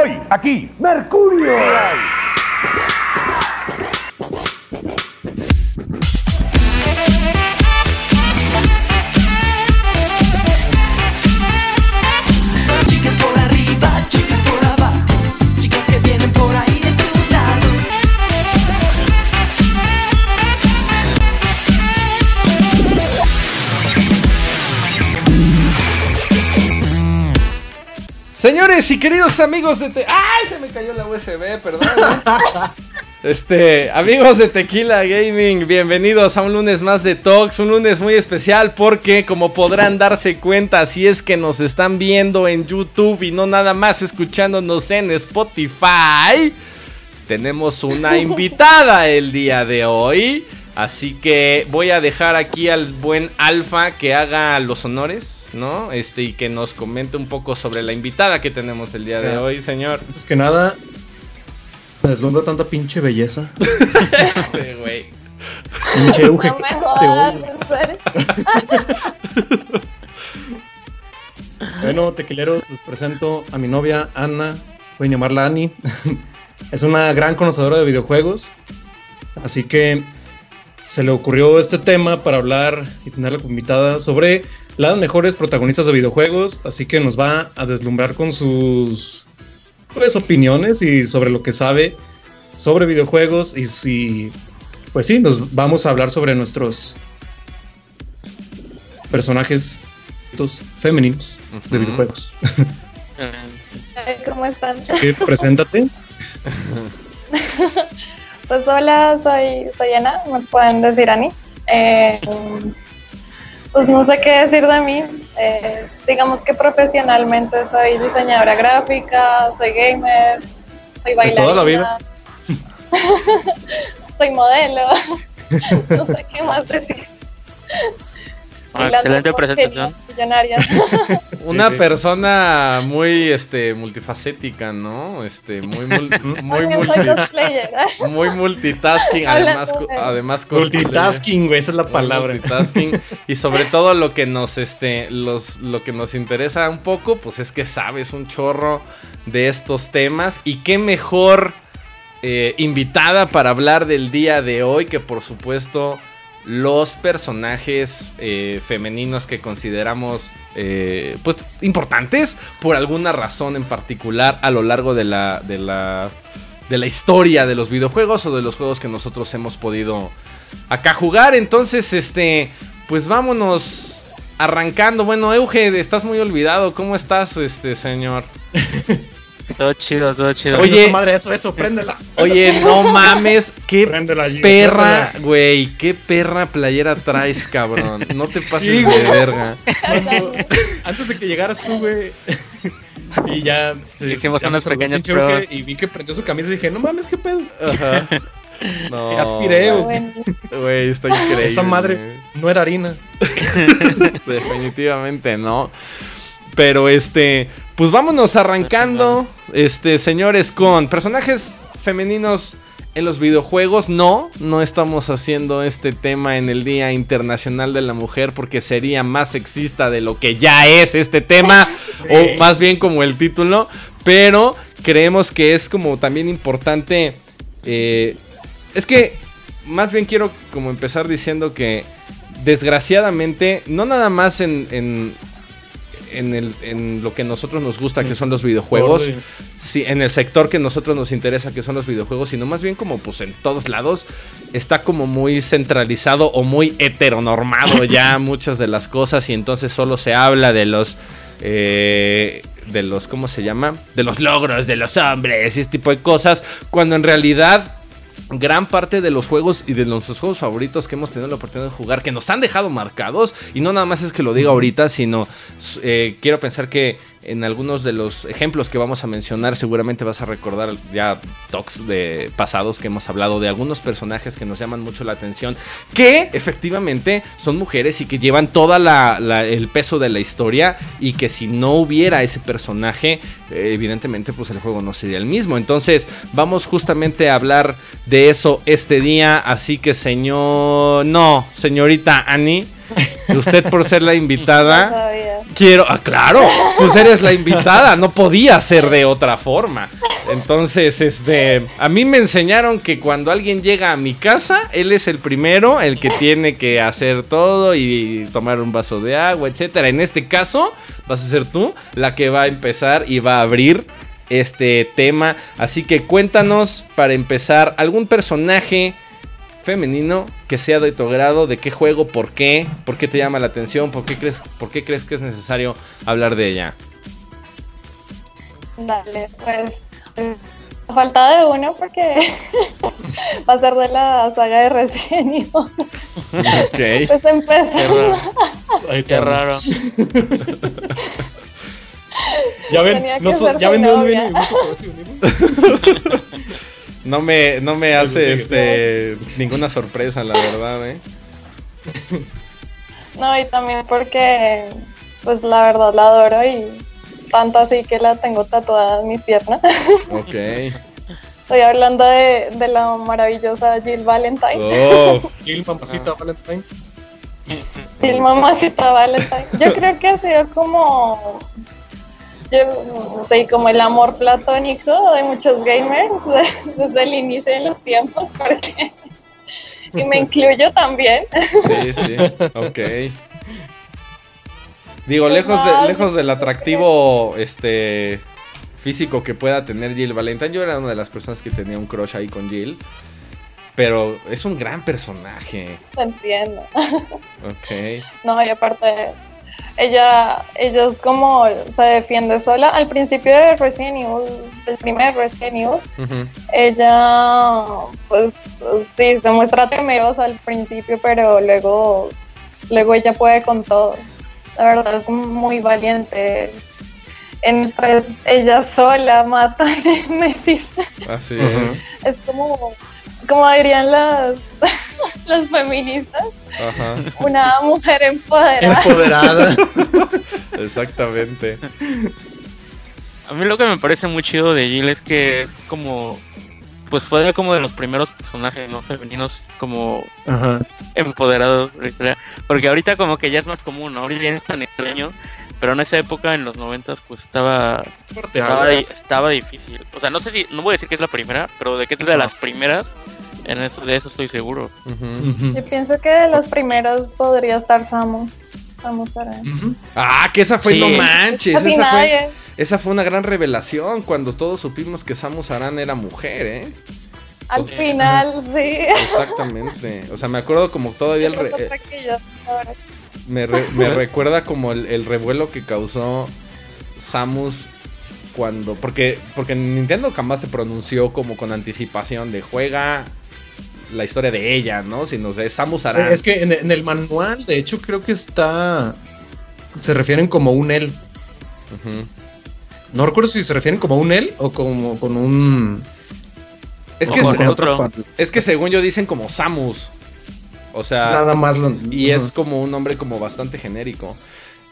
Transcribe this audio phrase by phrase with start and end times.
[0.00, 1.56] Hoy, aquí, Mercurio.
[28.38, 29.90] Señores y queridos amigos de...
[29.90, 30.46] Te ¡Ay!
[30.48, 31.80] Se me cayó la USB, perdón.
[31.82, 32.82] ¿eh?
[33.24, 38.14] Este, amigos de Tequila Gaming, bienvenidos a un lunes más de Talks, un lunes muy
[38.14, 43.32] especial porque como podrán darse cuenta si es que nos están viendo en YouTube y
[43.32, 46.54] no nada más escuchándonos en Spotify,
[47.26, 53.32] tenemos una invitada el día de hoy, así que voy a dejar aquí al buen
[53.36, 55.92] Alfa que haga los honores, ¿no?
[55.92, 59.32] Este y que nos comente un poco sobre la invitada que tenemos el día de
[59.32, 59.42] Ya.
[59.42, 60.00] hoy, señor.
[60.00, 60.74] Antes que nada,
[62.02, 63.50] me deslumbra tanta pinche belleza.
[64.18, 65.06] Este, güey.
[66.02, 67.06] Pinche Euge, este.
[71.82, 74.56] Bueno, tequileros, les presento a mi novia Ana.
[74.98, 75.72] Voy a llamarla Ani.
[76.72, 78.48] es una gran conocedora de videojuegos.
[79.42, 80.02] Así que
[80.84, 84.44] se le ocurrió este tema para hablar y tenerla como invitada sobre
[84.78, 86.62] las mejores protagonistas de videojuegos.
[86.64, 89.26] Así que nos va a deslumbrar con sus
[89.92, 91.96] pues, opiniones y sobre lo que sabe
[92.56, 93.54] sobre videojuegos.
[93.56, 94.32] Y si,
[94.94, 96.94] pues sí, nos vamos a hablar sobre nuestros
[99.10, 99.80] personajes
[100.76, 101.36] femeninos
[101.70, 102.32] de videojuegos.
[104.24, 104.76] ¿Cómo están?
[105.26, 105.88] Preséntate.
[108.48, 111.28] Pues hola, soy, soy Ana, me pueden decir Ani.
[111.66, 112.18] Eh,
[113.72, 115.04] pues no sé qué decir de mí.
[115.38, 120.40] Eh, digamos que profesionalmente soy diseñadora gráfica, soy gamer,
[121.02, 121.42] soy bailarina.
[121.42, 121.98] toda la vida?
[124.18, 124.86] soy modelo.
[125.90, 127.08] no sé qué más decir.
[128.74, 129.94] Ah, excelente presentación.
[131.44, 131.76] Una sí.
[132.82, 135.24] muy este multifacética, ¿no?
[135.24, 137.70] Este muy mul- muy multi- cosplayer.
[137.72, 138.08] ¿eh?
[138.08, 140.82] muy multitasking, además co- de- además cosplayer.
[140.84, 142.34] Multitasking, güey, esa es la palabra.
[142.34, 142.90] multitasking.
[143.26, 147.38] y sobre todo lo que nos este los lo que nos interesa un poco pues
[147.38, 148.82] es que sabes un chorro
[149.26, 151.52] de estos temas y qué mejor
[152.22, 155.98] eh, invitada para hablar del día de hoy que por supuesto
[156.44, 164.50] los personajes eh, femeninos que consideramos eh, pues importantes por alguna razón en particular a
[164.50, 166.10] lo largo de la de la
[166.68, 170.10] de la historia de los videojuegos o de los juegos que nosotros hemos podido
[170.68, 171.34] acá jugar.
[171.34, 172.50] Entonces, este,
[172.88, 174.02] pues vámonos
[174.38, 175.04] arrancando.
[175.04, 176.74] Bueno, Euge, estás muy olvidado.
[176.74, 178.24] ¿Cómo estás, este señor?
[179.56, 180.60] Todo chido, todo chido.
[180.60, 180.88] Oye.
[180.90, 181.96] Madre, eso, eso, préndela.
[182.16, 188.04] Oye, no mames, qué Préndela perra, güey, qué perra playera traes, cabrón.
[188.14, 189.56] No te pases Sí, de verga.
[189.80, 190.32] Cuando-
[190.84, 192.12] antes de que llegaras tú, güey.
[193.26, 193.74] y ya.
[193.98, 195.44] ya unas pequeñas pruebas.
[195.50, 197.40] Y vi que prendió su camisa y dije, no mames, qué pedo.
[197.60, 198.06] Ajá.
[198.90, 199.82] No, Te aspiré, güey.
[199.84, 200.12] bueno.
[200.60, 201.46] güey, está increíble.
[201.46, 202.92] Esa madre no era harina.
[204.26, 205.70] Definitivamente no.
[206.58, 211.54] Pero este, pues vámonos arrancando, este, señores, con personajes
[211.84, 212.56] femeninos
[212.96, 213.88] en los videojuegos.
[213.88, 219.04] No, no estamos haciendo este tema en el Día Internacional de la Mujer porque sería
[219.04, 221.68] más sexista de lo que ya es este tema,
[222.10, 223.68] o más bien como el título.
[224.02, 227.14] Pero creemos que es como también importante.
[227.62, 228.16] eh,
[228.74, 229.16] es que
[229.64, 231.84] más bien quiero como empezar diciendo que
[232.42, 235.14] desgraciadamente, no nada más en, en,
[236.12, 239.02] en el- en lo que a nosotros nos gusta, que son los videojuegos,
[239.58, 242.62] sí, en el sector que a nosotros nos interesa, que son los videojuegos, sino más
[242.62, 244.06] bien como pues en todos lados,
[244.52, 249.96] está como muy centralizado o muy heteronormado ya muchas de las cosas y entonces solo
[249.96, 250.96] se habla de los...
[251.40, 253.76] eh, de los, ¿cómo se llama?
[253.94, 257.77] De los logros de los hombres y ese tipo de cosas, cuando en realidad
[258.30, 261.70] gran parte de los juegos y de nuestros juegos favoritos que hemos tenido la oportunidad
[261.70, 264.50] de jugar, que nos han dejado marcados, y no nada más es que lo diga
[264.50, 265.26] ahorita, sino
[265.82, 270.20] eh, quiero pensar que en algunos de los ejemplos que vamos a mencionar seguramente vas
[270.20, 271.20] a recordar ya
[271.50, 275.56] talks de pasados que hemos hablado de algunos personajes que nos llaman mucho la atención,
[275.94, 281.12] que efectivamente son mujeres y que llevan toda la, el peso de la historia y
[281.12, 285.56] que si no hubiera ese personaje, evidentemente pues el juego no sería el mismo.
[285.56, 287.76] Entonces vamos justamente a hablar
[288.06, 292.66] de eso este día, así que señor, no, señorita Annie,
[293.36, 295.10] usted por ser la invitada.
[295.54, 296.40] Quiero, ah, claro,
[296.78, 299.88] pues eres la invitada, no podía ser de otra forma.
[300.30, 305.08] Entonces, este, a mí me enseñaron que cuando alguien llega a mi casa, él es
[305.08, 309.88] el primero, el que tiene que hacer todo y tomar un vaso de agua, etcétera.
[309.88, 310.72] En este caso,
[311.06, 313.86] vas a ser tú la que va a empezar y va a abrir
[314.28, 315.36] este tema.
[315.56, 318.94] Así que cuéntanos para empezar algún personaje
[319.62, 323.38] femenino que sea de tu agrado, de qué juego, por qué, por qué te llama
[323.38, 325.74] la atención, por qué crees, por qué crees que es necesario
[326.06, 326.74] hablar de ella.
[328.76, 329.72] Dale, pues.
[330.16, 330.36] eh,
[330.94, 332.00] Falta de uno porque
[333.48, 335.50] va a ser de la saga de Resident Evil.
[336.32, 336.72] Ok.
[337.08, 338.12] Pues Qué empezando.
[339.20, 339.60] raro.
[339.60, 339.60] Qué.
[342.72, 346.22] Ya ven, no ya ven de dónde viene mi gusto por Resident Evil.
[347.08, 351.00] No me, no me Pues, hace este ninguna sorpresa, la verdad, eh.
[353.18, 354.68] No, y también porque,
[355.24, 356.86] pues la verdad la adoro y
[357.30, 359.58] tanto así que la tengo tatuada en mi pierna.
[360.10, 360.34] Ok.
[360.34, 364.58] Estoy hablando de, de la maravillosa Jill Valentine.
[364.60, 366.62] Oh, Gil, mamacita, Valentine.
[368.02, 369.46] Jill Mamacita Valentine.
[369.58, 371.38] Yo creo que ha sido como,
[372.50, 377.82] yo sé, como el amor platónico de muchos gamers de- desde el inicio de los
[377.84, 378.92] tiempos, porque,
[379.94, 381.24] y me incluyo también.
[381.66, 382.16] sí, sí.
[382.54, 382.78] Ok.
[385.06, 388.20] Digo, lejos, de, lejos del atractivo este
[388.76, 391.86] físico que pueda tener Jill Valentine, yo era una de las personas que tenía un
[391.86, 392.78] crush ahí con Jill.
[393.74, 395.78] Pero es un gran personaje.
[395.96, 396.66] Entiendo.
[397.44, 398.02] Ok.
[398.24, 399.12] No, y aparte,
[399.76, 402.70] ella, ella es como se defiende sola.
[402.70, 407.64] Al principio de Resident Evil, el primer Resident Evil, ella,
[408.08, 408.34] pues
[408.96, 412.08] sí, se muestra temerosa al principio, pero luego,
[412.70, 413.96] luego ella puede con todo.
[414.56, 416.52] La verdad es muy valiente.
[417.42, 419.76] En pues, ella sola mata a
[420.08, 420.70] Nemesis.
[421.08, 421.78] Así es.
[422.04, 422.72] Es como,
[423.28, 424.34] como dirían las,
[425.28, 426.96] las feministas, Ajá.
[427.20, 428.82] una mujer empoderada.
[428.82, 429.56] Empoderada.
[430.58, 431.58] Exactamente.
[433.28, 436.18] A mí lo que me parece muy chido de Jill es que es como.
[436.90, 440.60] Pues fue como de los primeros personajes no femeninos como Ajá.
[440.94, 441.72] empoderados.
[442.46, 444.00] Porque ahorita como que ya es más común, ¿no?
[444.00, 445.12] Ahorita ya no es tan extraño.
[445.60, 447.82] Pero en esa época, en los noventas, pues estaba
[448.32, 449.84] estaba, estaba difícil.
[449.94, 451.86] O sea, no sé si, no voy a decir que es la primera, pero de
[451.86, 452.86] que es de las primeras,
[453.48, 454.70] en eso, de eso estoy seguro.
[455.54, 458.38] Yo pienso que de los primeros podría estar Samus.
[458.82, 459.76] Samus Aran.
[459.96, 460.80] Ah, que esa fue, Sí.
[460.80, 461.54] no manches.
[461.56, 462.28] Esa fue, nadie.
[462.56, 466.72] esa fue una gran revelación cuando todos supimos que Samus Aran era mujer, ¿eh?
[467.48, 468.78] Al final, sí.
[469.02, 470.04] Exactamente.
[470.12, 471.34] O sea, me acuerdo como todavía el...
[471.34, 471.50] re-
[472.46, 472.72] ahora.
[473.26, 476.28] Me, re- me recuerda como el, el revuelo que causó
[476.98, 477.66] Samus
[478.36, 478.74] cuando.
[478.74, 483.04] Porque, porque Nintendo jamás se pronunció como con anticipación de juega
[483.92, 485.06] la historia de ella, ¿no?
[485.06, 486.12] Sino de Samus Aran.
[486.12, 488.94] Es que en, en el manual, de hecho, creo que está.
[489.74, 490.92] Se refieren como un él.
[492.92, 495.82] No recuerdo si se refieren como un él o como con un.
[497.00, 497.90] Es que, se- otro.
[498.16, 499.88] es que según yo dicen como Samus.
[500.72, 501.10] O sea.
[501.10, 501.58] Nada más.
[501.58, 504.16] lo- Y es como un nombre como bastante genérico.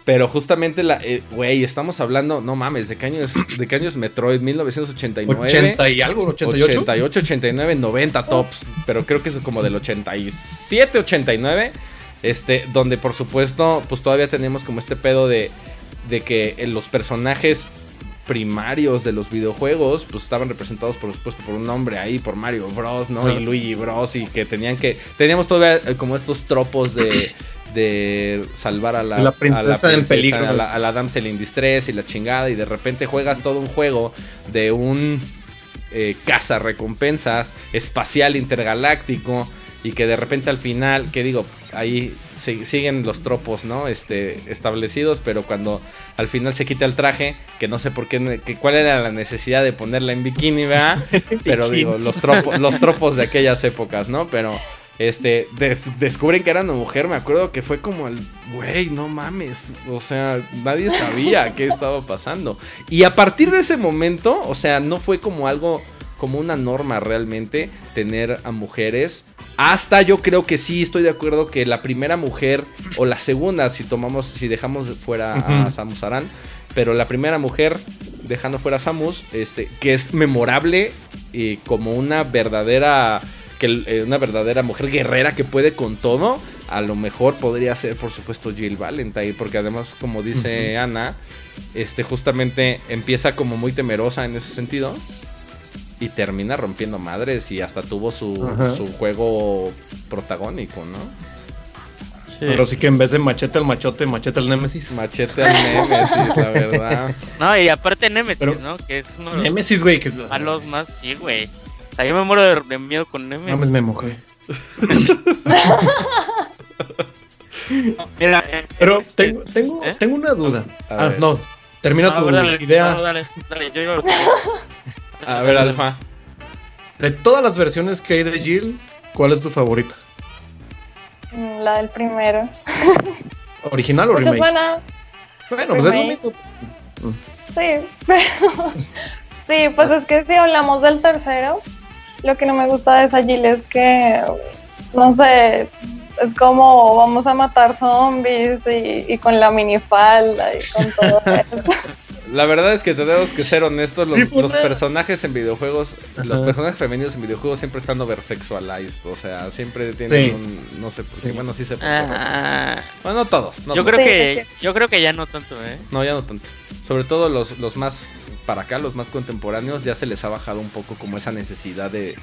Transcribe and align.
Pero 0.07 0.29
justamente 0.29 0.85
la. 0.85 1.01
eh, 1.03 1.21
Güey, 1.33 1.65
estamos 1.65 1.99
hablando. 1.99 2.41
No 2.41 2.55
mames, 2.55 2.87
¿de 2.89 2.97
qué 2.97 3.07
año 3.07 3.23
es, 3.23 3.35
de 3.59 3.67
qué 3.67 3.75
año 3.75 3.89
es 3.89 3.97
Metroid? 3.97 4.41
1989. 4.41 5.47
80 5.47 5.91
y 5.91 6.01
algo, 6.01 6.29
88. 6.29 6.81
88, 6.81 7.21
89, 7.21 7.75
90 7.75 8.23
tops, 8.27 8.67
pero 8.87 9.05
creo 9.05 9.21
que 9.21 9.31
es 9.31 9.39
como 9.39 9.65
del 9.65 9.75
87, 9.75 11.01
89, 11.01 11.73
este, 12.23 12.67
donde 12.73 12.99
por 12.99 13.15
supuesto, 13.15 13.83
pues 13.89 14.01
todavía 14.01 14.29
tenemos 14.29 14.63
como 14.63 14.79
este 14.79 14.95
pedo 14.95 15.27
de, 15.27 15.51
de 16.09 16.21
que 16.21 16.55
eh, 16.57 16.69
los 16.69 16.89
personajes 16.89 17.67
primarios 18.29 19.03
de 19.03 19.11
los 19.11 19.29
videojuegos, 19.29 20.07
pues 20.09 20.23
estaban 20.23 20.49
representados 20.49 20.97
por 20.97 21.13
supuesto 21.13 21.43
por 21.45 21.57
un 21.57 21.67
nombre 21.67 21.99
ahí, 21.99 22.21
por 22.21 22.37
Mario 22.37 22.69
Bros, 22.69 23.11
¿no? 23.11 23.29
Y. 23.29 23.41
Luigi 23.41 23.75
Bros, 23.75 24.15
y 24.15 24.27
que 24.27 24.45
tenían 24.45 24.77
que, 24.77 24.99
teníamos 25.19 25.49
todavía 25.49 25.91
eh, 25.91 25.97
como 25.97 26.15
estos 26.15 26.45
tropos 26.45 26.95
de... 26.95 27.33
De 27.77 28.45
salvar 28.55 28.97
a 28.97 29.03
la, 29.03 29.19
La 29.19 29.33
princesa 29.33 29.93
en 29.93 30.05
peligro. 30.07 30.49
a 30.49 30.53
la, 30.53 30.73
a 30.73 30.79
la 30.79 30.93
damsel 30.93 31.27
in 31.27 31.39
distress 31.39 31.89
y 31.89 31.93
la 31.93 32.05
chingada, 32.05 32.49
y 32.51 32.55
de 32.55 32.65
repente 32.65 33.05
juegas 33.07 33.43
todo 33.43 33.61
un 33.61 33.67
juego 33.67 34.13
de 34.53 34.73
un 34.73 35.21
eh, 35.93 36.17
caza 36.25 36.59
recompensas 36.59 37.53
espacial 37.73 38.35
intergaláctico 38.35 39.47
y 39.85 39.93
que 39.93 40.07
de 40.07 40.17
repente 40.17 40.51
al 40.51 40.59
final, 40.59 41.11
que 41.13 41.23
digo, 41.23 41.47
ahí 41.73 42.17
si- 42.35 42.67
siguen 42.67 43.05
los 43.05 43.23
tropos, 43.23 43.65
¿no? 43.65 43.87
Este, 43.87 44.37
establecidos, 44.49 45.21
pero 45.25 45.43
cuando 45.43 45.81
al 46.17 46.27
final 46.27 46.55
se 46.55 46.65
quita 46.67 46.87
el 46.87 46.95
traje, 46.97 47.37
que 47.61 47.69
no 47.69 47.79
sé 47.79 47.91
por 47.93 48.09
qué, 48.09 48.41
que, 48.45 48.57
cuál 48.57 48.75
era 48.75 49.01
la 49.01 49.13
necesidad 49.13 49.63
de 49.63 49.73
ponerla 49.73 50.13
en 50.13 50.25
bikini, 50.25 50.65
¿verdad? 50.65 50.99
Pero 51.45 51.69
digo, 51.71 51.99
los 51.99 52.17
tropos, 52.17 52.59
los 52.59 52.81
tropos 52.81 53.15
de 53.17 53.23
aquellas 53.25 53.63
épocas, 53.65 54.09
¿no? 54.09 54.27
Pero 54.29 54.59
este 54.99 55.49
des- 55.59 55.99
descubren 55.99 56.43
que 56.43 56.51
era 56.51 56.63
una 56.63 56.73
mujer, 56.73 57.07
me 57.09 57.17
acuerdo 57.17 57.53
que 57.53 57.63
fue 57.63 57.81
como 57.81 58.09
el, 58.09 58.19
güey, 58.55 58.91
no 58.91 59.09
mames, 59.09 59.73
o 59.91 60.01
sea, 60.01 60.41
nadie 60.65 60.91
sabía 60.91 61.55
qué 61.55 61.67
estaba 61.67 62.01
pasando. 62.03 62.59
Y 62.89 63.05
a 63.05 63.15
partir 63.15 63.51
de 63.51 63.61
ese 63.61 63.77
momento, 63.77 64.41
o 64.47 64.55
sea, 64.55 64.81
no 64.81 64.99
fue 64.99 65.21
como 65.21 65.49
algo 65.49 65.83
como 66.19 66.39
una 66.39 66.57
norma 66.57 66.99
realmente 66.99 67.69
tener 67.95 68.41
a 68.45 68.51
mujeres. 68.51 69.27
Hasta 69.59 70.01
yo 70.01 70.19
creo 70.23 70.47
que 70.47 70.57
sí 70.57 70.81
estoy 70.83 71.03
de 71.03 71.11
acuerdo 71.11 71.47
que 71.47 71.67
la 71.67 71.83
primera 71.83 72.17
mujer 72.17 72.65
o 72.97 73.05
la 73.05 73.19
segunda, 73.19 73.69
si 73.69 73.85
tomamos, 73.85 74.25
si 74.25 74.49
dejamos 74.49 74.89
fuera 74.97 75.35
a. 75.35 75.71
Samus 75.71 76.03
Aran, 76.05 76.25
pero 76.75 76.95
la 76.95 77.07
primera 77.07 77.39
mujer 77.39 77.79
dejando 78.23 78.59
fuera 78.59 78.79
a 78.79 78.81
Samus, 78.81 79.25
este, 79.33 79.69
que 79.79 79.93
es 79.93 80.15
memorable 80.15 80.93
y 81.35 81.57
como 81.59 81.91
una 81.93 82.23
verdadera 82.23 83.21
que 83.59 83.83
eh, 83.87 84.03
una 84.05 84.19
verdadera 84.19 84.63
mujer 84.63 84.91
guerrera 84.91 85.35
que 85.35 85.45
puede 85.45 85.73
con 85.75 85.97
todo, 85.97 86.39
a 86.69 86.81
lo 86.81 86.95
mejor 86.95 87.35
podría 87.37 87.75
ser, 87.75 87.97
por 87.97 88.11
supuesto, 88.13 88.53
Jill 88.55 88.77
Valentine, 88.77 89.35
porque 89.35 89.59
además, 89.59 89.95
como 90.01 90.23
dice 90.23 90.77
Ana, 90.79 91.15
este 91.75 92.03
justamente 92.03 92.81
empieza 92.89 93.35
como 93.35 93.57
muy 93.57 93.73
temerosa 93.73 94.25
en 94.25 94.37
ese 94.37 94.53
sentido 94.53 94.95
y 96.01 96.09
termina 96.11 96.57
rompiendo 96.57 96.99
madres 96.99 97.51
y 97.51 97.63
hasta 97.63 97.81
tuvo 97.83 98.13
su, 98.13 98.35
su 98.77 98.93
juego 98.93 99.73
protagónico, 100.11 100.85
¿no? 100.85 100.99
Sí. 102.39 102.45
Ahora 102.45 102.67
sí 102.67 102.77
que 102.77 102.87
en 102.87 102.99
vez 102.99 103.13
de 103.13 103.19
machete 103.19 103.57
al 103.57 103.65
machote, 103.65 104.05
machete 104.05 104.39
al 104.41 104.49
némesis. 104.51 104.93
Machete 104.93 105.43
al 105.43 105.55
Nemesis, 105.55 106.37
la 106.37 106.51
verdad. 106.51 107.15
No, 107.41 107.57
y 107.59 107.71
aparte 107.71 108.11
Nemesis, 108.11 108.37
Pero- 108.39 108.57
¿no? 108.57 108.77
Que 108.77 108.99
es 108.99 109.07
uno 109.19 109.31
de 109.31 109.37
los 109.37 109.43
Némesis, 109.45 109.83
güey, 109.83 109.99
que... 109.99 110.11
malos 110.11 110.63
más. 110.67 110.87
Sí, 111.01 111.15
güey. 111.15 111.49
Sea, 111.97 112.05
yo 112.05 112.15
me 112.15 112.23
muero 112.25 112.43
de, 112.43 112.61
de 112.61 112.79
miedo 112.79 113.07
con 113.07 113.29
Nemesis. 113.29 113.51
No, 113.51 113.57
pues 113.59 113.71
me 113.71 113.81
mojé. 113.81 114.17
Mira, 118.21 118.45
eh, 118.53 118.67
Pero 118.79 119.01
eh, 119.01 119.07
tengo, 119.15 119.41
tengo, 119.45 119.85
¿Eh? 119.85 119.97
tengo 119.99 120.15
una 120.15 120.31
duda. 120.35 120.65
A 120.89 120.95
Ah, 120.95 121.09
ver. 121.09 121.19
no. 121.21 121.39
Termina 121.81 122.11
no, 122.11 122.25
tu 122.25 122.31
dale, 122.31 122.57
idea. 122.63 122.91
no, 122.95 123.03
dale, 123.03 123.25
dale, 123.49 123.71
yo 123.73 123.81
digo- 123.81 124.03
A 125.27 125.41
ver, 125.43 125.57
Alfa. 125.57 125.97
De 126.99 127.11
todas 127.11 127.43
las 127.43 127.57
versiones 127.57 128.01
que 128.01 128.15
hay 128.15 128.23
de 128.23 128.39
Jill, 128.41 128.81
¿cuál 129.15 129.33
es 129.33 129.43
tu 129.43 129.51
favorita? 129.51 129.95
Mm, 131.33 131.61
La 131.61 131.79
del 131.79 131.89
primero. 131.91 132.49
¿Original 133.71 134.11
o 134.11 134.13
Muchas 134.15 134.33
remake? 134.35 134.39
buenas. 134.39 134.81
Bueno, 135.51 135.75
pues 135.75 135.85
es 135.85 135.95
lo 135.95 136.05
mismo. 136.05 136.33
Sí, 137.55 137.87
pero. 138.07 138.73
Sí, 139.49 139.69
pues 139.75 139.91
es 139.91 140.05
que 140.07 140.25
si 140.25 140.35
hablamos 140.35 140.83
del 140.83 141.01
tercero, 141.01 141.61
lo 142.23 142.37
que 142.37 142.47
no 142.47 142.55
me 142.55 142.67
gusta 142.67 142.97
de 143.01 143.07
esa 143.07 143.23
Jill 143.23 143.45
es 143.45 143.65
que, 143.65 144.21
no 144.95 145.13
sé, 145.13 145.69
es 146.23 146.35
como 146.35 146.97
vamos 146.97 147.27
a 147.27 147.35
matar 147.35 147.75
zombies 147.77 148.61
y, 148.67 149.13
y 149.13 149.19
con 149.19 149.39
la 149.39 149.51
minifalda 149.51 150.53
y 150.55 150.59
con 150.73 150.91
todo 150.93 151.21
eso. 151.35 151.71
La 152.33 152.45
verdad 152.45 152.73
es 152.75 152.83
que 152.83 152.93
tenemos 152.93 153.33
que 153.33 153.45
ser 153.45 153.63
honestos, 153.63 154.09
los, 154.09 154.53
personajes 154.53 155.23
en 155.23 155.33
videojuegos, 155.33 155.95
los 156.25 156.41
personajes 156.41 156.77
femeninos 156.77 157.15
en 157.15 157.23
videojuegos 157.23 157.61
siempre 157.61 157.79
están 157.81 158.01
oversexualized, 158.01 159.07
o 159.07 159.15
sea, 159.15 159.49
siempre 159.53 159.93
tienen 159.93 160.31
Sí. 160.31 160.35
un, 160.35 160.81
no 160.81 160.91
sé 160.91 161.05
por 161.05 161.21
qué, 161.21 161.31
bueno, 161.31 161.53
sí 161.55 161.65
sé 161.65 161.75
por 161.77 161.87
qué. 161.87 161.95
Ah, 161.95 162.83
Bueno, 163.05 163.19
no 163.21 163.25
todos, 163.27 163.61
no 163.69 163.77
yo 163.77 163.85
todos. 163.85 163.95
creo 163.95 164.05
que 164.05 164.47
yo 164.61 164.75
creo 164.75 164.89
que 164.89 165.01
ya 165.01 165.13
no 165.13 165.29
tanto, 165.29 165.55
¿eh? 165.65 165.79
No, 165.93 166.03
ya 166.03 166.15
no 166.15 166.23
tanto. 166.25 166.49
Sobre 166.85 167.05
todo 167.05 167.29
los, 167.29 167.59
los 167.61 167.77
más 167.77 168.11
para 168.47 168.63
acá, 168.63 168.79
los 168.79 168.95
más 168.95 169.11
contemporáneos, 169.11 169.85
ya 169.85 169.95
se 169.95 170.07
les 170.07 170.25
ha 170.25 170.29
bajado 170.29 170.61
un 170.61 170.69
poco 170.71 170.95
como 170.95 171.17
esa 171.19 171.33
necesidad 171.33 171.91
de, 171.91 172.15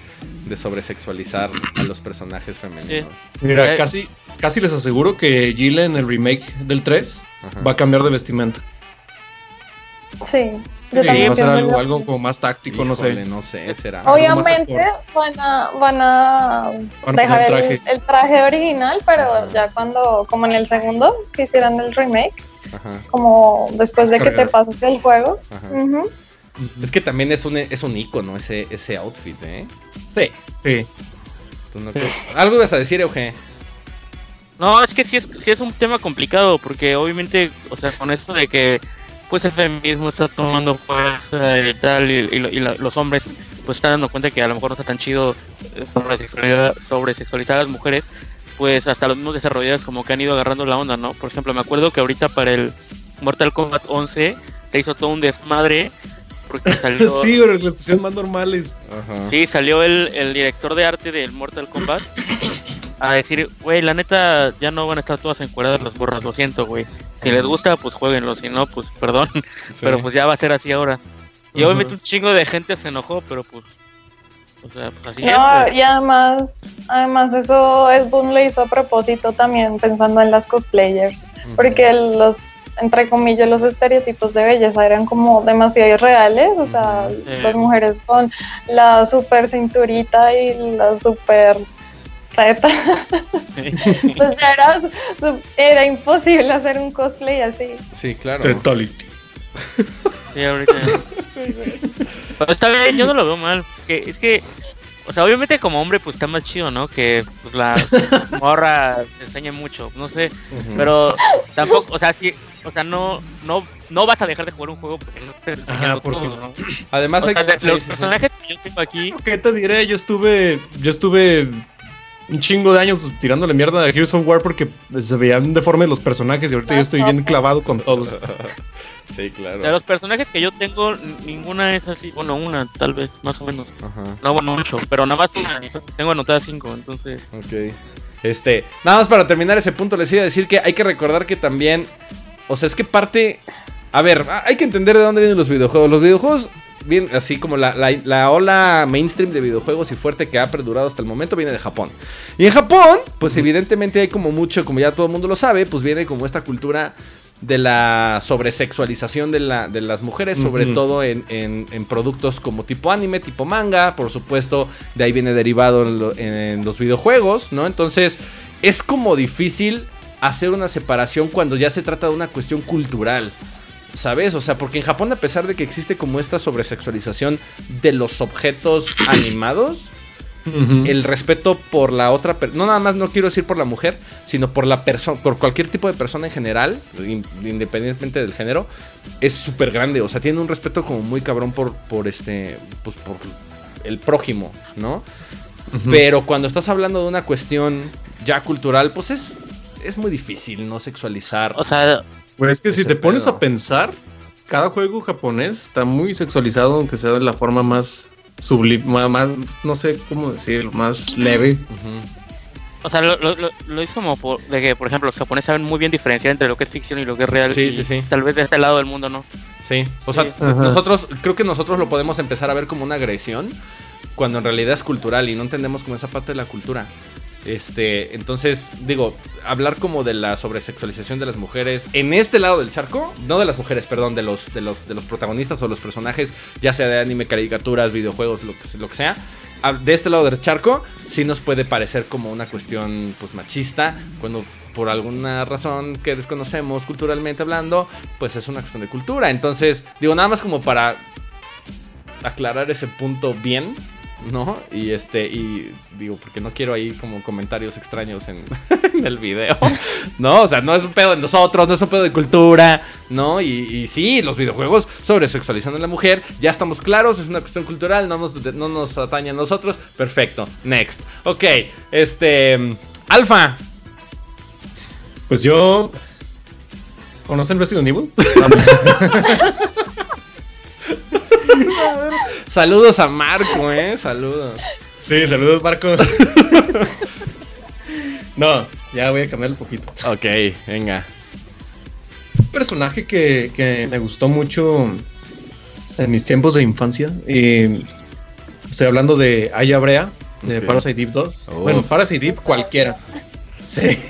de 0.47 0.55
sobresexualizar 0.55 1.49
a 1.75 1.83
los 1.83 1.99
personajes 2.01 2.57
femeninos. 2.57 3.09
Mira, 3.41 3.73
Eh. 3.73 3.75
casi, 3.77 4.07
casi 4.39 4.61
les 4.61 4.71
aseguro 4.71 5.17
que 5.17 5.53
Jill 5.55 5.79
en 5.79 5.95
el 5.97 6.07
remake 6.07 6.43
del 6.65 6.81
3 6.81 7.21
Ajá. 7.43 7.59
va 7.61 7.71
a 7.71 7.75
cambiar 7.75 8.03
de 8.03 8.09
vestimenta. 8.09 8.61
Sí, 10.25 10.51
yo 10.93 11.01
Sí, 11.01 11.07
también 11.07 11.29
va 11.29 11.33
a 11.33 11.35
ser 11.35 11.47
algo, 11.49 12.05
como 12.05 12.19
más 12.19 12.39
táctico, 12.39 12.83
no 12.85 12.95
sé. 12.95 13.13
no 13.25 13.41
sé, 13.41 13.73
será. 13.75 14.03
Obviamente 14.11 14.77
van 15.13 15.39
a, 15.39 15.69
van 15.79 16.01
a 16.01 16.71
Van 17.05 17.19
a 17.19 17.21
dejar 17.21 17.41
el, 17.41 17.47
traje. 17.47 17.81
el 17.91 18.01
traje 18.01 18.43
original, 18.43 18.99
pero 19.05 19.21
Ajá. 19.23 19.47
ya 19.53 19.67
cuando, 19.69 20.25
como 20.29 20.45
en 20.45 20.53
el 20.53 20.67
segundo, 20.67 21.15
que 21.33 21.43
hicieran 21.43 21.79
el 21.79 21.93
remake, 21.93 22.43
Ajá, 22.73 22.91
como 23.11 23.67
después 23.73 24.09
de 24.09 24.19
que 24.19 24.31
te 24.31 24.47
pases 24.47 24.81
el 24.83 25.01
juego. 25.01 25.39
ajá. 25.51 26.03
Es 26.83 26.91
que 26.91 27.01
también 27.01 27.31
es 27.31 27.45
un, 27.45 27.57
es 27.57 27.81
un 27.81 27.97
icono 27.97 28.37
ese, 28.37 28.67
ese 28.69 28.95
outfit, 28.97 29.35
¿eh? 29.43 29.65
Sí, 30.13 30.31
sí. 30.63 30.85
No 31.73 31.91
Algo 32.35 32.55
ibas 32.57 32.71
a 32.73 32.77
decir, 32.77 33.01
Euge. 33.01 33.33
No, 34.59 34.83
es 34.83 34.93
que 34.93 35.03
sí 35.03 35.17
es, 35.17 35.27
sí 35.43 35.49
es 35.49 35.59
un 35.59 35.73
tema 35.73 35.97
complicado, 35.97 36.59
porque 36.59 36.95
obviamente, 36.95 37.49
o 37.71 37.75
sea, 37.75 37.91
con 37.91 38.11
esto 38.11 38.33
de 38.33 38.47
que 38.47 38.79
pues 39.33 39.45
el 39.45 39.51
feminismo 39.51 40.09
está 40.09 40.27
tomando 40.27 40.75
fuerza 40.75 41.57
y 41.67 41.73
tal, 41.73 42.11
y, 42.11 42.13
y 42.31 42.37
lo- 42.39 42.49
y 42.49 42.59
la- 42.59 42.75
los 42.75 42.95
hombres 42.97 43.23
pues 43.65 43.79
están 43.79 43.93
dando 43.93 44.07
cuenta 44.09 44.29
que 44.29 44.43
a 44.43 44.47
lo 44.47 44.53
mejor 44.53 44.69
no 44.69 44.73
está 44.75 44.83
tan 44.83 44.99
chido 44.99 45.35
eh, 45.75 45.85
sobresexualizar, 45.91 46.75
sobresexualizar 46.87 47.55
a 47.57 47.59
las 47.63 47.67
mujeres, 47.69 48.05
pues 48.59 48.87
hasta 48.87 49.07
los 49.07 49.17
mismos 49.17 49.33
desarrolladores 49.33 49.83
como 49.83 50.03
que 50.05 50.13
han 50.13 50.21
ido 50.21 50.33
agarrando 50.33 50.67
la 50.67 50.77
onda, 50.77 50.97
¿no? 50.97 51.13
Por 51.15 51.31
ejemplo, 51.31 51.51
me 51.55 51.61
acuerdo 51.61 51.89
que 51.89 51.99
ahorita 52.01 52.29
para 52.29 52.53
el 52.53 52.71
Mortal 53.21 53.51
Kombat 53.53 53.83
11 53.87 54.35
se 54.71 54.79
hizo 54.79 54.93
todo 54.93 55.09
un 55.09 55.19
desmadre, 55.21 55.89
porque 56.47 56.71
salió... 56.81 57.09
Sí, 57.09 57.37
pero 57.39 57.53
les 57.55 57.73
pusieron 57.73 58.03
más 58.03 58.13
normales. 58.13 58.75
Ajá. 58.91 59.29
Sí, 59.31 59.47
salió 59.47 59.81
el, 59.81 60.09
el 60.13 60.33
director 60.35 60.75
de 60.75 60.85
arte 60.85 61.11
del 61.11 61.31
Mortal 61.31 61.67
Kombat 61.67 62.03
a 63.11 63.13
decir, 63.13 63.49
güey, 63.61 63.81
la 63.81 63.93
neta, 63.93 64.53
ya 64.59 64.71
no 64.71 64.87
van 64.87 64.97
a 64.97 65.01
estar 65.01 65.17
todas 65.17 65.41
encuadradas 65.41 65.81
las 65.81 65.93
borras, 65.95 66.23
lo 66.23 66.33
siento, 66.33 66.65
güey. 66.65 66.85
Si 67.21 67.31
les 67.31 67.43
gusta, 67.43 67.75
pues 67.77 67.93
jueguenlo, 67.93 68.35
si 68.35 68.49
no, 68.49 68.65
pues 68.65 68.87
perdón, 68.99 69.29
Sí. 69.33 69.79
pero 69.81 69.99
pues 70.01 70.13
ya 70.15 70.25
va 70.25 70.33
a 70.33 70.37
ser 70.37 70.51
así 70.51 70.71
ahora. 70.71 70.99
Y 71.53 71.63
obviamente 71.63 71.93
un 71.93 71.99
chingo 71.99 72.31
de 72.33 72.45
gente 72.45 72.75
se 72.75 72.87
enojó, 72.89 73.21
pero 73.29 73.43
pues, 73.43 73.63
o 74.63 74.73
sea, 74.73 74.89
pues 74.91 75.07
así 75.07 75.23
No, 75.25 75.57
es. 75.59 75.63
pues. 75.65 75.75
y 75.75 75.81
además, 75.81 76.43
además 76.87 77.33
eso 77.33 77.89
es 77.91 78.09
Boom 78.09 78.33
lo 78.33 78.41
hizo 78.43 78.61
a 78.61 78.65
propósito 78.65 79.33
también 79.33 79.77
pensando 79.77 80.21
en 80.21 80.31
las 80.31 80.47
cosplayers, 80.47 81.25
porque 81.55 81.91
los 81.93 82.37
entre 82.81 83.07
comillas 83.07 83.47
los 83.47 83.61
estereotipos 83.61 84.33
de 84.33 84.43
belleza 84.45 84.83
eran 84.83 85.05
como 85.05 85.43
demasiado 85.43 85.93
irreales, 85.93 86.49
o 86.57 86.65
sea, 86.65 87.07
las 87.43 87.53
mujeres 87.53 87.99
con 88.07 88.31
la 88.67 89.05
super 89.05 89.47
cinturita 89.47 90.33
y 90.35 90.75
la 90.75 90.97
super 90.97 91.55
pues 94.17 94.37
ya 94.39 94.53
era, 94.53 94.81
era 95.57 95.85
imposible 95.85 96.51
hacer 96.51 96.77
un 96.77 96.91
cosplay 96.91 97.41
así. 97.41 97.75
Sí, 97.95 98.15
claro. 98.15 98.41
Tetality. 98.43 99.05
Sí, 100.33 100.43
ahorita. 100.43 100.73
Pero 102.39 102.51
está 102.51 102.69
bien, 102.69 102.97
yo 102.97 103.05
no 103.05 103.13
lo 103.13 103.25
veo 103.25 103.37
mal. 103.37 103.63
Que 103.85 103.97
es 104.07 104.17
que, 104.17 104.41
o 105.05 105.13
sea, 105.13 105.23
obviamente 105.25 105.59
como 105.59 105.81
hombre, 105.81 105.99
pues 105.99 106.15
está 106.15 106.27
más 106.27 106.43
chido, 106.43 106.71
¿no? 106.71 106.87
Que 106.87 107.23
pues, 107.43 107.53
la 107.53 107.75
morra 108.39 109.03
te 109.19 109.25
enseñe 109.25 109.51
mucho, 109.51 109.91
no 109.95 110.09
sé. 110.09 110.31
Ujú. 110.51 110.73
Pero 110.77 111.15
tampoco, 111.55 111.93
o 111.93 111.99
sea, 111.99 112.15
sí, 112.19 112.33
o 112.63 112.71
sea, 112.71 112.83
no, 112.83 113.21
no, 113.43 113.65
no 113.89 114.05
vas 114.05 114.21
a 114.21 114.25
dejar 114.27 114.45
de 114.45 114.51
jugar 114.51 114.69
un 114.71 114.77
juego 114.77 114.97
porque 114.97 115.19
no 115.19 115.33
te 115.33 115.53
Ajá, 115.71 115.99
porque- 115.99 116.19
todo, 116.19 116.37
¿no? 116.37 116.53
Además, 116.91 117.25
O 117.25 117.27
hay 117.27 117.33
sea, 117.35 117.59
sí, 117.59 117.67
los 117.67 117.77
sí, 117.77 117.81
sí. 117.83 117.87
personajes 117.89 118.31
que 118.47 118.55
yo 118.55 118.59
tengo 118.61 118.81
aquí, 118.81 119.13
¿Qué 119.23 119.37
te 119.37 119.51
diré? 119.53 119.85
Yo 119.85 119.95
estuve. 119.95 120.59
Yo 120.79 120.89
estuve 120.89 121.49
un 122.29 122.39
chingo 122.39 122.73
de 122.73 122.79
años 122.79 123.05
tirándole 123.19 123.53
mierda 123.53 123.83
a 123.83 123.89
Heroes 123.89 124.13
of 124.13 124.25
War 124.25 124.41
porque 124.41 124.69
se 124.99 125.17
veían 125.17 125.53
deformes 125.53 125.89
los 125.89 125.99
personajes 125.99 126.51
y 126.51 126.55
ahorita 126.55 126.75
yo 126.75 126.81
estoy 126.81 127.03
bien 127.03 127.23
clavado 127.23 127.63
con 127.63 127.79
todos. 127.79 128.09
Sí, 129.15 129.29
claro. 129.31 129.59
de 129.59 129.69
los 129.69 129.83
personajes 129.83 130.27
que 130.29 130.39
yo 130.39 130.49
tengo, 130.51 130.95
ninguna 131.25 131.75
es 131.75 131.87
así, 131.87 132.11
bueno, 132.11 132.35
una 132.35 132.67
tal 132.79 132.93
vez, 132.93 133.09
más 133.21 133.39
o 133.41 133.45
menos. 133.45 133.67
Ajá. 133.79 134.15
No, 134.23 134.33
bueno, 134.33 134.55
mucho, 134.55 134.79
pero 134.89 135.05
nada 135.05 135.19
más 135.19 135.35
una. 135.35 135.61
Tengo 135.97 136.11
anotadas 136.11 136.43
cinco, 136.45 136.73
entonces. 136.73 137.21
Ok. 137.33 137.73
Este, 138.23 138.63
nada 138.85 138.99
más 138.99 139.09
para 139.09 139.27
terminar 139.27 139.57
ese 139.57 139.73
punto, 139.73 139.97
les 139.97 140.11
iba 140.13 140.21
a 140.21 140.25
decir 140.25 140.47
que 140.47 140.59
hay 140.59 140.73
que 140.73 140.83
recordar 140.83 141.25
que 141.25 141.35
también. 141.35 141.85
O 142.47 142.55
sea, 142.55 142.67
es 142.67 142.75
que 142.75 142.85
parte. 142.85 143.39
A 143.91 144.01
ver, 144.01 144.25
hay 144.45 144.55
que 144.55 144.63
entender 144.63 144.97
de 144.97 145.03
dónde 145.03 145.21
vienen 145.21 145.37
los 145.37 145.49
videojuegos. 145.49 145.89
Los 145.89 146.01
videojuegos, 146.01 146.49
bien, 146.85 147.07
así 147.13 147.37
como 147.37 147.57
la, 147.57 147.75
la- 147.75 147.91
la 148.03 148.29
ola 148.31 148.85
mainstream 148.89 149.31
de 149.31 149.41
videojuegos 149.41 149.91
y 149.91 149.95
fuerte 149.95 150.29
que 150.29 150.39
ha 150.39 150.49
perdurado 150.51 150.87
hasta 150.87 151.01
el 151.01 151.07
momento, 151.07 151.35
viene 151.35 151.51
de 151.51 151.59
Japón. 151.59 151.89
Y 152.37 152.45
en 152.45 152.51
Japón, 152.51 152.99
pues 153.19 153.35
evidentemente 153.37 153.99
hay 154.01 154.07
como 154.07 154.31
mucho, 154.31 154.63
como 154.65 154.79
ya 154.79 154.91
todo 154.91 155.05
el 155.07 155.11
mundo 155.11 155.27
lo 155.27 155.35
sabe, 155.35 155.65
pues 155.65 155.83
viene 155.83 156.05
como 156.05 156.25
esta 156.25 156.41
cultura 156.41 156.93
de 157.41 157.57
la 157.57 158.19
sobresexualización 158.23 159.31
de, 159.31 159.39
la, 159.41 159.67
de 159.67 159.81
las 159.81 160.01
mujeres, 160.01 160.37
sobre 160.37 160.65
todo 160.67 161.03
en, 161.03 161.25
en- 161.29 161.65
en 161.71 161.85
productos 161.85 162.39
como 162.39 162.63
tipo 162.63 162.91
anime, 162.91 163.19
tipo 163.19 163.43
manga, 163.45 163.95
por 163.95 164.09
supuesto, 164.09 164.69
de 164.95 165.03
ahí 165.03 165.11
viene 165.11 165.33
derivado 165.33 165.81
en, 165.87 165.99
lo- 165.99 166.17
en 166.17 166.63
los 166.63 166.77
videojuegos, 166.79 167.51
¿no? 167.51 167.65
Entonces, 167.67 168.17
es 168.61 168.81
como 168.81 169.15
difícil 169.17 169.83
hacer 170.21 170.51
una 170.51 170.69
separación 170.69 171.27
cuando 171.27 171.57
ya 171.57 171.69
se 171.69 171.81
trata 171.81 172.07
de 172.07 172.13
una 172.13 172.27
cuestión 172.29 172.61
cultural. 172.61 173.33
¿Sabes? 173.93 174.33
O 174.35 174.41
sea, 174.41 174.57
porque 174.57 174.79
en 174.79 174.83
Japón, 174.85 175.11
a 175.11 175.17
pesar 175.17 175.45
de 175.45 175.55
que 175.55 175.63
existe 175.63 175.97
como 175.97 176.19
esta 176.19 176.39
sobresexualización 176.39 177.39
de 177.81 177.91
los 177.93 178.21
objetos 178.21 178.87
animados, 179.07 179.91
el 180.45 181.03
respeto 181.05 181.57
por 181.71 181.93
la 181.93 182.11
otra 182.11 182.37
persona, 182.37 182.57
no 182.57 182.65
nada 182.67 182.79
más 182.79 182.95
no 182.95 183.07
quiero 183.09 183.29
decir 183.29 183.45
por 183.45 183.55
la 183.55 183.63
mujer, 183.63 183.97
sino 184.25 184.51
por 184.51 184.67
la 184.67 184.83
persona, 184.83 185.21
por 185.21 185.37
cualquier 185.37 185.69
tipo 185.69 185.87
de 185.87 185.93
persona 185.93 186.27
en 186.27 186.33
general, 186.33 186.81
in- 186.99 187.23
independientemente 187.43 188.19
del 188.19 188.33
género, 188.33 188.67
es 189.21 189.33
súper 189.33 189.71
grande. 189.71 190.01
O 190.01 190.09
sea, 190.09 190.19
tiene 190.19 190.41
un 190.41 190.49
respeto 190.49 190.83
como 190.85 191.01
muy 191.01 191.21
cabrón 191.21 191.53
por, 191.53 191.73
por 191.73 192.09
este, 192.09 192.57
pues 192.83 192.97
por 192.97 193.15
el 193.85 193.99
prójimo, 193.99 194.51
¿no? 194.75 195.01
Pero 195.89 196.25
cuando 196.25 196.47
estás 196.47 196.67
hablando 196.67 197.01
de 197.03 197.07
una 197.07 197.23
cuestión 197.23 197.83
ya 198.25 198.41
cultural, 198.41 198.91
pues 198.91 199.11
es, 199.11 199.39
es 199.83 199.97
muy 199.97 200.11
difícil 200.11 200.67
no 200.67 200.77
sexualizar. 200.79 201.53
O 201.57 201.63
sea, 201.63 202.03
Pues 202.37 202.51
es 202.51 202.61
que 202.61 202.71
si 202.71 202.85
te 202.85 202.95
pones 202.95 203.23
pedo. 203.23 203.35
a 203.35 203.39
pensar, 203.39 203.91
cada 204.47 204.69
juego 204.69 205.01
japonés 205.01 205.63
está 205.63 205.85
muy 205.85 206.13
sexualizado, 206.13 206.75
aunque 206.75 206.97
sea 206.97 207.11
de 207.11 207.19
la 207.19 207.33
forma 207.33 207.63
más 207.63 208.09
sublime, 208.37 209.07
más, 209.07 209.31
no 209.63 209.75
sé 209.75 209.99
cómo 210.09 210.31
decirlo, 210.31 210.71
más 210.71 211.17
leve. 211.17 211.57
O 212.83 212.89
sea, 212.89 213.01
lo, 213.01 213.17
lo, 213.17 213.35
lo, 213.35 213.49
lo 213.67 213.81
hizo 213.81 213.93
como 213.93 214.17
por, 214.17 214.41
de 214.47 214.61
que, 214.61 214.75
por 214.75 214.87
ejemplo, 214.87 215.07
los 215.07 215.15
japoneses 215.15 215.45
saben 215.45 215.63
muy 215.63 215.79
bien 215.79 215.91
diferenciar 215.91 216.31
entre 216.31 216.49
lo 216.49 216.57
que 216.57 216.65
es 216.65 216.69
ficción 216.69 216.99
y 216.99 217.05
lo 217.05 217.15
que 217.15 217.23
es 217.23 217.29
real. 217.29 217.53
Sí, 217.53 217.61
y 217.61 217.71
sí, 217.71 217.83
sí. 217.83 218.03
Tal 218.09 218.23
vez 218.23 218.35
de 218.35 218.41
este 218.41 218.57
lado 218.57 218.77
del 218.77 218.85
mundo 218.85 219.07
no. 219.07 219.23
Sí, 219.63 219.85
o 220.05 220.11
sea, 220.11 220.25
Sí. 220.25 220.31
Nosotros, 220.41 221.07
creo 221.21 221.33
que 221.35 221.45
nosotros 221.45 221.79
lo 221.79 221.87
podemos 221.87 222.19
empezar 222.19 222.49
a 222.49 222.53
ver 222.53 222.67
como 222.67 222.83
una 222.83 222.95
agresión 222.95 223.49
cuando 224.15 224.39
en 224.39 224.43
realidad 224.43 224.73
es 224.73 224.83
cultural 224.83 225.29
y 225.29 225.35
no 225.35 225.43
entendemos 225.43 225.83
como 225.83 225.95
esa 225.95 226.09
parte 226.09 226.33
de 226.33 226.35
la 226.35 226.45
cultura. 226.45 226.87
Este, 227.45 228.15
entonces, 228.15 228.69
digo, 228.85 229.15
hablar 229.45 229.75
como 229.75 230.03
de 230.03 230.13
la 230.13 230.37
sobresexualización 230.37 231.19
de 231.19 231.25
las 231.25 231.35
mujeres 231.35 231.87
en 231.93 232.13
este 232.13 232.39
lado 232.39 232.59
del 232.59 232.71
charco, 232.71 233.13
no 233.27 233.39
de 233.39 233.45
las 233.45 233.57
mujeres, 233.57 233.85
perdón, 233.85 234.15
de 234.15 234.23
los, 234.23 234.53
de 234.53 234.61
los, 234.61 234.87
de 234.87 234.93
los 234.93 235.03
protagonistas 235.05 235.61
o 235.61 235.67
los 235.67 235.79
personajes, 235.79 236.33
ya 236.61 236.73
sea 236.73 236.87
de 236.87 236.99
anime, 236.99 237.25
caricaturas, 237.25 237.91
videojuegos, 237.91 238.43
lo 238.43 238.53
que, 238.53 238.77
lo 238.77 238.87
que 238.87 238.95
sea. 238.95 239.17
De 239.83 239.93
este 239.93 240.09
lado 240.09 240.25
del 240.25 240.41
charco, 240.41 240.83
sí 241.05 241.23
nos 241.23 241.39
puede 241.39 241.63
parecer 241.63 242.05
como 242.05 242.31
una 242.31 242.47
cuestión 242.47 243.15
pues 243.17 243.33
machista, 243.33 243.95
cuando 244.19 244.43
por 244.73 244.89
alguna 244.89 245.45
razón 245.45 245.95
que 245.95 246.15
desconocemos 246.15 246.85
culturalmente 246.85 247.43
hablando, 247.43 247.87
pues 248.19 248.35
es 248.35 248.47
una 248.49 248.59
cuestión 248.59 248.81
de 248.81 248.89
cultura. 248.89 249.29
Entonces, 249.29 249.85
digo, 250.01 250.15
nada 250.15 250.27
más 250.27 250.41
como 250.41 250.59
para 250.59 250.97
aclarar 252.23 252.71
ese 252.71 252.87
punto 252.87 253.33
bien, 253.33 253.73
¿no? 254.31 254.57
Y 254.71 254.91
este, 254.91 255.25
y 255.25 255.73
digo, 255.97 256.17
porque 256.17 256.41
no 256.41 256.53
quiero 256.53 256.73
ahí 256.73 256.91
como 256.91 257.21
comentarios 257.23 257.77
extraños 257.77 258.27
en, 258.27 258.43
en 258.93 259.05
el 259.05 259.17
video, 259.17 259.57
¿no? 260.17 260.43
O 260.43 260.47
sea, 260.47 260.61
no 260.61 260.75
es 260.75 260.85
un 260.85 260.93
pedo 260.93 261.11
de 261.11 261.17
nosotros, 261.17 261.67
no 261.67 261.73
es 261.73 261.81
un 261.81 261.89
pedo 261.89 262.03
de 262.03 262.11
cultura, 262.11 262.81
¿no? 263.09 263.41
Y, 263.41 263.47
y 263.47 263.87
sí, 263.87 264.21
los 264.21 264.37
videojuegos 264.37 264.87
sobre 265.01 265.27
sexualizando 265.27 265.77
a 265.77 265.81
la 265.81 265.87
mujer, 265.87 266.21
ya 266.39 266.51
estamos 266.51 266.81
claros, 266.81 267.19
es 267.19 267.27
una 267.27 267.41
cuestión 267.41 267.63
cultural, 267.63 268.07
no 268.07 268.17
nos, 268.17 268.35
no 268.53 268.69
nos 268.69 268.97
atañe 268.97 269.31
a 269.31 269.33
nosotros, 269.33 269.77
perfecto, 269.97 270.47
next. 270.63 271.01
Ok, 271.23 271.43
este, 271.91 272.75
Alfa, 273.09 273.57
Pues 275.27 275.43
yo. 275.43 275.91
¿Conocen 277.27 277.57
Resident 277.57 277.87
Evil? 277.87 278.11
saludos 282.53 282.99
a 282.99 283.07
Marco, 283.07 283.71
¿eh? 283.71 283.97
Saludos. 283.97 284.59
sí, 284.99 285.25
saludos, 285.25 285.63
Marco. 285.63 285.87
no, 288.37 288.67
ya 288.93 289.09
voy 289.09 289.23
a 289.23 289.29
cambiar 289.29 289.51
un 289.51 289.57
poquito. 289.57 289.91
Ok, 290.05 290.25
venga. 290.67 291.03
Un 292.37 292.45
personaje 292.47 293.05
que, 293.05 293.51
que 293.55 293.87
me 293.89 293.97
gustó 293.97 294.29
mucho 294.29 294.87
en 295.97 296.11
mis 296.11 296.25
tiempos 296.25 296.53
de 296.53 296.61
infancia. 296.61 297.09
Y 297.27 297.85
estoy 298.69 298.85
hablando 298.85 299.15
de 299.15 299.49
Aya 299.55 299.79
Brea, 299.79 300.11
de. 300.43 300.61
Parasite 300.61 301.01
Eve 301.01 301.11
2. 301.11 301.47
Oh. 301.47 301.55
Bueno, 301.61 301.81
Parasite 301.81 302.27
Eve 302.27 302.37
cualquiera. 302.43 302.97
Sí. 303.65 303.97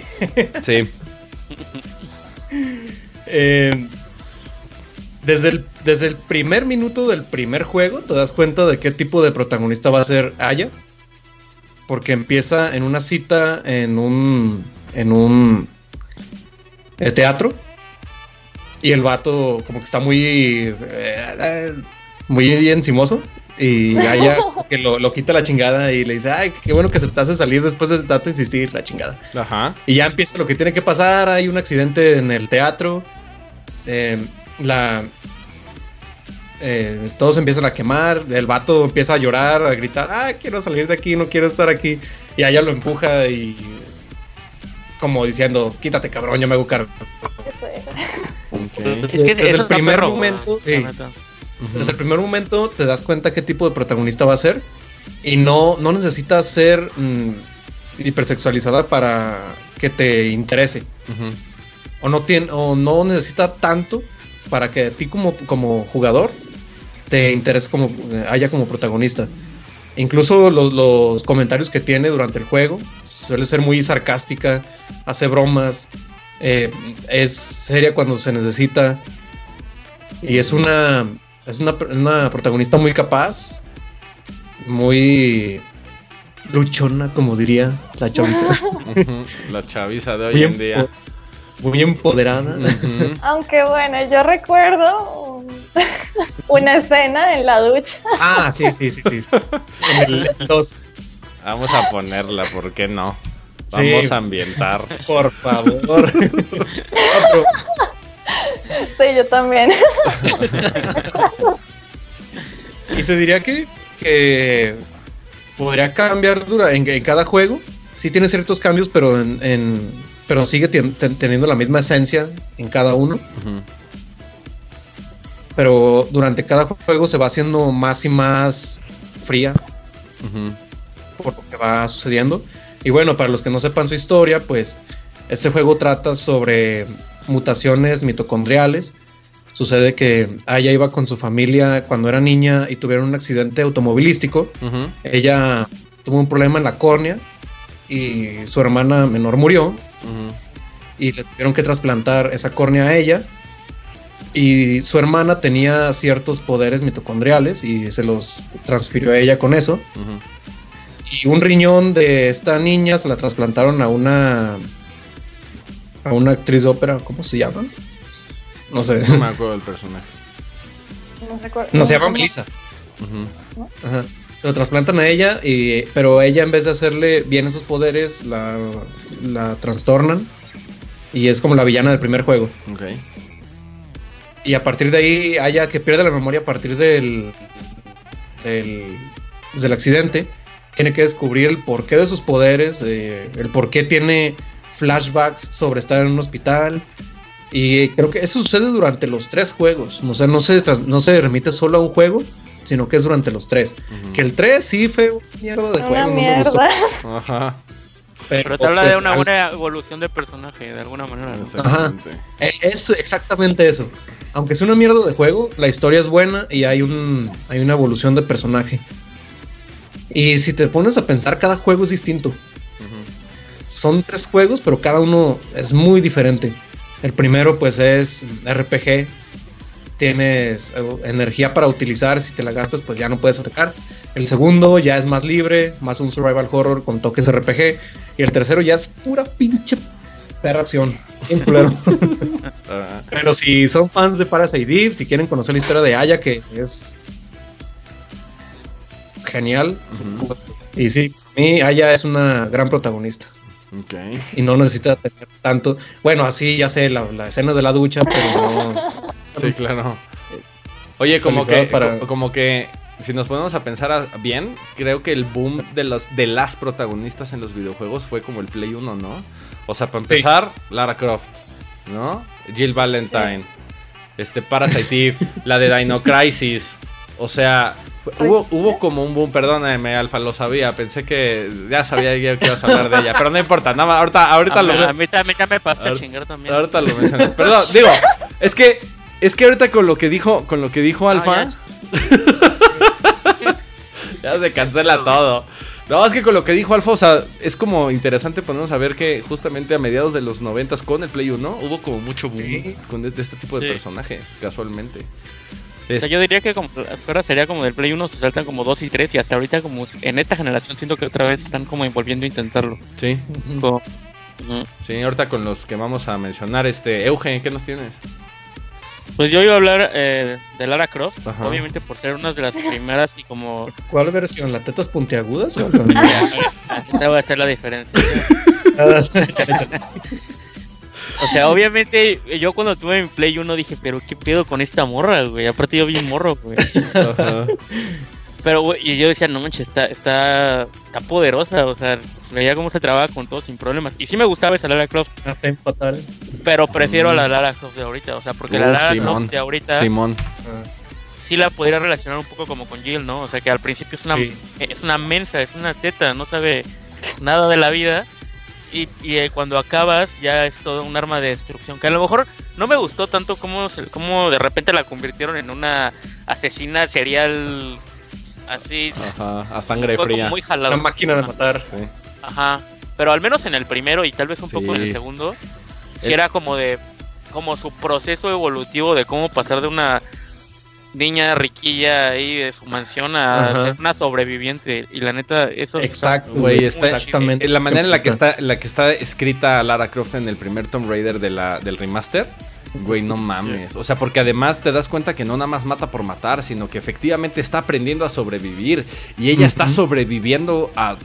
Sí. 0.63 0.89
Eh, 3.25 3.87
desde, 5.25 5.49
el, 5.49 5.65
desde 5.83 6.07
el 6.07 6.15
primer 6.15 6.65
minuto 6.65 7.07
del 7.07 7.23
primer 7.23 7.63
juego 7.63 7.99
te 7.99 8.13
das 8.13 8.31
cuenta 8.33 8.65
de 8.65 8.77
qué 8.79 8.91
tipo 8.91 9.21
de 9.23 9.31
protagonista 9.31 9.89
va 9.89 10.01
a 10.01 10.03
ser 10.05 10.33
Aya. 10.37 10.69
Porque 11.87 12.13
empieza 12.13 12.75
en 12.75 12.83
una 12.83 13.01
cita 13.01 13.61
en 13.65 13.99
un, 13.99 14.63
en 14.95 15.11
un 15.11 15.67
eh, 16.99 17.11
teatro. 17.11 17.53
Y 18.81 18.91
el 18.91 19.01
vato 19.01 19.61
como 19.67 19.79
que 19.79 19.85
está 19.85 19.99
muy... 19.99 20.73
eh, 20.79 21.73
muy 22.29 22.69
encimoso. 22.69 23.21
Y 23.59 23.97
Aya 23.97 24.37
como 24.37 24.67
que 24.69 24.77
lo, 24.77 24.97
lo 24.97 25.13
quita 25.13 25.33
la 25.33 25.43
chingada 25.43 25.91
y 25.91 26.05
le 26.05 26.15
dice, 26.15 26.31
ay, 26.31 26.53
qué 26.63 26.73
bueno 26.73 26.89
que 26.89 26.97
aceptaste 26.97 27.35
salir 27.35 27.61
después 27.61 27.89
de 27.89 28.01
tanto 28.03 28.29
insistir, 28.29 28.73
la 28.73 28.83
chingada. 28.83 29.19
Ajá. 29.35 29.75
Y 29.85 29.95
ya 29.95 30.05
empieza 30.07 30.37
lo 30.37 30.47
que 30.47 30.55
tiene 30.55 30.73
que 30.73 30.81
pasar. 30.81 31.29
Hay 31.29 31.47
un 31.49 31.57
accidente 31.57 32.17
en 32.17 32.31
el 32.31 32.47
teatro. 32.49 33.03
eh, 33.85 34.17
la. 34.59 35.03
eh, 36.61 37.07
todos 37.17 37.37
empiezan 37.37 37.65
a 37.65 37.73
quemar. 37.73 38.25
El 38.29 38.45
vato 38.45 38.85
empieza 38.85 39.15
a 39.15 39.17
llorar, 39.17 39.65
a 39.65 39.75
gritar: 39.75 40.09
Ah, 40.11 40.33
quiero 40.39 40.61
salir 40.61 40.87
de 40.87 40.93
aquí, 40.93 41.15
no 41.15 41.27
quiero 41.27 41.47
estar 41.47 41.69
aquí. 41.69 41.99
Y 42.37 42.43
ella 42.43 42.61
lo 42.61 42.71
empuja 42.71 43.27
y. 43.27 43.55
Como 44.99 45.25
diciendo: 45.25 45.73
Quítate, 45.81 46.09
cabrón, 46.09 46.39
yo 46.39 46.47
me 46.47 46.55
hago 46.55 46.67
cargo. 46.67 46.89
Eso 47.45 47.67
es. 47.67 47.83
Que 48.71 49.35
Desde 49.35 49.49
el 49.51 49.65
primer 49.65 49.95
perro, 49.95 50.09
momento, 50.11 50.59
sí. 50.63 50.85
Desde 51.73 51.91
el 51.91 51.97
primer 51.97 52.19
momento 52.19 52.69
te 52.69 52.85
das 52.85 53.01
cuenta 53.01 53.33
qué 53.33 53.41
tipo 53.41 53.67
de 53.67 53.75
protagonista 53.75 54.25
va 54.25 54.33
a 54.33 54.37
ser. 54.37 54.61
Y 55.23 55.35
no, 55.37 55.77
no 55.79 55.91
necesitas 55.91 56.45
ser 56.45 56.89
mm, 56.95 57.31
hipersexualizada 57.99 58.87
para 58.87 59.55
que 59.79 59.89
te 59.89 60.27
interese. 60.27 60.83
O 62.01 62.09
no 62.09 62.21
tiene 62.21 62.47
o 62.51 62.75
no 62.75 63.03
necesita 63.03 63.53
tanto 63.55 64.03
para 64.53 64.69
que 64.69 64.85
a 64.85 64.91
ti 64.91 65.07
como, 65.07 65.35
como 65.47 65.83
jugador 65.91 66.29
te 67.09 67.31
interese 67.31 67.71
como 67.71 67.89
haya 68.29 68.51
como 68.51 68.67
protagonista. 68.67 69.27
Incluso 69.95 70.51
los, 70.51 70.71
los 70.73 71.23
comentarios 71.23 71.71
que 71.71 71.79
tiene 71.79 72.09
durante 72.09 72.37
el 72.37 72.45
juego 72.45 72.77
suele 73.03 73.47
ser 73.47 73.61
muy 73.61 73.81
sarcástica, 73.81 74.61
hace 75.07 75.25
bromas, 75.25 75.87
eh, 76.39 76.69
es 77.09 77.35
seria 77.35 77.95
cuando 77.95 78.19
se 78.19 78.31
necesita 78.31 79.01
y 80.21 80.37
es 80.37 80.53
una 80.53 81.07
es 81.47 81.59
una, 81.59 81.75
una 81.89 82.29
protagonista 82.29 82.77
muy 82.77 82.93
capaz, 82.93 83.59
muy 84.67 85.61
luchona 86.51 87.11
como 87.15 87.35
diría 87.35 87.71
la 87.99 88.13
chaviza. 88.13 88.49
La 89.51 89.65
chaviza 89.65 90.15
de 90.15 90.25
hoy 90.27 90.43
en 90.43 90.57
día. 90.59 90.87
Muy 91.63 91.81
empoderada. 91.81 92.55
Aunque 93.21 93.63
bueno, 93.63 93.97
yo 94.09 94.21
recuerdo 94.23 95.43
una 96.47 96.75
escena 96.77 97.35
en 97.37 97.45
la 97.45 97.59
ducha. 97.61 97.97
Ah, 98.19 98.51
sí, 98.53 98.71
sí, 98.71 98.89
sí, 98.91 99.01
sí. 99.21 99.29
el 100.07 100.29
2, 100.47 100.75
Vamos 101.45 101.73
a 101.73 101.89
ponerla, 101.89 102.43
¿por 102.53 102.71
qué 102.73 102.87
no? 102.87 103.15
Sí. 103.67 103.91
Vamos 103.91 104.11
a 104.11 104.17
ambientar. 104.17 104.81
por 105.07 105.31
favor. 105.31 106.11
Sí, 108.97 109.03
yo 109.15 109.25
también. 109.27 109.71
Y 112.97 113.03
se 113.03 113.15
diría 113.17 113.41
que, 113.41 113.67
que 113.99 114.75
podría 115.57 115.93
cambiar 115.93 116.45
dura, 116.45 116.71
en, 116.71 116.87
en 116.87 117.03
cada 117.03 117.25
juego. 117.25 117.59
Sí 117.95 118.11
tiene 118.11 118.27
ciertos 118.27 118.59
cambios, 118.59 118.89
pero 118.89 119.19
en, 119.19 119.39
en- 119.41 120.12
pero 120.27 120.45
sigue 120.45 120.67
ten- 120.67 120.93
ten- 120.93 121.15
teniendo 121.15 121.47
la 121.47 121.55
misma 121.55 121.79
esencia 121.79 122.29
en 122.57 122.69
cada 122.69 122.93
uno. 122.93 123.19
Pero 125.55 126.07
durante 126.11 126.45
cada 126.45 126.65
juego 126.65 127.05
se 127.07 127.17
va 127.17 127.27
haciendo 127.27 127.71
más 127.71 128.05
y 128.05 128.09
más 128.09 128.79
fría 129.25 129.53
por 131.17 131.35
lo 131.35 131.43
que 131.49 131.57
va 131.57 131.87
sucediendo. 131.87 132.43
Y 132.83 132.89
bueno, 132.89 133.15
para 133.15 133.29
los 133.29 133.41
que 133.41 133.49
no 133.49 133.59
sepan 133.59 133.87
su 133.87 133.93
historia, 133.93 134.39
pues 134.41 134.77
este 135.29 135.49
juego 135.51 135.77
trata 135.77 136.15
sobre 136.15 136.85
mutaciones 137.27 138.03
mitocondriales. 138.03 138.93
Sucede 139.53 139.93
que 139.93 140.27
Aya 140.47 140.71
iba 140.71 140.89
con 140.91 141.05
su 141.05 141.15
familia 141.15 141.83
cuando 141.87 142.09
era 142.09 142.19
niña 142.19 142.65
y 142.69 142.75
tuvieron 142.77 143.05
un 143.09 143.15
accidente 143.15 143.61
automovilístico. 143.61 144.51
Ella 145.03 145.67
tuvo 146.03 146.19
un 146.19 146.27
problema 146.27 146.57
en 146.57 146.63
la 146.63 146.77
córnea 146.79 147.17
y 147.93 148.47
su 148.47 148.59
hermana 148.61 149.05
menor 149.07 149.37
murió 149.37 149.75
y 150.99 151.11
le 151.11 151.23
tuvieron 151.23 151.53
que 151.53 151.63
trasplantar 151.63 152.31
esa 152.33 152.51
córnea 152.51 152.85
a 152.85 152.95
ella. 152.95 153.21
Y 154.33 154.81
su 154.81 154.97
hermana 154.97 155.41
tenía 155.41 155.93
ciertos 155.93 156.39
poderes 156.39 156.81
mitocondriales 156.81 157.63
y 157.63 157.91
se 157.91 158.03
los 158.03 158.37
transfirió 158.65 159.11
a 159.11 159.17
ella 159.17 159.37
con 159.37 159.53
eso. 159.53 159.79
Y 161.11 161.27
un 161.27 161.39
riñón 161.41 161.93
de 161.93 162.29
esta 162.29 162.57
niña 162.57 162.97
se 162.97 163.07
la 163.09 163.15
trasplantaron 163.17 163.81
a 163.81 163.87
una 163.87 164.57
a 166.05 166.11
una 166.13 166.31
actriz 166.31 166.63
de 166.63 166.69
ópera, 166.69 166.97
¿cómo 166.97 167.23
se 167.23 167.37
llama? 167.37 167.63
No 168.73 168.83
sé. 168.83 168.99
No 169.07 169.19
me 169.19 169.27
acuerdo 169.27 169.51
del 169.53 169.61
personaje. 169.61 170.05
No 171.29 171.37
sé 171.37 171.49
cuál- 171.51 171.67
No 171.71 171.85
se 171.85 171.93
llama 171.93 172.09
Melissa. 172.09 172.43
Ajá. 173.83 174.03
Lo 174.43 174.53
trasplantan 174.53 174.99
a 174.99 175.07
ella, 175.07 175.39
y, 175.41 175.83
pero 175.93 176.21
ella 176.21 176.43
en 176.43 176.51
vez 176.51 176.65
de 176.65 176.71
hacerle 176.71 177.23
bien 177.23 177.47
esos 177.47 177.63
poderes, 177.63 178.25
la, 178.25 178.57
la 179.21 179.55
trastornan. 179.55 180.27
Y 181.13 181.27
es 181.27 181.41
como 181.41 181.55
la 181.55 181.63
villana 181.63 181.91
del 181.91 181.99
primer 181.99 182.23
juego. 182.23 182.49
Ok. 182.71 182.81
Y 184.43 184.55
a 184.55 184.63
partir 184.63 184.91
de 184.91 184.97
ahí, 184.97 185.37
haya 185.37 185.69
que 185.69 185.79
pierde 185.79 186.03
la 186.03 186.11
memoria 186.11 186.41
a 186.41 186.43
partir 186.43 186.75
del, 186.75 187.31
del, 188.43 188.97
del 189.53 189.71
accidente. 189.71 190.27
Tiene 190.75 190.91
que 190.91 191.03
descubrir 191.03 191.47
el 191.47 191.63
porqué 191.63 191.97
de 191.97 192.07
sus 192.07 192.19
poderes, 192.19 192.81
eh, 192.85 193.29
el 193.37 193.49
por 193.49 193.69
qué 193.69 193.83
tiene 193.83 194.35
flashbacks 194.73 195.49
sobre 195.53 195.79
estar 195.79 196.05
en 196.05 196.11
un 196.11 196.19
hospital. 196.19 196.81
Y 197.51 197.89
creo 197.89 198.09
que 198.09 198.19
eso 198.19 198.41
sucede 198.41 198.65
durante 198.65 199.05
los 199.05 199.29
tres 199.29 199.51
juegos. 199.51 200.01
O 200.03 200.13
sea, 200.15 200.25
no 200.25 200.41
se, 200.41 200.61
no 200.87 200.99
se 200.99 201.21
remite 201.21 201.51
solo 201.51 201.77
a 201.77 201.81
un 201.81 201.89
juego, 201.89 202.23
sino 202.63 202.87
que 202.89 202.97
es 202.97 203.03
durante 203.03 203.31
los 203.31 203.47
tres. 203.47 203.75
Que 204.13 204.21
el 204.21 204.33
3 204.33 204.63
sí 204.63 204.87
fue 204.87 205.11
una 205.11 205.25
mierda 205.41 205.71
de 205.71 205.77
Una 205.79 205.87
juego, 205.87 206.07
no 206.09 206.15
me 206.15 206.37
gustó. 206.43 206.59
mierda. 206.59 207.17
Ajá. 207.17 207.55
Pero 208.29 208.57
te 208.57 208.65
habla 208.65 208.83
de 208.83 208.89
pues, 208.91 209.01
una 209.01 209.09
al- 209.11 209.17
buena 209.17 209.49
evolución 209.51 209.99
de 209.99 210.07
personaje, 210.09 210.73
de 210.73 210.79
alguna 210.79 211.05
manera. 211.07 211.35
¿no? 211.35 211.43
Exactamente. 211.43 212.09
Eh, 212.39 212.51
Eso, 212.61 212.93
exactamente 212.93 213.67
eso. 213.67 213.89
Aunque 214.33 214.55
sea 214.55 214.65
una 214.65 214.75
mierda 214.75 215.05
de 215.05 215.13
juego, 215.13 215.49
la 215.57 215.67
historia 215.67 215.99
es 215.99 216.07
buena 216.07 216.47
y 216.49 216.63
hay 216.63 216.81
un 216.81 217.29
hay 217.49 217.59
una 217.59 217.73
evolución 217.73 218.15
de 218.15 218.21
personaje. 218.23 218.79
Y 220.09 220.37
si 220.37 220.53
te 220.53 220.67
pones 220.67 220.97
a 220.97 221.05
pensar, 221.05 221.37
cada 221.37 221.57
juego 221.57 221.83
es 221.83 221.89
distinto. 221.89 222.33
Son 223.67 224.03
tres 224.03 224.27
juegos, 224.27 224.61
pero 224.61 224.79
cada 224.79 224.99
uno 224.99 225.39
es 225.55 225.73
muy 225.73 225.99
diferente. 225.99 226.53
El 227.01 227.13
primero, 227.13 227.57
pues, 227.57 227.79
es 227.79 228.25
RPG. 228.45 229.07
Tienes 229.97 230.73
eh, 230.75 230.95
energía 231.05 231.53
para 231.53 231.67
utilizar. 231.67 232.19
Si 232.21 232.33
te 232.33 232.43
la 232.43 232.51
gastas, 232.51 232.81
pues 232.81 232.97
ya 232.99 233.09
no 233.09 233.17
puedes 233.19 233.39
atacar. 233.39 233.73
El 234.15 234.27
segundo 234.27 234.79
ya 234.79 234.97
es 234.97 235.05
más 235.05 235.23
libre, 235.23 235.73
más 235.81 235.99
un 235.99 236.11
survival 236.11 236.47
horror 236.51 236.83
con 236.83 236.99
toques 237.01 237.31
RPG. 237.31 237.79
Y 238.17 238.23
el 238.23 238.31
tercero 238.31 238.61
ya 238.61 238.75
es 238.75 238.87
pura 238.87 239.23
pinche 239.23 239.77
perra 240.41 240.61
acción. 240.61 240.93
Ah, 242.69 243.01
Pero 243.09 243.33
si 243.33 243.67
son 243.67 243.89
fans 243.89 244.17
de 244.17 244.25
Parasite 244.25 244.85
Eve, 244.85 244.95
si 244.95 245.05
quieren 245.05 245.27
conocer 245.27 245.53
la 245.53 245.59
historia 245.59 245.81
de 245.81 245.95
Aya, 245.95 246.19
que 246.19 246.41
es 246.55 246.95
genial. 249.25 249.79
Y 250.75 250.89
sí, 250.89 251.09
para 251.09 251.45
mí 251.47 251.61
Aya 251.61 251.93
es 251.93 252.03
una 252.03 252.47
gran 252.47 252.69
protagonista 252.69 253.27
Ok. 253.77 253.93
y 254.35 254.41
no 254.41 254.55
necesita 254.57 254.95
tener 254.95 255.27
tanto. 255.41 255.77
Bueno, 256.03 256.23
así 256.23 256.57
ya 256.57 256.69
sé, 256.69 256.89
la, 256.89 257.05
la 257.11 257.27
escena 257.27 257.53
de 257.53 257.61
la 257.61 257.71
ducha, 257.73 258.01
pero 258.03 258.41
no. 258.73 259.13
Sí, 259.39 259.53
claro. 259.53 259.97
Oye, 260.99 261.19
como 261.21 261.45
que, 261.45 261.63
para- 261.63 261.99
como 261.99 262.31
que 262.31 262.69
si 262.99 263.13
nos 263.13 263.27
ponemos 263.27 263.53
a 263.53 263.63
pensar 263.63 263.91
a- 263.91 264.07
bien, 264.19 264.55
creo 264.75 265.03
que 265.03 265.11
el 265.11 265.23
boom 265.25 265.63
de 265.75 265.83
los 265.83 266.13
de 266.15 266.27
las 266.27 266.55
protagonistas 266.55 267.33
en 267.33 267.41
los 267.41 267.53
videojuegos 267.53 268.05
fue 268.05 268.21
como 268.21 268.39
el 268.41 268.47
Play 268.47 268.73
1, 268.73 268.95
¿no? 268.95 269.23
O 269.65 269.75
sea, 269.75 269.87
para 269.87 270.05
Sí. 270.05 270.13
empezar, 270.15 270.51
Lara 270.69 270.95
Croft, 270.97 271.27
¿no? 271.91 272.23
Jill 272.55 272.73
Valentine, 272.73 273.43
este 274.17 274.41
Parasite 274.41 275.07
Eve, 275.07 275.17
la 275.45 275.57
de 275.59 275.75
Dino 275.75 276.01
Crisis. 276.03 276.77
O 277.17 277.27
sea, 277.27 277.73
hubo, 278.19 278.47
hubo 278.51 278.79
como 278.79 279.03
un 279.03 279.13
boom, 279.13 279.31
perdóname, 279.31 279.95
Alfa, 279.95 280.19
lo 280.19 280.33
sabía, 280.33 280.73
pensé 280.75 281.05
que 281.05 281.49
ya 281.69 281.83
sabía 281.83 282.17
yo 282.17 282.37
que 282.39 282.45
ibas 282.47 282.63
a 282.63 282.67
hablar 282.67 282.89
de 282.89 282.99
ella, 282.99 283.13
pero 283.17 283.29
no 283.29 283.39
importa, 283.39 283.71
nada 283.73 283.85
más, 283.87 283.99
ahorita, 283.99 284.25
ahorita 284.33 284.59
a, 284.59 284.63
lo 284.63 284.73
mí, 284.73 284.83
a 284.83 284.93
mí 284.93 285.07
también 285.07 285.37
ya 285.37 285.47
me 285.47 285.55
a 285.55 285.59
Ahor- 285.59 285.99
chingar 285.99 286.25
también. 286.25 286.53
Ahorita 286.53 286.81
lo 286.81 286.95
mencionas. 286.95 287.31
Perdón, 287.33 287.65
digo, 287.73 287.89
es 288.39 288.53
que 288.55 288.79
es 289.25 289.35
que 289.35 289.45
ahorita 289.45 289.71
con 289.71 289.87
lo 289.87 289.95
que 289.97 290.09
dijo, 290.09 290.45
con 290.47 290.61
lo 290.61 290.71
que 290.71 290.81
dijo 290.81 291.07
Ah, 291.09 291.11
Alfa, 291.13 291.47
ya 294.21 294.39
se 294.39 294.51
cancela 294.51 295.03
todo. 295.03 295.45
No, 295.89 296.05
es 296.05 296.13
que 296.13 296.21
con 296.21 296.33
lo 296.33 296.45
que 296.45 296.53
dijo 296.53 296.73
Alfa, 296.75 296.91
o 296.91 296.97
sea, 296.97 297.21
es 297.41 297.57
como 297.57 297.91
interesante 297.91 298.41
ponernos 298.41 298.71
a 298.71 298.77
ver 298.77 298.95
que 298.95 299.21
justamente 299.27 299.75
a 299.75 299.79
mediados 299.79 300.13
de 300.13 300.21
los 300.21 300.41
noventas 300.41 300.81
con 300.81 301.03
el 301.03 301.09
Play 301.09 301.29
1 301.29 301.59
hubo 301.61 301.81
como 301.81 301.99
mucho 301.99 302.29
boom 302.29 302.41
Sí. 302.41 302.75
con 302.89 303.01
de, 303.01 303.11
de 303.11 303.21
este 303.21 303.35
tipo 303.35 303.59
de 303.59 303.67
Sí. 303.67 303.71
personajes, 303.73 304.21
casualmente. 304.39 305.01
O 305.93 305.99
sea, 305.99 306.07
yo 306.07 306.21
diría 306.21 306.39
que 306.39 306.53
como 306.53 306.69
ahora 307.07 307.21
sería 307.23 307.45
como 307.45 307.65
del 307.65 307.73
Play 307.73 307.91
1 307.91 308.07
se 308.07 308.15
saltan 308.15 308.45
como 308.45 308.63
2 308.63 308.81
y 308.83 308.89
3 308.89 309.13
y 309.13 309.17
hasta 309.17 309.35
ahorita 309.35 309.61
como 309.61 309.85
en 310.01 310.17
esta 310.17 310.37
generación 310.37 310.77
siento 310.77 310.95
que 310.95 311.05
otra 311.07 311.27
vez 311.27 311.43
están 311.43 311.65
como 311.65 311.87
volviendo 311.91 312.23
a 312.23 312.27
intentarlo. 312.27 312.79
sí, 312.95 313.19
Como- 313.59 313.81
sí, 314.87 315.01
ahorita 315.01 315.27
con 315.27 315.43
los 315.43 315.65
que 315.65 315.75
vamos 315.75 316.07
a 316.07 316.17
mencionar, 316.17 316.65
este, 316.65 317.05
Eugen, 317.05 317.41
¿qué 317.41 317.51
nos 317.51 317.63
tienes? 317.63 317.95
Pues 319.15 319.31
yo 319.31 319.43
iba 319.43 319.53
a 319.53 319.57
hablar 319.57 319.91
eh, 319.93 320.37
de 320.57 320.67
Lara 320.67 320.87
Croft, 320.87 321.27
Ajá. 321.27 321.47
obviamente 321.47 321.79
por 321.81 321.97
ser 321.97 322.15
una 322.15 322.33
de 322.33 322.41
las 322.41 322.55
primeras 322.55 323.11
y 323.15 323.23
como 323.23 323.69
¿Cuál 323.91 324.09
versión? 324.11 324.51
¿La 324.51 324.59
tetas 324.59 324.89
puntiagudas? 324.89 325.55
o- 325.57 325.69
esa 326.93 327.09
va 327.09 327.19
a 327.19 327.21
ser 327.23 327.37
la 327.37 327.45
diferencia. 327.45 327.99
O 331.21 331.27
sea, 331.31 331.49
obviamente 331.49 332.19
yo 332.39 332.53
cuando 332.53 332.75
tuve 332.75 333.03
mi 333.03 333.07
Play 333.07 333.37
1 333.37 333.55
dije, 333.55 333.77
pero 333.81 333.99
qué 334.07 334.15
pedo 334.15 334.45
con 334.45 334.61
esta 334.61 334.85
morra, 334.85 335.23
güey. 335.23 335.47
Aparte 335.47 335.77
yo 335.77 335.85
vi 335.85 335.99
morro, 336.01 336.35
güey. 336.41 336.57
Ajá. 336.95 337.45
Pero 338.43 338.61
güey, 338.61 338.79
y 338.87 338.97
yo 338.97 339.07
decía, 339.07 339.27
no 339.29 339.39
manches, 339.39 339.69
está, 339.69 339.85
está, 339.85 340.63
está 340.85 340.99
poderosa, 341.01 341.65
o 341.65 341.77
sea, 341.77 341.97
veía 342.31 342.55
cómo 342.55 342.69
se 342.69 342.79
trabaja 342.81 343.13
con 343.13 343.25
todo 343.27 343.41
sin 343.41 343.57
problemas. 343.57 343.93
Y 343.97 344.07
sí 344.07 344.17
me 344.17 344.25
gustaba 344.25 344.55
esa 344.57 344.67
Lara 344.67 344.87
Croft, 344.87 345.11
fatal. 345.63 346.01
pero 346.43 346.67
prefiero 346.67 347.11
a 347.11 347.13
la 347.13 347.27
Lara 347.29 347.53
Croft 347.53 347.75
de 347.77 347.83
ahorita, 347.83 348.17
o 348.17 348.21
sea, 348.21 348.33
porque 348.33 348.59
la 348.59 348.67
Uh, 348.67 348.71
Lara 348.73 348.91
Simón. 348.91 349.15
Croft 349.19 349.31
de 349.31 349.37
ahorita 349.37 349.79
Simón. 349.79 350.15
sí 351.25 351.37
la 351.37 351.49
podría 351.51 351.79
relacionar 351.79 352.19
un 352.19 352.25
poco 352.25 352.45
como 352.45 352.65
con 352.65 352.83
Jill, 352.83 353.05
¿no? 353.05 353.21
O 353.21 353.27
sea, 353.29 353.39
que 353.39 353.49
al 353.49 353.59
principio 353.59 353.97
es 353.97 354.05
una, 354.05 354.17
Sí. 354.17 354.33
es 354.59 354.83
una 354.83 354.97
mensa, 354.97 355.41
es 355.41 355.49
una 355.55 355.73
teta, 355.73 356.13
no 356.13 356.25
sabe 356.25 356.65
nada 357.21 357.47
de 357.47 357.55
la 357.57 357.69
vida. 357.69 358.05
Y, 358.73 358.89
y, 359.03 359.17
eh, 359.17 359.29
cuando 359.29 359.59
acabas 359.59 360.09
ya 360.19 360.47
es 360.47 360.55
todo 360.63 360.83
un 360.83 360.97
arma 360.97 361.21
de 361.21 361.29
destrucción. 361.29 361.79
Que 361.79 361.87
a 361.87 361.91
lo 361.91 362.01
mejor 362.01 362.25
no 362.57 362.65
me 362.65 362.75
gustó 362.75 363.05
tanto 363.07 363.35
como, 363.35 363.67
cómo 363.91 364.31
de 364.31 364.39
repente 364.39 364.73
la 364.73 364.83
convirtieron 364.83 365.37
en 365.37 365.51
una 365.51 365.93
asesina 366.25 366.87
serial 366.87 367.77
así. 368.47 368.93
Ajá, 369.17 369.41
a 369.55 369.61
sangre 369.61 369.95
fue 369.95 370.05
como 370.05 370.15
fría. 370.15 370.29
muy 370.29 370.41
jalado. 370.41 370.73
Una 370.73 370.83
máquina 370.83 371.15
de 371.15 371.21
matar. 371.23 371.63
Sí. 371.69 371.85
Ajá. 372.21 372.61
Pero 372.97 373.11
al 373.11 373.21
menos 373.21 373.45
en 373.45 373.55
el 373.55 373.65
primero 373.65 374.05
y 374.05 374.11
tal 374.11 374.27
vez 374.27 374.39
un 374.41 374.49
Sí. 374.49 374.55
poco 374.55 374.75
en 374.75 374.83
el 374.83 374.91
segundo, 374.91 375.35
sí 375.99 376.07
El- 376.07 376.13
era 376.13 376.29
como 376.29 376.55
de 376.55 376.77
como 377.31 377.57
su 377.57 377.71
proceso 377.71 378.29
evolutivo 378.29 378.93
de 378.93 379.05
cómo 379.05 379.27
pasar 379.29 379.59
de 379.61 379.67
una 379.67 380.01
niña 380.93 381.33
riquilla 381.33 382.09
ahí 382.09 382.35
de 382.35 382.51
su 382.51 382.65
mansión 382.65 383.15
a 383.15 383.45
Ajá. 383.49 383.63
ser 383.65 383.75
una 383.79 383.95
sobreviviente 383.95 384.87
y 384.91 384.99
la 385.01 385.11
neta 385.11 385.45
eso 385.45 385.79
Exacto, 385.79 386.31
Güey, 386.35 386.65
está- 386.65 386.85
exactamente. 386.85 387.47
La 387.47 387.59
manera 387.59 387.81
en 387.81 387.89
la 387.89 388.03
que 388.03 388.09
está, 388.09 388.35
en 388.37 388.47
la 388.47 388.59
que 388.59 388.67
está 388.67 388.91
escrita 388.91 389.63
Lara 389.63 389.89
Croft 389.89 390.13
en 390.13 390.29
el 390.29 390.35
primer 390.37 390.67
Tomb 390.67 390.87
Raider 390.87 391.17
de 391.19 391.31
la, 391.31 391.59
del 391.59 391.77
remaster, 391.79 392.27
güey, 392.73 393.01
no 393.01 393.17
mames. 393.17 393.75
O 393.75 393.83
sea, 393.83 393.95
porque 393.97 394.19
además 394.19 394.61
te 394.61 394.71
das 394.71 394.87
cuenta 394.87 395.15
que 395.15 395.25
no 395.25 395.37
nada 395.37 395.47
más 395.47 395.65
mata 395.65 395.91
por 395.91 396.03
matar, 396.03 396.43
sino 396.43 396.69
que 396.69 396.77
efectivamente 396.77 397.39
está 397.41 397.59
aprendiendo 397.59 398.03
a 398.05 398.09
sobrevivir. 398.09 398.85
Y 399.17 399.29
ella 399.29 399.45
está 399.45 399.67
sobreviviendo 399.67 400.71
a, 400.75 400.95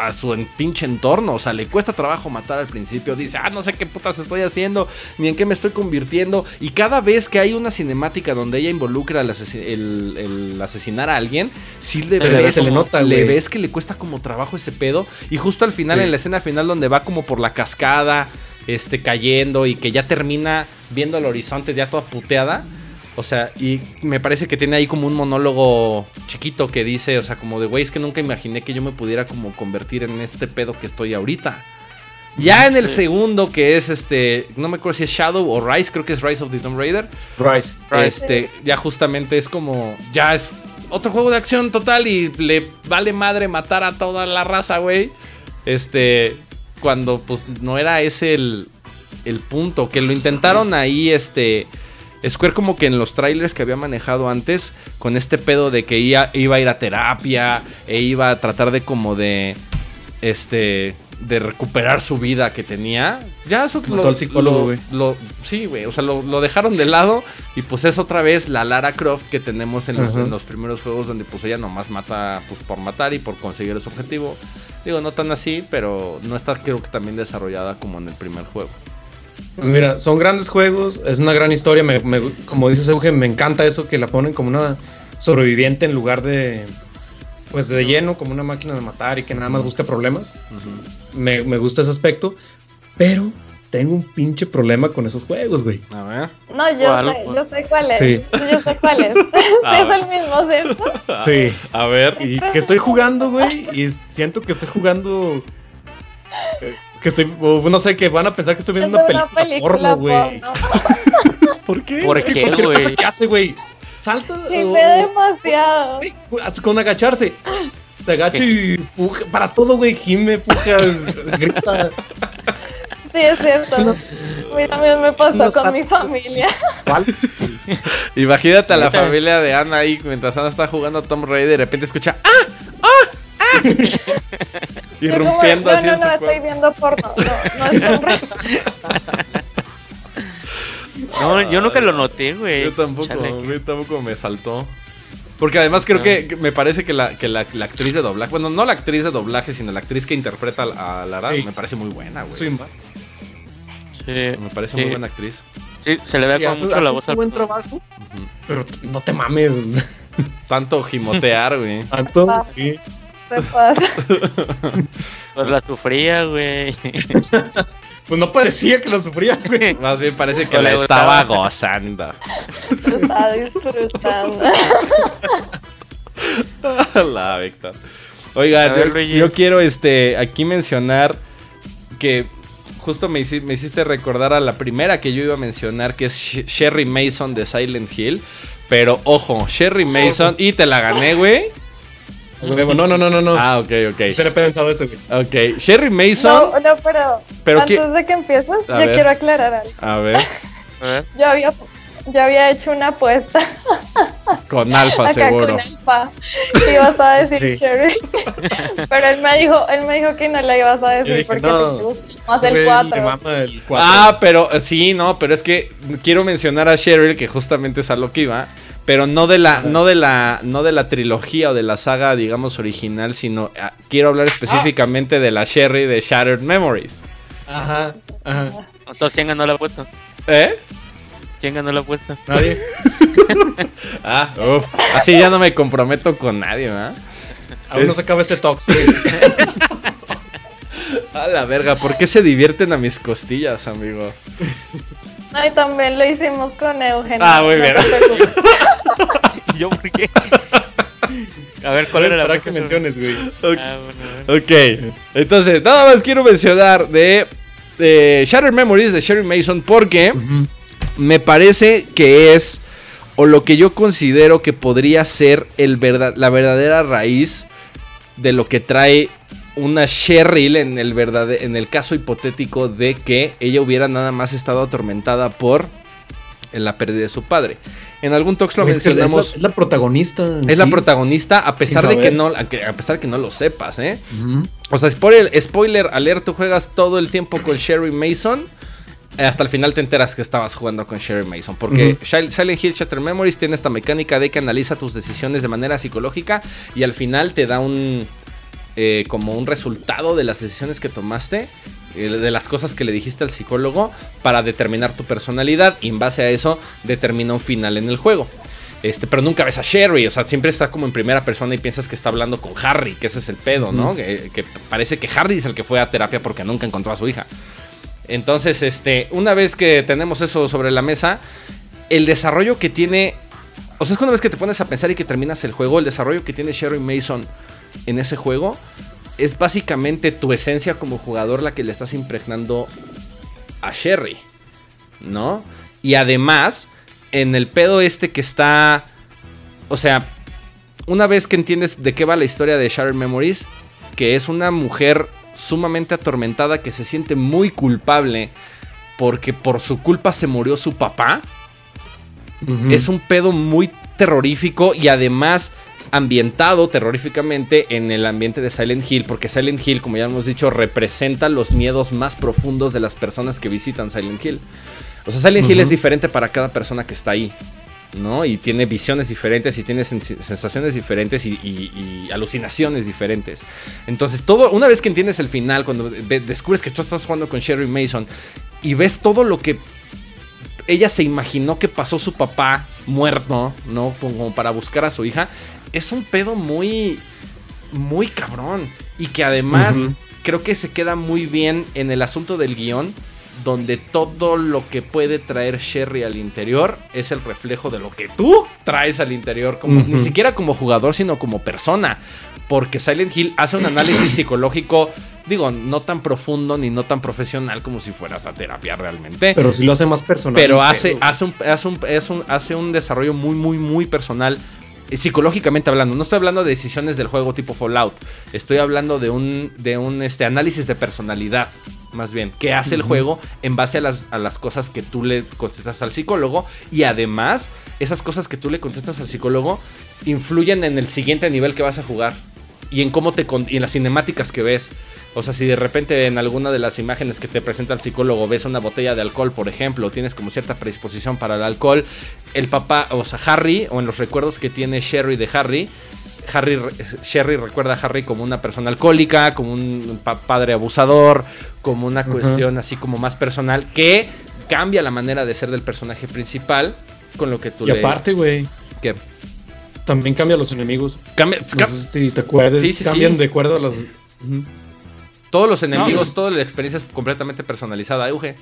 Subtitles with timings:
[0.00, 1.34] a su pinche entorno.
[1.34, 3.14] O sea, le cuesta trabajo matar al principio.
[3.16, 4.88] Dice, ah, no sé qué putas estoy haciendo,
[5.18, 6.44] ni en qué me estoy convirtiendo.
[6.60, 10.16] Y cada vez que hay una cinemática donde ella involucra el, asesi- el-
[10.54, 13.28] el asesinar a alguien, sí le le- ves, se le nota, le güey.
[13.28, 15.06] ves que le cuesta como trabajo ese pedo.
[15.30, 16.04] Y justo al final, Sí.
[16.04, 18.28] en la escena final, donde va como por la cascada,
[18.68, 22.64] este, cayendo y que ya termina viendo el horizonte ya toda puteada.
[23.16, 27.24] O sea, y me parece que tiene ahí como un monólogo chiquito que dice, o
[27.24, 30.20] sea, como de, güey, es que nunca imaginé que yo me pudiera como convertir en
[30.20, 31.64] este pedo que estoy ahorita.
[32.36, 35.90] Ya en el segundo, que es este, no me acuerdo si es Shadow o Rise,
[35.90, 37.08] creo que es Rise of the Tomb Raider.
[37.38, 37.74] Rice.
[37.90, 40.52] Este, ya justamente es como, ya es
[40.90, 45.10] otro juego de acción total y le vale madre matar a toda la raza, güey.
[45.66, 46.36] Este,
[46.78, 48.68] cuando pues no era ese el,
[49.24, 51.66] el punto, que lo intentaron ahí, este...
[52.28, 56.00] Square como que en los trailers que había manejado antes, con este pedo de que
[56.00, 59.54] iba, iba a ir a terapia, e iba a tratar de como de,
[60.20, 63.20] este, de recuperar su vida que tenía.
[63.48, 64.78] Ya eso al psicólogo, lo- güey.
[64.92, 67.24] lo- sí, güey, o sea, lo, lo dejaron de lado
[67.56, 70.20] y pues es otra vez la Lara Croft que tenemos en los, Ajá.
[70.20, 73.80] en los primeros juegos donde pues ella nomás mata pues por matar y por conseguir
[73.80, 74.36] su objetivo.
[74.84, 78.44] Digo, no tan así, pero no está creo que también desarrollada como en el primer
[78.44, 78.70] juego.
[79.56, 81.82] Pues mira, son grandes juegos, es una gran historia.
[81.82, 84.76] Me, me- como dices, Eugen, me encanta eso que la ponen como una
[85.18, 86.64] sobreviviente en lugar de,
[87.50, 90.32] pues de lleno, como una máquina de matar y que nada más busca problemas.
[91.14, 92.34] Me, me gusta ese aspecto,
[92.96, 93.30] pero
[93.70, 95.80] tengo un pinche problema con esos juegos, güey.
[95.94, 96.30] A ver.
[96.54, 97.12] No, yo ¿Cuál?
[97.14, 97.98] sé, yo sé cuál es.
[97.98, 98.20] Sí.
[98.50, 99.14] Yo sé cuál es.
[99.68, 100.92] Es el mismo, ¿cierto?
[101.24, 101.52] Sí.
[101.72, 102.16] A ver.
[102.20, 105.42] Y que estoy jugando, güey, y siento que estoy jugando
[107.02, 109.96] Que estoy, no sé, que van a pensar que estoy Es viendo una película, porno,
[109.96, 110.40] güey.
[110.40, 110.52] porno.
[111.66, 112.02] ¿Por qué?
[112.04, 112.94] ¿Por Es qué, güey?
[112.96, 113.54] que hace, güey.
[113.98, 114.34] Salta.
[114.48, 116.00] Sí, o- ve demasiado.
[116.62, 117.34] Con agacharse.
[118.04, 119.24] Se agacha y puja.
[119.30, 119.94] Para todo, güey.
[119.94, 120.76] Gime, puja,
[121.38, 121.90] grita.
[123.12, 123.74] Sí, es cierto.
[123.74, 126.46] Es una- A mí también me pasó con mi familia.
[126.84, 127.04] ¿Cuál?
[128.16, 131.50] Imagínate a la familia de Ana ahí mientras Ana está jugando a Tom Raider y
[131.50, 132.28] de repente escucha ¡Ah!
[132.82, 132.88] ¡Ah!
[133.40, 133.60] ¡Ah!
[133.62, 137.12] Como, Irrumpiendo no, así no, en su no, estoy viendo porno.
[137.16, 137.24] No,
[137.58, 138.34] no es un reto.
[141.20, 142.64] No, yo nunca lo noté, güey.
[142.64, 144.66] Yo tampoco, mí tampoco me saltó.
[145.38, 148.30] Porque además creo que, que me parece que, la, que la, la actriz de doblaje,
[148.30, 151.42] bueno, no la actriz de doblaje, sino la actriz que interpreta a Lara, Sí.
[151.44, 152.34] me parece muy buena, güey.
[152.34, 152.50] Sí,
[154.06, 155.42] Me parece sí, muy buena actriz.
[155.84, 158.28] Sí, se le como hace- mucho hace la voz al buen trabajo, Ujú.
[158.48, 159.70] pero t- no te mames.
[160.48, 161.82] Tanto gimotear, güey.
[161.90, 162.44] Tanto, Ah.
[162.54, 162.74] sí.
[163.28, 163.82] Se pasa.
[165.34, 166.74] Pues la sufría, güey.
[168.08, 169.74] Pues no parecía que lo sufría, güey.
[169.80, 172.12] Más bien parece que la le estaba gozando.
[172.70, 174.44] Está disfrutando.
[177.12, 177.72] la Víctor.
[178.34, 181.16] Oigan, ver, yo, quiero este aquí mencionar
[181.98, 182.26] que
[182.78, 186.06] justo me, hici- me hiciste recordar a la primera que yo iba a mencionar, que
[186.06, 188.22] es Sh- Sherry Mason de Silent Hill.
[188.68, 191.46] Pero ojo, Sherry Mason, y te la gané, güey.
[192.42, 193.36] No, no, no, no, no.
[193.38, 193.98] Ah, ok, Se ok.
[193.98, 194.98] le he pensado eso, güey.
[195.22, 196.50] Ok, Sherry Mason.
[196.52, 198.92] No, no, pero, Pero antes qué- de que empieces, yo ver.
[198.92, 199.72] quiero aclarar algo.
[199.80, 200.20] A ver.
[201.18, 201.52] Yo había,
[202.06, 203.40] yo había hecho una apuesta
[204.48, 205.46] con Alfa acá seguro.
[205.48, 206.10] con Alfa
[206.64, 207.58] que ibas a decir Sí.
[207.58, 207.96] Cherry.
[208.88, 211.42] pero él me dijo, él me dijo que no la ibas a decir dije, porque
[211.42, 211.76] no.
[211.76, 212.96] te gusta más el Güey, 4.
[212.96, 213.86] le mama el 4.
[213.88, 215.72] Ah, pero sí, no, pero es que
[216.02, 218.46] quiero mencionar a Cheryl, que justamente es a lo que iba,
[218.88, 222.16] pero no de la, no de la, no de la trilogía o de la saga,
[222.16, 227.02] digamos, original, sino ah, quiero hablar específicamente de la Sherry de Shattered Memories.
[227.46, 228.66] Ajá, ajá.
[228.86, 229.86] Entonces, ¿quién ganó la apuesta?
[230.26, 230.58] ¿Eh?
[231.38, 232.18] ¿Quién ganó la apuesta?
[232.26, 232.56] Nadie.
[234.02, 234.64] Ah, uf.
[234.94, 236.94] Así ya no me comprometo con nadie, ¿verdad?
[237.68, 238.58] Aún no se acaba este talk.
[238.58, 238.72] sí.
[241.12, 244.14] A la verga, ¿por qué se divierten a mis costillas, amigos?
[245.32, 247.18] Ay, también lo hicimos con Eugenio.
[247.20, 247.76] Ah, muy no bien.
[249.54, 250.08] ¿Y yo por qué?
[251.64, 253.14] A ver, ¿cuál ¿Cuál era la que menciones, güey?
[253.58, 254.38] Ah, bueno.
[254.38, 254.50] Ok,
[255.14, 257.26] entonces, nada más quiero mencionar de,
[257.78, 260.12] de Shattered Memories de Sherry Mason porque
[260.96, 262.60] me parece que es,
[263.16, 267.46] o lo que yo considero que podría ser el verdad, la verdadera raíz
[268.16, 269.08] de lo que trae
[269.58, 274.32] una Cheryl en el, verdade- en el caso hipotético de que ella hubiera nada más
[274.32, 275.66] estado atormentada por
[276.52, 277.58] la pérdida de su padre.
[278.00, 279.34] En algún talk lo es la, mencionamos.
[279.36, 280.40] es la protagonista.
[280.48, 283.30] Es la protagonista, a pesar de que no, a que- a pesar que no lo
[283.30, 283.98] sepas, ¿eh?
[284.70, 288.44] O sea, spoiler, spoiler alert, tú juegas todo el tiempo con Sherry Mason.
[289.18, 291.56] eh, Hasta el final te enteras que estabas jugando con Sherry Mason.
[291.56, 295.76] Porque Silent Hill Shattered Memories tiene esta mecánica de que analiza tus decisiones de manera
[295.78, 296.40] psicológica
[296.74, 298.06] y al final te da un.
[298.80, 301.48] Eh, como un resultado de las decisiones que tomaste,
[301.96, 303.90] eh, de las cosas que le dijiste al psicólogo
[304.22, 308.28] para determinar tu personalidad y en base a eso determina un final en el juego.
[308.84, 311.58] Este, pero nunca ves a Sherry, o sea, siempre está como en primera persona y
[311.58, 313.96] piensas que está hablando con Harry, que ese es el pedo, ¿no?
[313.96, 316.96] que, que parece que Harry es el que fue a terapia porque nunca encontró a
[316.96, 317.26] su hija.
[318.06, 321.18] Entonces, este, una vez que tenemos eso sobre la mesa,
[321.90, 323.14] el desarrollo que tiene,
[323.78, 325.50] o sea, es que una vez que te pones a pensar y que terminas el
[325.50, 327.26] juego, el desarrollo que tiene Sherry Mason
[327.86, 328.56] en ese juego
[329.18, 332.68] es básicamente tu esencia como jugador la que le estás impregnando
[333.60, 334.16] a Sherry,
[335.00, 335.42] ¿no?
[335.82, 336.68] Y además,
[337.12, 338.86] en el pedo este que está,
[339.68, 340.04] o sea,
[340.86, 343.44] una vez que entiendes de qué va la historia de Shattered Memories,
[343.96, 348.30] que es una mujer sumamente atormentada que se siente muy culpable
[348.96, 351.22] porque por su culpa se murió su papá,
[352.70, 355.52] es un pedo muy terrorífico y además
[355.90, 360.50] ambientado terroríficamente en el ambiente de Silent Hill, porque Silent Hill, como ya hemos dicho,
[360.50, 364.40] representa los miedos más profundos de las personas que visitan Silent Hill.
[365.06, 367.32] O sea, Silent Hill es diferente para cada persona que está ahí.
[367.98, 368.26] ¿no?
[368.26, 371.72] Y tiene visiones diferentes y tiene sens- sensaciones diferentes y, y-
[372.06, 373.40] y alucinaciones diferentes.
[373.86, 377.40] Entonces, todo, una vez que entiendes el final, cuando descubres que tú estás jugando con
[377.40, 378.06] Sherry Mason
[378.62, 379.58] y ves todo lo que
[380.66, 383.96] ella se imaginó que pasó su papá muerto, ¿no?
[384.00, 385.30] Como para buscar a su hija,
[385.72, 386.98] es un pedo muy,
[387.72, 388.68] muy cabrón.
[388.98, 389.76] Y que además
[390.22, 392.92] creo que se queda muy bien en el asunto del guion,
[393.44, 398.08] donde todo lo que puede traer Sherry al interior es el reflejo de lo que
[398.08, 401.98] tú traes al interior, como, ni siquiera como jugador, sino como persona.
[402.48, 404.90] Porque Silent Hill hace un análisis psicológico
[405.26, 409.34] Digo, no tan profundo ni no tan profesional como si fueras a terapia realmente.
[409.34, 410.40] Pero sí lo hace más personal.
[410.40, 414.38] Pero hace, hace, un, hace, un, es un- hace un desarrollo muy, muy, muy personal.
[414.96, 417.94] Psicológicamente hablando, no estoy hablando de decisiones del juego tipo Fallout.
[418.32, 421.48] Estoy hablando de un, de un este, análisis de personalidad,
[421.92, 425.04] más bien, que hace el juego en base a las, a las cosas que tú
[425.04, 426.46] le contestas al psicólogo.
[426.70, 429.60] Y además, esas cosas que tú le contestas al psicólogo
[430.06, 432.14] influyen en el siguiente nivel que vas a jugar.
[432.70, 434.70] Y en cómo te y en las cinemáticas que ves.
[435.14, 438.28] O sea, si de repente en alguna de las imágenes que te presenta el psicólogo
[438.28, 441.84] ves una botella de alcohol, por ejemplo, tienes como cierta predisposición para el alcohol,
[442.34, 445.68] el papá, o sea, Harry, o en los recuerdos que tiene Sherry de Harry,
[446.34, 446.60] Harry,
[447.02, 451.24] Sherry recuerda a Harry como una persona alcohólica, como un pa- padre abusador,
[451.62, 454.06] como una cuestión así como más personal, que
[454.48, 456.74] cambia la manera de ser del personaje principal
[457.16, 457.78] con lo que tú Y le...
[457.78, 458.46] aparte, güey,
[459.88, 460.96] también cambia los enemigos.
[461.16, 462.60] cambia, No sé si te acuerdas.
[462.62, 463.18] Sí, sí, cambian sí.
[463.18, 463.84] de acuerdo a los.
[465.30, 468.36] Todos los enemigos, toda la experiencia es completamente personalizada, Euge.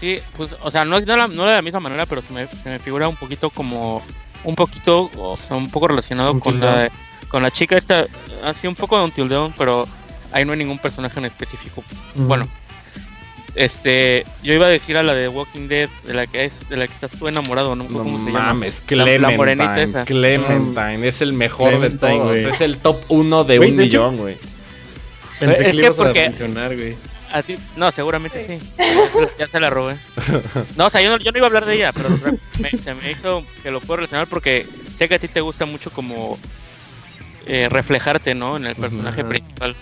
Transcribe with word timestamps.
Sí, 0.00 0.18
pues, 0.36 0.50
o 0.60 0.70
sea, 0.70 0.84
no, 0.84 1.00
no, 1.00 1.16
la- 1.16 1.28
no 1.28 1.44
de 1.46 1.54
la 1.54 1.62
misma 1.62 1.80
manera, 1.80 2.04
pero 2.04 2.20
se 2.20 2.32
me, 2.32 2.46
se 2.46 2.68
me 2.68 2.78
figura 2.78 3.08
un 3.08 3.16
poquito 3.16 3.48
como. 3.50 4.02
Un 4.44 4.54
poquito, 4.56 5.10
o 5.16 5.36
sea, 5.38 5.56
un 5.56 5.70
poco 5.70 5.88
relacionado 5.88 6.38
con 6.38 6.60
la, 6.60 6.90
con 7.28 7.42
la 7.42 7.50
chica 7.50 7.78
esta. 7.78 8.06
Así 8.42 8.66
un 8.66 8.74
poco 8.74 8.98
de 8.98 9.04
Until 9.04 9.28
Dawn, 9.30 9.54
pero 9.56 9.86
ahí 10.32 10.44
no 10.44 10.52
hay 10.52 10.58
ningún 10.58 10.78
personaje 10.78 11.18
en 11.18 11.24
específico. 11.26 11.82
Bueno, 12.14 12.46
este. 13.54 14.24
Yo 14.42 14.52
iba 14.54 14.66
a 14.66 14.68
decir 14.68 14.96
a 14.96 15.02
la 15.02 15.14
de 15.14 15.28
Walking 15.28 15.68
Dead, 15.68 15.88
de 16.06 16.14
la 16.14 16.26
que, 16.26 16.46
es, 16.46 16.68
de 16.68 16.76
la 16.76 16.86
que 16.86 16.92
estás 16.94 17.12
tú 17.12 17.28
enamorado, 17.28 17.74
¿no? 17.76 17.84
No 17.84 17.98
¿Cómo 17.98 18.24
se 18.24 18.30
mames, 18.30 18.82
llama? 18.88 19.04
La- 19.04 19.18
la 19.18 19.30
morenita 19.30 19.74
Clementine. 19.74 20.00
esa. 20.00 20.04
Clementine 20.04 21.08
es 21.08 21.22
el 21.22 21.32
mejor 21.32 21.70
de 21.72 21.76
Clementine, 21.78 22.12
todos. 22.18 22.28
güey. 22.28 22.44
Es 22.46 22.60
el 22.60 22.78
top 22.78 22.96
uno 23.08 23.44
de 23.44 23.58
Güey, 23.58 23.70
un 23.70 23.76
de 23.76 23.84
millón, 23.84 24.16
güey. 24.16 24.36
Pensé 25.40 25.54
Es 25.54 25.58
que 25.66 25.70
que 25.72 25.76
ibas 25.78 25.98
a 25.98 26.02
porque- 26.04 26.20
mencionar, 26.22 26.74
güey. 26.76 26.96
A 27.32 27.42
ti- 27.42 27.58
no, 27.76 27.90
seguramente 27.90 28.46
sí. 28.46 28.58
Ya, 29.38 29.48
se 29.48 29.58
la 29.58 29.68
robé. 29.68 29.96
No, 30.76 30.86
o 30.86 30.90
sea, 30.90 31.02
yo 31.02 31.10
no, 31.10 31.18
yo 31.18 31.32
no 31.32 31.38
iba 31.38 31.46
a 31.46 31.48
hablar 31.48 31.66
de 31.66 31.74
ella, 31.74 31.90
pero 31.92 32.08
me, 32.60 32.70
se 32.70 32.94
me 32.94 33.10
hizo 33.10 33.44
que 33.62 33.72
lo 33.72 33.80
puedo 33.80 33.96
relacionar 33.96 34.28
porque 34.28 34.66
sé 34.98 35.08
que 35.08 35.16
a 35.16 35.18
ti 35.18 35.26
te 35.26 35.40
gusta 35.40 35.64
mucho 35.66 35.90
como 35.90 36.38
eh, 37.46 37.68
reflejarte, 37.68 38.34
¿no? 38.36 38.56
En 38.56 38.66
el 38.66 38.76
personaje 38.76 39.22
Ajá. 39.22 39.28
principal. 39.30 39.74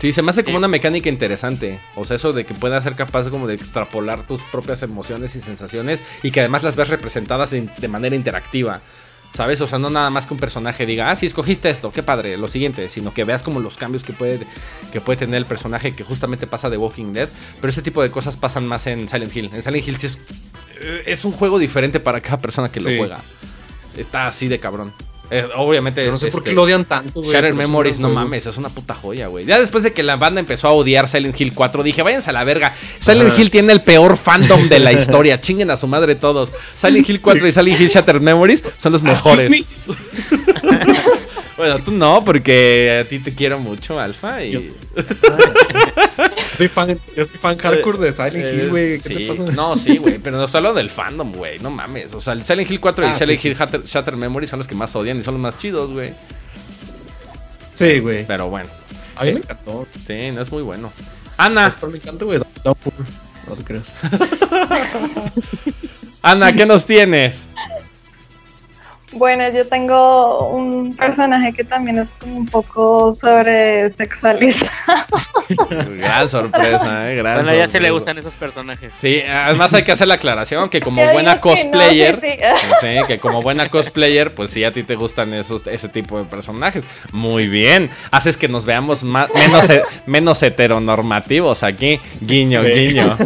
Sí, 0.00 0.12
se 0.12 0.22
me 0.22 0.30
hace 0.30 0.44
como 0.44 0.54
Sí. 0.56 0.58
una 0.58 0.68
mecánica 0.68 1.08
interesante. 1.08 1.80
O 1.96 2.04
sea, 2.04 2.16
eso 2.16 2.32
de 2.32 2.44
que 2.46 2.54
puedas 2.54 2.84
ser 2.84 2.94
capaz 2.94 3.28
como 3.30 3.46
de 3.48 3.54
extrapolar 3.54 4.26
tus 4.26 4.40
propias 4.42 4.82
emociones 4.82 5.34
y 5.34 5.40
sensaciones 5.40 6.02
y 6.22 6.30
que 6.30 6.40
además 6.40 6.62
las 6.62 6.76
ves 6.76 6.88
representadas 6.88 7.50
de, 7.50 7.68
de 7.78 7.88
manera 7.88 8.14
interactiva. 8.14 8.80
¿Sabes? 9.34 9.60
O 9.60 9.66
sea, 9.66 9.78
no 9.78 9.90
nada 9.90 10.08
más 10.08 10.24
que 10.24 10.32
un 10.32 10.40
personaje 10.40 10.86
diga, 10.86 11.10
ah, 11.10 11.14
sí, 11.16 11.26
escogiste 11.26 11.68
esto, 11.68 11.90
qué 11.92 12.02
padre, 12.02 12.38
lo 12.38 12.48
siguiente, 12.48 12.88
sino 12.88 13.12
que 13.12 13.24
veas 13.24 13.42
como 13.42 13.60
los 13.60 13.76
cambios 13.76 14.02
que 14.02 14.14
puede, 14.14 14.46
que 14.90 15.02
puede 15.02 15.18
tener 15.18 15.36
el 15.36 15.44
personaje 15.44 15.94
que 15.94 16.02
justamente 16.02 16.46
pasa 16.46 16.70
de 16.70 16.78
Walking 16.78 17.12
Dead. 17.12 17.28
Pero 17.60 17.68
ese 17.68 17.82
tipo 17.82 18.00
de 18.02 18.10
cosas 18.10 18.38
pasan 18.38 18.66
más 18.66 18.86
en 18.86 19.06
Silent 19.06 19.36
Hill. 19.36 19.50
En 19.52 19.62
Silent 19.62 19.86
Hill 19.86 19.98
sí 19.98 20.06
es, 20.06 20.18
eh, 20.80 21.02
es 21.06 21.26
un 21.26 21.32
juego 21.32 21.58
diferente 21.58 22.00
para 22.00 22.22
cada 22.22 22.38
persona 22.38 22.70
que 22.70 22.80
lo 22.80 22.88
Sí. 22.88 22.96
juega. 22.96 23.18
Está 23.98 24.28
así 24.28 24.48
de 24.48 24.58
cabrón. 24.60 24.94
Eh, 25.30 25.46
obviamente. 25.56 26.04
Yo 26.04 26.10
no 26.10 26.18
sé 26.18 26.28
por 26.28 26.40
este, 26.40 26.50
qué 26.50 26.56
lo 26.56 26.62
odian 26.62 26.84
tanto, 26.84 27.20
güey. 27.20 27.32
Shattered 27.32 27.54
Memories, 27.54 27.98
no 27.98 28.08
mames, 28.08 28.46
es 28.46 28.56
una 28.56 28.68
puta 28.68 28.94
joya, 28.94 29.26
güey. 29.26 29.44
Ya 29.44 29.58
después 29.58 29.84
de 29.84 29.92
que 29.92 30.02
la 30.02 30.16
banda 30.16 30.40
empezó 30.40 30.68
a 30.68 30.72
odiar 30.72 31.08
Silent 31.08 31.38
Hill 31.38 31.52
4, 31.54 31.82
dije, 31.82 32.02
váyanse 32.02 32.30
a 32.30 32.32
la 32.32 32.44
verga. 32.44 32.74
Silent. 33.00 33.38
Hill 33.38 33.50
tiene 33.50 33.72
el 33.72 33.82
peor 33.82 34.16
fandom 34.16 34.68
de 34.68 34.78
la 34.78 34.92
historia. 34.92 35.40
Chinguen 35.48 35.70
a 35.70 35.76
su 35.76 35.86
madre 35.86 36.14
todos. 36.14 36.52
Silent 36.74 37.08
Hill 37.08 37.20
4 37.20 37.46
y 37.46 37.52
Silent 37.52 37.80
Hill 37.80 37.88
Shattered 37.88 38.22
Memories 38.22 38.64
son 38.76 38.92
los 38.92 39.02
mejores. 39.02 39.50
bueno, 41.58 41.78
tú 41.84 41.90
no, 41.92 42.24
porque 42.24 43.02
a 43.04 43.08
ti 43.08 43.18
te 43.18 43.34
quiero 43.34 43.58
mucho, 43.58 44.00
Alfa. 44.00 44.42
Y... 44.42 44.52
Yo- 44.52 44.60
Soy 46.56 46.66
fan, 46.68 46.98
yo 47.16 47.24
soy 47.24 47.38
fan 47.38 47.56
hardcore 47.56 47.98
de 47.98 48.12
Silent 48.12 48.34
Hill, 48.36 48.44
Eres- 48.60 48.70
güey. 48.70 49.00
¿Qué 49.00 49.08
sí. 49.08 49.14
te 49.14 49.26
pasa? 49.34 49.52
No, 49.52 49.76
sí, 49.76 49.98
güey, 49.98 50.18
pero 50.18 50.36
no 50.38 50.44
estoy 50.46 50.58
hablando 50.58 50.78
del 50.78 50.90
fandom, 50.90 51.32
güey. 51.32 51.58
No 51.60 51.70
mames. 51.70 52.12
O 52.14 52.20
sea, 52.20 52.32
el 52.32 52.44
Silent 52.44 52.68
Hill 52.70 52.80
4 52.80 53.04
y 53.04 53.08
Ah, 53.08 53.14
Silent 53.14 53.40
sí, 53.40 53.48
Hill 53.48 53.54
Shattered, 53.56 53.84
Shattered 53.84 54.18
Memories 54.18 54.50
son 54.50 54.58
los 54.58 54.66
que 54.66 54.74
más 54.74 54.94
odian 54.96 55.20
y 55.20 55.22
son 55.22 55.34
los 55.34 55.40
más 55.40 55.56
chidos, 55.58 55.92
güey. 55.92 56.12
Sí, 57.74 58.00
güey. 58.00 58.26
Pero 58.26 58.48
bueno, 58.48 58.68
A 59.16 59.24
mí 59.24 59.32
me 59.34 59.38
encantó. 59.38 59.86
sí, 60.06 60.30
no 60.32 60.40
es 60.42 60.50
muy 60.50 60.62
bueno. 60.62 60.92
Ana, 61.36 61.72
Pero 61.78 61.92
me 61.92 61.98
encanta, 61.98 62.24
güey. 62.24 62.40
Downpour. 62.64 62.94
No 63.48 63.54
te 63.54 63.62
creas. 63.64 63.94
Ana, 66.22 66.52
¿qué 66.52 66.66
nos 66.66 66.84
tienes? 66.86 67.42
Bueno, 69.12 69.48
yo 69.50 69.66
tengo 69.66 70.48
un 70.50 70.94
personaje 70.94 71.52
que 71.54 71.64
también 71.64 71.98
es 71.98 72.10
como 72.18 72.36
un 72.36 72.46
poco 72.46 73.12
sobre 73.12 73.88
sexualizado. 73.90 74.70
Gran 75.96 76.28
sorpresa, 76.28 77.10
eh, 77.10 77.16
gran 77.16 77.36
Bueno, 77.36 77.48
ya 77.50 77.54
se 77.54 77.62
sorpresa. 77.64 77.78
le 77.80 77.90
gustan 77.90 78.18
esos 78.18 78.34
personajes. 78.34 78.92
Sí, 79.00 79.22
además 79.22 79.72
hay 79.72 79.82
que 79.82 79.92
hacer 79.92 80.08
la 80.08 80.14
aclaración 80.14 80.68
que 80.68 80.80
como 80.80 81.02
Yo 81.06 81.12
buena 81.12 81.36
digo 81.36 81.42
que 81.42 81.48
no, 81.48 81.70
cosplayer, 81.70 82.20
sí, 82.20 82.28
sí. 82.32 82.66
sí, 82.80 82.86
que 83.06 83.18
como 83.18 83.40
buena 83.42 83.70
cosplayer, 83.70 84.34
pues 84.34 84.50
sí 84.50 84.62
a 84.64 84.72
ti 84.72 84.82
te 84.82 84.94
gustan 84.94 85.32
esos 85.32 85.66
ese 85.66 85.88
tipo 85.88 86.18
de 86.18 86.24
personajes. 86.26 86.84
Muy 87.12 87.46
bien. 87.48 87.90
Haces 88.10 88.36
que 88.36 88.48
nos 88.48 88.66
veamos 88.66 89.04
más 89.04 89.30
menos 89.34 89.66
menos 90.06 90.42
heteronormativos 90.42 91.62
aquí. 91.62 91.98
Guiño, 92.20 92.62
Sí. 92.62 92.70
guiño. 92.72 93.16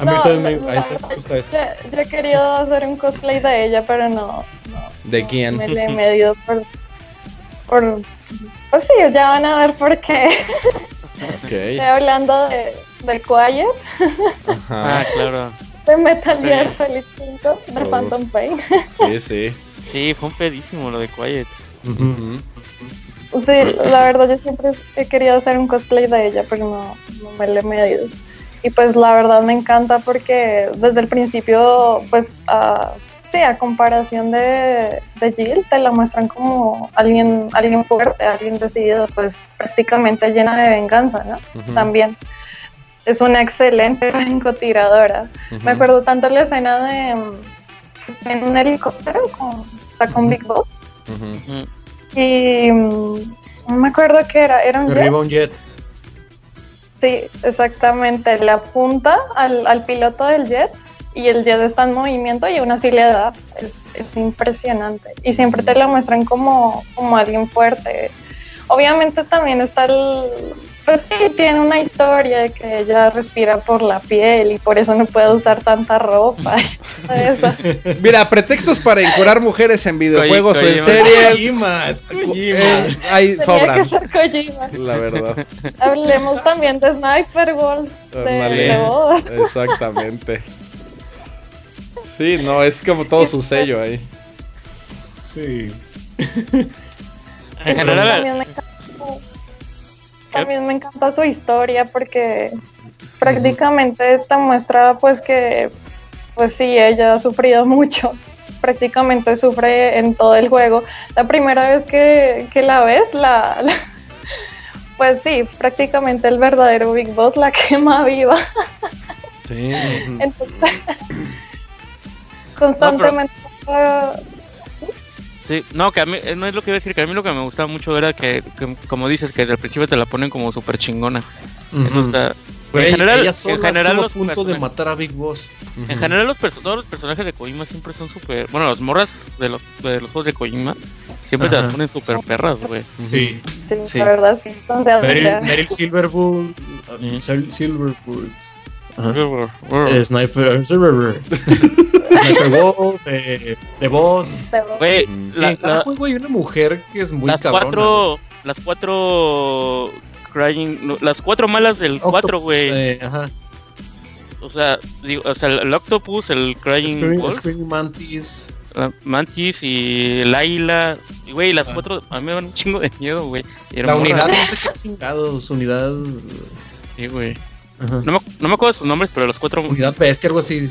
A 0.00 0.04
mí 0.04 0.10
No, 0.12 0.22
también 0.22 0.42
me, 0.42 0.50
me 0.58 0.66
verdad, 0.66 0.86
gusta 1.14 1.36
eso. 1.38 1.52
Yo, 1.52 1.90
yo 1.92 2.00
he 2.00 2.06
querido 2.08 2.56
hacer 2.56 2.86
un 2.86 2.96
cosplay 2.96 3.38
de 3.40 3.66
ella, 3.66 3.84
pero 3.86 4.08
no. 4.08 4.44
no 4.70 4.80
¿De 5.04 5.22
no 5.22 5.28
quién? 5.28 5.56
Me 5.56 5.68
le 5.68 5.84
he 5.84 5.88
medido 5.88 6.34
por, 6.46 6.62
por. 7.66 8.00
Pues 8.70 8.84
sí, 8.84 8.92
ya 9.12 9.30
van 9.30 9.44
a 9.44 9.58
ver 9.58 9.74
por 9.74 9.98
qué. 9.98 10.26
Estoy 11.42 11.78
Ok. 11.78 11.82
hablando 11.84 12.48
de, 12.48 12.74
de 13.04 13.20
Quiet, 13.20 13.66
Ah, 14.70 15.00
Ajá. 15.02 15.04
claro. 15.14 15.52
de 15.86 15.96
Metal 15.98 16.38
Gear 16.40 16.68
Sí. 16.68 16.74
Solid 16.78 17.04
5, 17.18 17.60
de 17.66 17.82
Oh. 17.82 17.90
Phantom 17.90 18.26
Pain. 18.30 18.56
Sí, 18.94 19.20
sí. 19.20 19.52
Sí, 19.82 20.14
fue 20.14 20.28
un 20.30 20.34
pedísimo 20.34 20.90
lo 20.90 20.98
de 20.98 21.08
Quiet. 21.08 21.46
Ujú. 21.86 22.40
Sí, 23.38 23.52
la 23.84 24.04
verdad 24.06 24.28
yo 24.28 24.38
siempre 24.38 24.72
he 24.96 25.06
querido 25.06 25.36
hacer 25.36 25.58
un 25.58 25.68
cosplay 25.68 26.06
de 26.06 26.26
ella, 26.28 26.44
pero 26.48 26.64
no, 26.66 26.96
no 27.22 27.30
me 27.38 27.46
le 27.46 27.60
he 27.60 27.62
medido. 27.62 28.06
Y 28.62 28.70
pues 28.70 28.94
la 28.96 29.14
verdad 29.14 29.42
me 29.42 29.52
encanta 29.52 30.00
porque 30.00 30.70
desde 30.76 31.00
el 31.00 31.08
principio, 31.08 32.02
pues, 32.10 32.40
a- 32.46 32.92
sí, 33.30 33.38
a 33.38 33.56
comparación 33.58 34.30
de, 34.32 35.00
de 35.20 35.32
Jill, 35.36 35.64
te 35.70 35.78
la 35.78 35.90
muestran 35.90 36.28
como 36.28 36.90
alguien, 36.94 37.48
alguien 37.52 37.84
fuerte, 37.84 38.24
alguien 38.24 38.58
decidido, 38.58 39.06
pues 39.14 39.48
prácticamente 39.56 40.30
llena 40.30 40.56
de 40.60 40.70
venganza, 40.70 41.24
¿no? 41.24 41.36
También. 41.74 42.16
Es 43.06 43.20
una 43.22 43.40
excelente 43.40 44.10
francotiradora. 44.12 45.26
Me 45.62 45.70
acuerdo 45.70 46.02
tanto 46.02 46.28
la 46.28 46.42
escena 46.42 46.84
de 46.84 47.10
en 48.26 48.42
un 48.44 48.56
helicóptero, 48.56 49.20
con, 49.38 49.64
está 49.88 50.06
con 50.08 50.28
Big 50.28 50.44
Boss. 50.44 50.66
Y 52.14 52.70
mm, 52.72 53.18
me 53.68 53.88
acuerdo 53.88 54.18
qué 54.30 54.40
era, 54.40 54.62
era 54.62 54.80
un 54.80 54.88
jet. 55.02 55.12
Un 55.20 55.28
jet. 55.28 55.52
Sí, 57.00 57.22
exactamente. 57.42 58.38
Le 58.38 58.50
apunta 58.50 59.16
al, 59.34 59.66
al 59.66 59.84
piloto 59.84 60.24
del 60.26 60.46
jet 60.46 60.70
y 61.14 61.28
el 61.28 61.44
jet 61.44 61.60
está 61.60 61.84
en 61.84 61.94
movimiento 61.94 62.48
y 62.48 62.58
aún 62.58 62.70
así 62.70 62.90
le 62.90 63.02
da. 63.02 63.32
Es, 63.60 63.78
es 63.94 64.16
impresionante. 64.16 65.12
Y 65.22 65.32
siempre 65.32 65.62
te 65.62 65.74
lo 65.74 65.88
muestran 65.88 66.24
como, 66.24 66.82
como 66.94 67.16
alguien 67.16 67.48
fuerte. 67.48 68.10
Obviamente 68.68 69.24
también 69.24 69.60
está 69.60 69.86
el... 69.86 70.54
Pues 70.84 71.02
sí, 71.02 71.30
tiene 71.36 71.60
una 71.60 71.78
historia 71.80 72.38
de 72.40 72.50
que 72.50 72.78
ella 72.80 73.10
respira 73.10 73.58
por 73.60 73.82
la 73.82 74.00
piel 74.00 74.52
y 74.52 74.58
por 74.58 74.78
eso 74.78 74.94
no 74.94 75.04
puede 75.06 75.32
usar 75.32 75.62
tanta 75.62 75.98
ropa. 75.98 76.56
Eso. 77.14 77.54
Mira, 78.00 78.28
pretextos 78.28 78.80
para 78.80 79.02
encurar 79.02 79.40
mujeres 79.40 79.84
en 79.86 79.98
videojuegos 79.98 80.58
o 80.62 80.66
en 80.66 80.78
series. 80.82 81.28
Kojima, 81.30 81.88
es 81.90 82.00
Kojima. 82.02 82.58
eh, 82.58 83.36
Tenía 83.36 83.44
sobran, 83.44 83.78
que 83.82 83.84
ser 83.88 84.10
Kojima. 84.10 84.68
la 84.78 84.96
verdad. 84.96 85.46
Hablemos 85.78 86.42
también 86.42 86.80
de 86.80 86.92
Sniper 86.94 87.52
Wolf. 87.54 87.90
De. 88.12 88.78
Exactamente. 89.42 90.42
Sí, 92.16 92.38
no, 92.42 92.62
es 92.62 92.82
como 92.82 93.04
todo 93.04 93.26
su 93.26 93.42
sello 93.42 93.80
ahí. 93.80 94.00
Sí. 95.24 95.72
En 97.64 97.76
general, 97.76 98.46
También 100.32 100.66
me 100.66 100.74
encanta. 100.74 101.10
su 101.12 101.24
historia 101.24 101.84
porque 101.84 102.50
prácticamente 103.18 104.18
te 104.18 104.36
muestra 104.36 104.96
pues 104.98 105.20
que 105.20 105.70
pues 106.34 106.54
sí, 106.54 106.78
ella 106.78 107.14
ha 107.14 107.18
sufrido 107.18 107.66
mucho. 107.76 108.12
Prácticamente 108.60 109.36
sufre 109.36 109.98
en 109.98 110.14
todo 110.14 110.34
el 110.34 110.48
juego. 110.48 110.84
La 111.16 111.24
primera 111.26 111.70
vez 111.70 111.84
que, 111.86 112.46
que 112.52 112.62
la 112.62 112.84
ves, 112.84 113.14
la, 113.14 113.58
la- 113.62 113.72
pues 114.98 115.22
sí, 115.22 115.44
prácticamente 115.58 116.28
el 116.28 116.38
verdadero 116.38 116.92
Big 116.92 117.12
Boss 117.14 117.36
la 117.36 117.50
quema 117.68 118.04
viva. 118.04 118.36
Sí. 119.48 119.70
Entonces, 120.20 120.80
constantemente 122.58 123.32
Sí, 125.50 125.64
no, 125.74 125.90
que 125.90 126.00
a 126.00 126.06
mí, 126.06 126.16
eh, 126.22 126.36
no 126.36 126.46
es 126.46 126.54
lo 126.54 126.62
que 126.62 126.70
iba 126.70 126.76
a 126.76 126.78
decir, 126.78 126.94
que 126.94 127.00
a 127.02 127.06
mí 127.08 127.12
lo 127.12 127.24
que 127.24 127.32
me 127.32 127.40
gustaba 127.40 127.66
mucho 127.66 127.98
era 127.98 128.12
que, 128.12 128.40
que, 128.56 128.76
como 128.86 129.08
dices, 129.08 129.32
que 129.32 129.42
desde 129.42 129.54
el 129.54 129.58
principio 129.58 129.88
te 129.88 129.96
la 129.96 130.06
ponen 130.06 130.30
como 130.30 130.52
súper 130.52 130.78
chingona. 130.78 131.24
No 131.72 132.02
está- 132.04 132.36
en 132.72 132.84
general, 132.84 133.26
en 133.26 133.60
general 133.60 133.86
a 133.98 134.02
los 134.02 134.12
punto 134.12 134.44
de 134.44 134.56
matar 134.56 134.86
a 134.86 134.94
Big 134.94 135.10
Boss. 135.10 135.48
En 135.88 135.98
general 135.98 136.28
los 136.28 136.36
todos 136.38 136.76
los 136.76 136.84
personajes 136.84 137.26
de 137.26 137.32
Kojima 137.32 137.64
siempre 137.66 137.92
son 137.94 138.08
súper... 138.08 138.46
Bueno, 138.52 138.68
las 138.68 138.78
morras 138.80 139.10
de 139.40 139.48
los, 139.48 139.60
de 139.82 140.00
los 140.00 140.08
juegos 140.12 140.26
de 140.26 140.32
Kojima 140.34 140.76
siempre 141.28 141.48
te 141.48 141.56
las 141.60 141.72
ponen 141.72 141.88
súper 141.88 142.18
perras, 142.24 142.60
güey. 142.60 142.84
Sí. 143.02 143.40
sí, 143.60 143.74
Sí. 143.82 143.98
la 143.98 144.04
verdad 144.04 144.40
sí. 144.40 144.50
Entonces, 144.50 145.02
Meryl, 145.02 145.40
Meryl 145.42 145.66
Silverwood. 145.68 146.50
Silverwood. 147.48 148.28
Ajá. 149.00 149.48
Güey, 149.68 149.96
Eh, 149.96 150.04
Sniper. 150.04 150.64
Sniper 150.64 150.90
Wolf. 152.50 153.00
The 153.04 153.88
Boss. 153.88 154.50
de- 154.80 155.08
la- 155.34 155.56
cada 155.56 155.76
la- 155.78 155.82
juego 155.82 156.04
hay 156.04 156.14
una 156.14 156.28
mujer 156.28 156.82
que 156.92 157.00
es 157.00 157.12
muy 157.12 157.26
las 157.28 157.42
cabrona. 157.42 157.64
cuatro... 157.64 158.18
Las 158.44 158.58
cuatro... 158.64 159.90
Crying... 160.32 160.78
no, 160.86 160.96
las 161.00 161.20
cuatro 161.20 161.48
malas 161.48 161.78
del 161.78 161.94
Octopus, 161.96 162.10
4, 162.12 162.40
güey. 162.40 162.68
eh, 162.70 162.98
ajá. 163.02 163.28
O 164.40 164.48
sea, 164.48 164.78
digo, 165.02 165.22
o 165.26 165.34
sea, 165.34 165.48
el 165.50 165.74
Octopus, 165.74 166.30
el 166.30 166.56
Crying 166.56 166.96
Scream- 166.98 167.20
Wolf, 167.20 167.34
Screaming 167.34 167.68
Mantis. 167.68 168.46
la 168.74 168.92
Mantis 169.04 169.58
y 169.62 170.22
Laila. 170.24 170.96
Y, 171.26 171.32
güey, 171.32 171.52
las 171.52 171.68
Ah. 171.68 171.74
cuatro 171.74 172.02
a 172.08 172.20
mí 172.20 172.26
me 172.26 172.32
dan 172.32 172.44
un 172.46 172.54
chingo 172.54 172.78
de 172.80 172.90
miedo, 173.00 173.26
güey. 173.26 173.44
La 173.72 173.96
unidad, 173.96 174.28
no 174.28 174.34
sé 174.34 174.56
qué 174.72 174.80
chingados. 174.82 175.50
Unidad. 175.50 175.92
Sí, 176.96 177.08
güey. 177.08 177.34
No 177.80 178.12
me, 178.12 178.18
no 178.40 178.48
me 178.48 178.54
acuerdo 178.54 178.74
sus 178.74 178.86
nombres, 178.86 179.10
pero 179.14 179.26
los 179.26 179.38
cuatro. 179.38 179.62
Unidad 179.62 179.96
bestia, 179.96 180.28
algo 180.28 180.40
así. 180.40 180.70